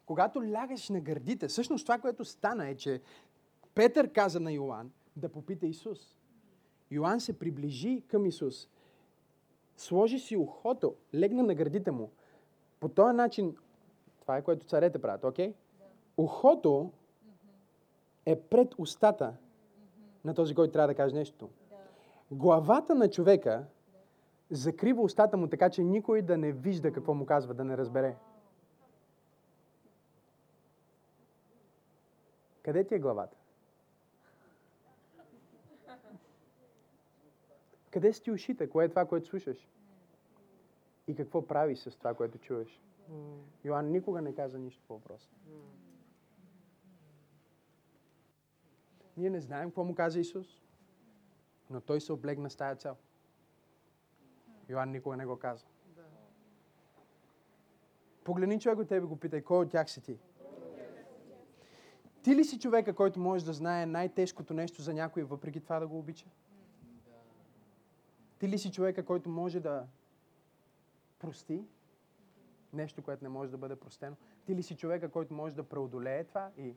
Когато 0.05 0.51
лягаш 0.51 0.89
на 0.89 0.99
гърдите, 0.99 1.47
всъщност 1.47 1.85
това, 1.85 1.97
което 1.97 2.25
стана 2.25 2.67
е, 2.67 2.75
че 2.75 3.01
Петър 3.75 4.11
каза 4.11 4.39
на 4.39 4.51
Йоанн 4.51 4.91
да 5.15 5.29
попита 5.29 5.65
Исус. 5.65 6.14
Йоанн 6.91 7.19
се 7.19 7.39
приближи 7.39 8.03
към 8.07 8.25
Исус, 8.25 8.69
сложи 9.77 10.19
си 10.19 10.37
ухото, 10.37 10.95
легна 11.13 11.43
на 11.43 11.55
гърдите 11.55 11.91
му. 11.91 12.11
По 12.79 12.89
този 12.89 13.15
начин, 13.15 13.57
това 14.21 14.37
е 14.37 14.41
което 14.41 14.65
царете 14.65 14.99
правят, 14.99 15.23
окей? 15.23 15.53
Ухото 16.17 16.91
е 18.25 18.39
пред 18.39 18.75
устата 18.77 19.33
на 20.25 20.33
този, 20.33 20.55
който 20.55 20.73
трябва 20.73 20.87
да 20.87 20.95
каже 20.95 21.15
нещо. 21.15 21.49
Главата 22.31 22.95
на 22.95 23.09
човека 23.09 23.65
закрива 24.49 25.01
устата 25.01 25.37
му 25.37 25.47
така, 25.47 25.69
че 25.69 25.83
никой 25.83 26.21
да 26.21 26.37
не 26.37 26.51
вижда 26.51 26.91
какво 26.91 27.13
му 27.13 27.25
казва, 27.25 27.53
да 27.53 27.63
не 27.63 27.77
разбере. 27.77 28.15
Къде 32.61 32.83
ти 32.83 32.95
е 32.95 32.99
главата? 32.99 33.37
Къде 37.95 38.13
са 38.13 38.21
ти 38.21 38.31
ушите? 38.31 38.69
Кое 38.69 38.85
е 38.85 38.89
това, 38.89 39.05
което 39.05 39.27
слушаш? 39.27 39.69
И 41.07 41.15
какво 41.15 41.47
правиш 41.47 41.79
с 41.79 41.97
това, 41.97 42.13
което 42.13 42.37
чуваш? 42.37 42.83
Йоанн 43.63 43.91
никога 43.91 44.21
не 44.21 44.35
каза 44.35 44.59
нищо 44.59 44.83
по 44.87 44.93
въпроса. 44.93 45.29
Ние 49.17 49.29
не 49.29 49.41
знаем 49.41 49.69
какво 49.69 49.83
му 49.83 49.95
каза 49.95 50.19
Исус, 50.19 50.61
но 51.69 51.81
той 51.81 52.01
се 52.01 52.13
облегна 52.13 52.49
с 52.49 52.55
тая 52.55 52.75
цел. 52.75 52.95
Йоанн 54.69 54.91
никога 54.91 55.17
не 55.17 55.25
го 55.25 55.39
каза. 55.39 55.65
Погледни 58.23 58.59
човек 58.59 58.79
от 58.79 58.87
тебе 58.87 59.05
го 59.05 59.19
питай, 59.19 59.41
кой 59.41 59.57
от 59.57 59.71
тях 59.71 59.89
си 59.89 60.01
ти? 60.01 60.19
Ти 62.23 62.35
ли 62.35 62.43
си 62.43 62.59
човека, 62.59 62.95
който 62.95 63.19
може 63.19 63.45
да 63.45 63.53
знае 63.53 63.85
най-тежкото 63.85 64.53
нещо 64.53 64.81
за 64.81 64.93
някой, 64.93 65.23
въпреки 65.23 65.59
това 65.59 65.79
да 65.79 65.87
го 65.87 65.99
обича? 65.99 66.29
Ти 68.39 68.49
ли 68.49 68.57
си 68.57 68.71
човека, 68.71 69.05
който 69.05 69.29
може 69.29 69.59
да 69.59 69.87
прости 71.19 71.65
нещо, 72.73 73.01
което 73.01 73.23
не 73.23 73.29
може 73.29 73.51
да 73.51 73.57
бъде 73.57 73.75
простено? 73.75 74.15
Ти 74.45 74.55
ли 74.55 74.63
си 74.63 74.75
човека, 74.75 75.09
който 75.09 75.33
може 75.33 75.55
да 75.55 75.63
преодолее 75.63 76.23
това 76.23 76.49
и 76.57 76.75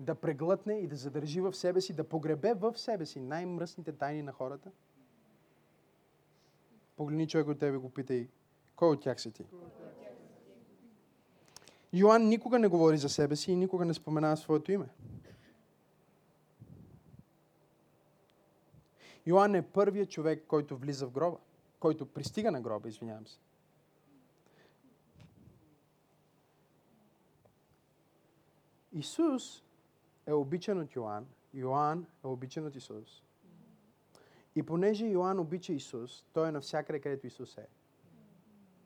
да 0.00 0.14
преглътне 0.14 0.74
и 0.74 0.86
да 0.86 0.96
задържи 0.96 1.40
в 1.40 1.54
себе 1.54 1.80
си, 1.80 1.92
да 1.92 2.04
погребе 2.04 2.54
в 2.54 2.78
себе 2.78 3.06
си 3.06 3.20
най-мръсните 3.20 3.92
тайни 3.92 4.22
на 4.22 4.32
хората? 4.32 4.70
Погледни 6.96 7.28
човек 7.28 7.48
от 7.48 7.58
тебе 7.58 7.76
го 7.76 7.90
питай, 7.90 8.28
кой 8.76 8.88
от 8.88 9.02
тях 9.02 9.20
си 9.20 9.32
ти? 9.32 9.44
Йоанн 11.92 12.28
никога 12.28 12.58
не 12.58 12.68
говори 12.68 12.98
за 12.98 13.08
себе 13.08 13.36
си 13.36 13.52
и 13.52 13.56
никога 13.56 13.84
не 13.84 13.94
споменава 13.94 14.36
своето 14.36 14.72
име. 14.72 14.88
Йоанн 19.26 19.54
е 19.54 19.62
първият 19.62 20.10
човек, 20.10 20.44
който 20.46 20.76
влиза 20.76 21.06
в 21.06 21.10
гроба, 21.10 21.38
който 21.80 22.06
пристига 22.06 22.50
на 22.50 22.60
гроба, 22.60 22.88
извинявам 22.88 23.26
се. 23.26 23.38
Исус 28.92 29.62
е 30.26 30.32
обичан 30.32 30.80
от 30.80 30.96
Йоанн, 30.96 31.26
Йоанн 31.54 32.06
е 32.24 32.26
обичан 32.26 32.66
от 32.66 32.76
Исус. 32.76 33.22
И 34.54 34.62
понеже 34.62 35.06
Йоанн 35.06 35.38
обича 35.38 35.72
Исус, 35.72 36.24
той 36.32 36.48
е 36.48 36.52
навсякъде, 36.52 37.00
където 37.00 37.26
Исус 37.26 37.58
е. 37.58 37.66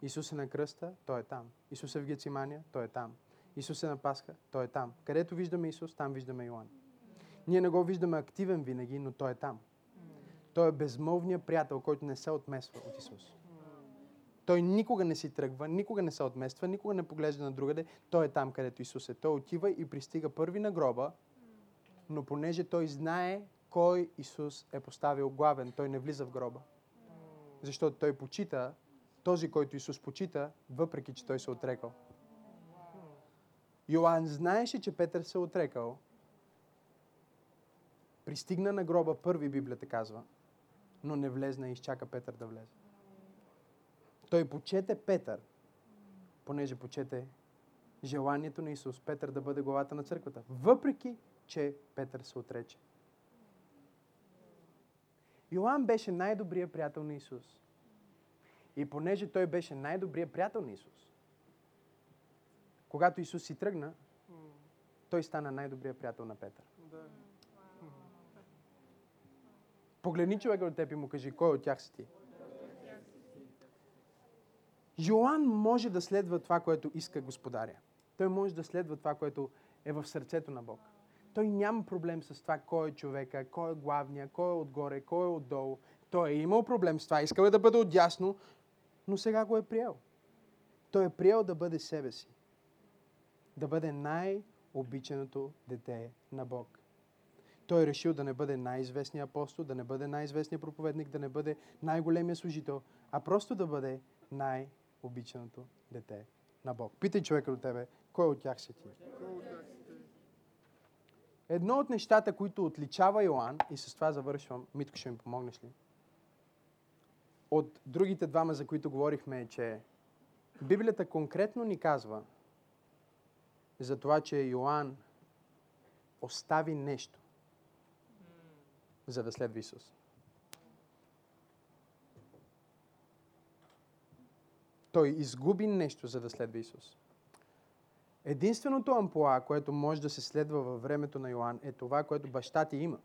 Исус 0.02 0.32
е 0.32 0.34
на 0.34 0.48
кръста, 0.48 0.92
той 1.06 1.20
е 1.20 1.22
там. 1.22 1.50
Исус 1.70 1.94
е 1.94 2.00
в 2.00 2.06
Гецимания, 2.06 2.62
той 2.72 2.84
е 2.84 2.88
там. 2.88 3.16
Исус 3.56 3.82
е 3.82 3.88
на 3.88 3.96
Пасха, 3.96 4.34
той 4.50 4.64
е 4.64 4.68
там. 4.68 4.92
Където 5.04 5.34
виждаме 5.34 5.68
Исус, 5.68 5.94
там 5.94 6.12
виждаме 6.12 6.44
Йоанн. 6.44 6.68
Ние 7.46 7.60
не 7.60 7.68
го 7.68 7.84
виждаме 7.84 8.18
активен 8.18 8.62
винаги, 8.62 8.98
но 8.98 9.12
той 9.12 9.30
е 9.30 9.34
там. 9.34 9.60
Той 10.56 10.68
е 10.68 10.72
безмълвният 10.72 11.44
приятел, 11.44 11.80
който 11.80 12.04
не 12.04 12.16
се 12.16 12.30
отмесва 12.30 12.80
от 12.86 12.98
Исус. 12.98 13.32
Той 14.46 14.62
никога 14.62 15.04
не 15.04 15.14
си 15.14 15.34
тръгва, 15.34 15.68
никога 15.68 16.02
не 16.02 16.10
се 16.10 16.22
отмества, 16.22 16.68
никога 16.68 16.94
не 16.94 17.02
поглежда 17.02 17.44
на 17.44 17.52
другаде. 17.52 17.86
Той 18.10 18.24
е 18.24 18.28
там, 18.28 18.52
където 18.52 18.82
Исус 18.82 19.08
е. 19.08 19.14
Той 19.14 19.34
отива 19.34 19.70
и 19.70 19.90
пристига 19.90 20.28
първи 20.28 20.60
на 20.60 20.70
гроба, 20.70 21.12
но 22.10 22.24
понеже 22.24 22.64
той 22.64 22.86
знае 22.86 23.42
кой 23.70 24.10
Исус 24.18 24.66
е 24.72 24.80
поставил 24.80 25.30
главен, 25.30 25.72
той 25.72 25.88
не 25.88 25.98
влиза 25.98 26.26
в 26.26 26.30
гроба. 26.30 26.60
Защото 27.62 27.96
той 27.96 28.12
почита 28.12 28.74
този, 29.22 29.50
който 29.50 29.76
Исус 29.76 30.00
почита, 30.00 30.50
въпреки 30.70 31.14
че 31.14 31.26
той 31.26 31.38
се 31.38 31.50
е 31.50 31.54
отрекал. 31.54 31.92
Йоанн 33.88 34.26
знаеше, 34.26 34.80
че 34.80 34.96
Петър 34.96 35.22
се 35.22 35.38
е 35.38 35.40
отрекал, 35.40 35.98
Пристигна 38.26 38.72
на 38.72 38.84
гроба 38.84 39.14
първи, 39.14 39.48
Библията 39.48 39.86
казва, 39.86 40.22
но 41.06 41.16
не 41.16 41.30
влезна 41.30 41.68
и 41.68 41.72
изчака 41.72 42.06
Петър 42.06 42.32
да 42.32 42.46
влезе. 42.46 42.76
Той 44.30 44.44
почете 44.44 45.00
Петър, 45.00 45.40
понеже 46.44 46.74
почете 46.74 47.26
желанието 48.04 48.62
на 48.62 48.70
Исус 48.70 49.00
Петър 49.00 49.30
да 49.30 49.40
бъде 49.40 49.62
главата 49.62 49.94
на 49.94 50.04
църквата. 50.04 50.42
Въпреки, 50.50 51.16
че 51.46 51.76
Петър 51.94 52.20
се 52.20 52.38
отрече. 52.38 52.78
Йоан 55.52 55.86
беше 55.86 56.12
най-добрият 56.12 56.72
приятел 56.72 57.04
на 57.04 57.14
Исус. 57.14 57.60
И 58.76 58.84
понеже 58.84 59.32
той 59.32 59.46
беше 59.46 59.74
най-добрият 59.74 60.32
приятел 60.32 60.60
на 60.60 60.72
Исус, 60.72 61.12
когато 62.88 63.20
Исус 63.20 63.42
си 63.42 63.54
тръгна, 63.54 63.94
той 65.10 65.22
стана 65.22 65.52
най-добрият 65.52 65.98
приятел 65.98 66.24
на 66.24 66.34
Петър. 66.34 66.64
Да. 66.78 67.08
Погледни 70.06 70.38
човека 70.38 70.64
от 70.64 70.76
теб 70.76 70.92
и 70.92 70.94
му 70.94 71.08
кажи, 71.08 71.30
кой 71.30 71.48
от 71.48 71.62
тях 71.62 71.82
си 71.82 71.92
ти? 71.92 72.06
Йоан 74.98 75.42
може 75.42 75.90
да 75.90 76.00
следва 76.00 76.38
това, 76.38 76.60
което 76.60 76.90
иска 76.94 77.20
господаря. 77.20 77.76
Той 78.16 78.28
може 78.28 78.54
да 78.54 78.64
следва 78.64 78.96
това, 78.96 79.14
което 79.14 79.50
е 79.84 79.92
в 79.92 80.06
сърцето 80.06 80.50
на 80.50 80.62
Бог. 80.62 80.80
Той 81.34 81.48
няма 81.48 81.86
проблем 81.86 82.22
с 82.22 82.42
това, 82.42 82.58
кой 82.58 82.88
е 82.88 82.92
човека, 82.92 83.50
кой 83.50 83.70
е 83.70 83.74
главния, 83.74 84.28
кой 84.28 84.50
е 84.50 84.54
отгоре, 84.54 85.00
кой 85.00 85.24
е 85.24 85.30
отдолу. 85.30 85.78
Той 86.10 86.30
е 86.30 86.34
имал 86.34 86.62
проблем 86.62 87.00
с 87.00 87.04
това, 87.04 87.22
искал 87.22 87.44
е 87.44 87.50
да 87.50 87.58
бъде 87.58 87.78
отдясно, 87.78 88.36
но 89.08 89.16
сега 89.16 89.44
го 89.44 89.56
е 89.56 89.62
приел. 89.62 89.96
Той 90.90 91.04
е 91.04 91.10
приел 91.10 91.44
да 91.44 91.54
бъде 91.54 91.78
себе 91.78 92.12
си. 92.12 92.28
Да 93.56 93.68
бъде 93.68 93.92
най-обичаното 93.92 95.52
дете 95.68 96.10
на 96.32 96.44
Бог. 96.44 96.78
Той 97.66 97.82
е 97.82 97.86
решил 97.86 98.14
да 98.14 98.24
не 98.24 98.32
бъде 98.32 98.56
най-известният 98.56 99.30
апостол, 99.30 99.64
да 99.64 99.74
не 99.74 99.84
бъде 99.84 100.06
най-известният 100.06 100.62
проповедник, 100.62 101.08
да 101.08 101.18
не 101.18 101.28
бъде 101.28 101.56
най-големия 101.82 102.36
служител, 102.36 102.82
а 103.12 103.20
просто 103.20 103.54
да 103.54 103.66
бъде 103.66 104.00
най-обичаното 104.32 105.66
дете 105.92 106.26
на 106.64 106.74
Бог. 106.74 106.92
Питай 107.00 107.22
човека 107.22 107.50
до 107.50 107.56
тебе, 107.56 107.86
кой 108.12 108.26
от 108.26 108.40
тях 108.42 108.60
си 108.60 108.72
ти? 108.72 108.88
Едно 111.48 111.78
от 111.78 111.90
нещата, 111.90 112.32
които 112.32 112.66
отличава 112.66 113.24
Йоанн, 113.24 113.58
и 113.70 113.76
с 113.76 113.94
това 113.94 114.12
завършвам, 114.12 114.66
Митко 114.74 114.96
ще 114.96 115.10
ми 115.10 115.18
помогнеш 115.18 115.64
ли? 115.64 115.68
От 117.50 117.80
другите 117.86 118.26
двама, 118.26 118.54
за 118.54 118.66
които 118.66 118.90
говорихме, 118.90 119.40
е, 119.40 119.46
че 119.46 119.80
Библията 120.62 121.06
конкретно 121.06 121.64
ни 121.64 121.78
казва 121.78 122.22
за 123.80 123.96
това, 123.96 124.20
че 124.20 124.36
Йоанн 124.36 124.96
остави 126.20 126.74
нещо, 126.74 127.20
за 129.06 129.22
да 129.22 129.32
следва 129.32 129.58
Исус. 129.58 129.92
Той 134.92 135.08
изгуби 135.08 135.66
нещо, 135.66 136.06
за 136.06 136.20
да 136.20 136.30
следва 136.30 136.58
Исус. 136.58 136.96
Единственото 138.24 138.92
ампула, 138.92 139.40
което 139.40 139.72
може 139.72 140.02
да 140.02 140.10
се 140.10 140.20
следва 140.20 140.62
във 140.62 140.82
времето 140.82 141.18
на 141.18 141.30
Йоанн, 141.30 141.60
е 141.62 141.72
това, 141.72 142.02
което 142.02 142.28
баща 142.28 142.64
ти 142.64 142.76
има. 142.76 142.98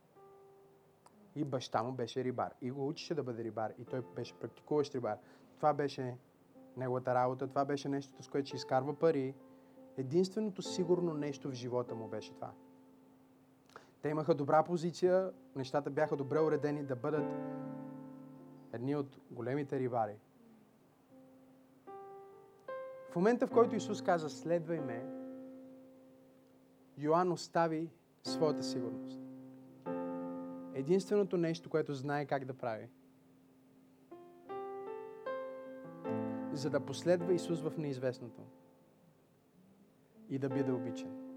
И 1.36 1.44
баща 1.44 1.84
му 1.84 1.92
беше 1.92 2.24
рибар. 2.24 2.54
И 2.62 2.72
го 2.72 2.88
учеше 2.88 3.16
да 3.16 3.24
бъде 3.24 3.44
рибар. 3.44 3.74
И 3.80 3.86
той 3.86 4.02
беше 4.16 4.34
практикуващ 4.34 4.96
рибар. 4.96 5.18
Това 5.58 5.74
беше 5.74 6.18
неговата 6.78 7.14
работа. 7.14 7.48
Това 7.48 7.66
беше 7.66 7.90
нещото, 7.90 8.24
с 8.24 8.28
което 8.28 8.48
ще 8.48 8.58
изкарва 8.58 9.00
пари. 9.00 9.36
Единственото 9.98 10.62
сигурно 10.62 11.14
нещо 11.14 11.50
в 11.50 11.54
живота 11.54 11.96
му 11.96 12.08
беше 12.08 12.34
това. 12.34 12.52
Те 14.02 14.10
имаха 14.10 14.36
добра 14.36 14.64
позиция, 14.64 15.32
нещата 15.56 15.90
бяха 15.90 16.16
добре 16.16 16.40
уредени 16.40 16.84
да 16.84 16.96
бъдат 16.96 17.26
едни 18.74 18.96
от 18.96 19.20
големите 19.32 19.80
рибари. 19.80 20.16
В 23.12 23.16
момента, 23.16 23.48
в 23.48 23.52
който 23.52 23.76
Исус 23.76 24.02
каза, 24.02 24.30
следвай 24.30 24.82
ме, 24.82 25.06
Йоанн 26.98 27.32
остави 27.32 27.90
своята 28.24 28.64
сигурност. 28.64 29.20
Единственото 30.74 31.38
нещо, 31.38 31.70
което 31.70 31.94
знае 31.94 32.26
как 32.26 32.46
да 32.46 32.54
прави, 32.54 32.90
за 36.54 36.70
да 36.70 36.80
последва 36.80 37.34
Исус 37.34 37.62
в 37.62 37.74
неизвестното 37.78 38.42
и 40.30 40.40
да 40.40 40.50
бъде 40.50 40.72
обичан. 40.72 41.31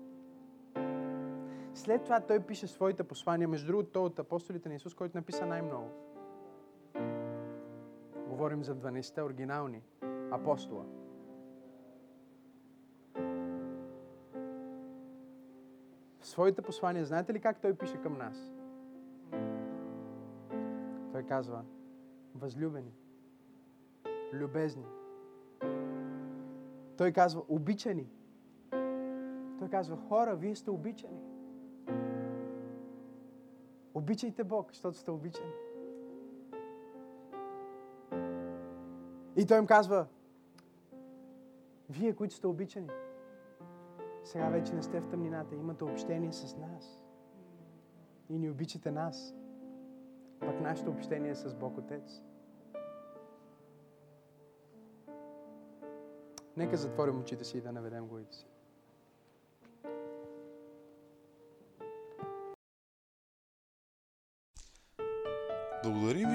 След 1.74 2.04
това 2.04 2.20
той 2.20 2.40
пише 2.40 2.66
своите 2.66 3.04
послания. 3.04 3.48
Между 3.48 3.66
другото, 3.66 3.90
той 3.90 4.02
от 4.02 4.18
апостолите 4.18 4.68
на 4.68 4.74
Исус, 4.74 4.94
който 4.94 5.16
написа 5.16 5.46
най-много. 5.46 5.90
Говорим 8.28 8.64
за 8.64 8.76
12-те 8.76 9.22
оригинални 9.22 9.82
апостола. 10.30 10.84
В 16.20 16.26
своите 16.26 16.62
послания, 16.62 17.04
знаете 17.04 17.34
ли 17.34 17.40
как 17.40 17.60
той 17.60 17.74
пише 17.74 17.96
към 18.02 18.18
нас? 18.18 18.52
Той 21.12 21.22
казва, 21.22 21.64
възлюбени, 22.34 22.92
любезни. 24.32 24.86
Той 26.96 27.12
казва, 27.12 27.42
обичани. 27.48 28.10
Той 29.58 29.68
казва, 29.70 29.96
хора, 30.08 30.36
вие 30.36 30.54
сте 30.54 30.70
обичани. 30.70 31.33
Обичайте 33.94 34.44
Бог, 34.44 34.68
защото 34.70 34.98
сте 34.98 35.10
обичани. 35.10 35.52
И 39.36 39.46
той 39.46 39.58
им 39.58 39.66
казва, 39.66 40.06
вие, 41.90 42.14
които 42.16 42.34
сте 42.34 42.46
обичани, 42.46 42.88
сега 44.24 44.48
вече 44.48 44.74
не 44.74 44.82
сте 44.82 45.00
в 45.00 45.08
тъмнината, 45.08 45.54
имате 45.54 45.84
общение 45.84 46.32
с 46.32 46.56
нас. 46.56 47.04
И 48.30 48.38
ни 48.38 48.50
обичате 48.50 48.90
нас. 48.90 49.34
Пък 50.40 50.60
нашето 50.60 50.90
общение 50.90 51.30
е 51.30 51.34
с 51.34 51.54
Бог 51.54 51.78
Отец. 51.78 52.22
Нека 56.56 56.76
затворим 56.76 57.20
очите 57.20 57.44
си 57.44 57.58
и 57.58 57.60
да 57.60 57.72
наведем 57.72 58.06
главите 58.06 58.36
си. 58.36 58.53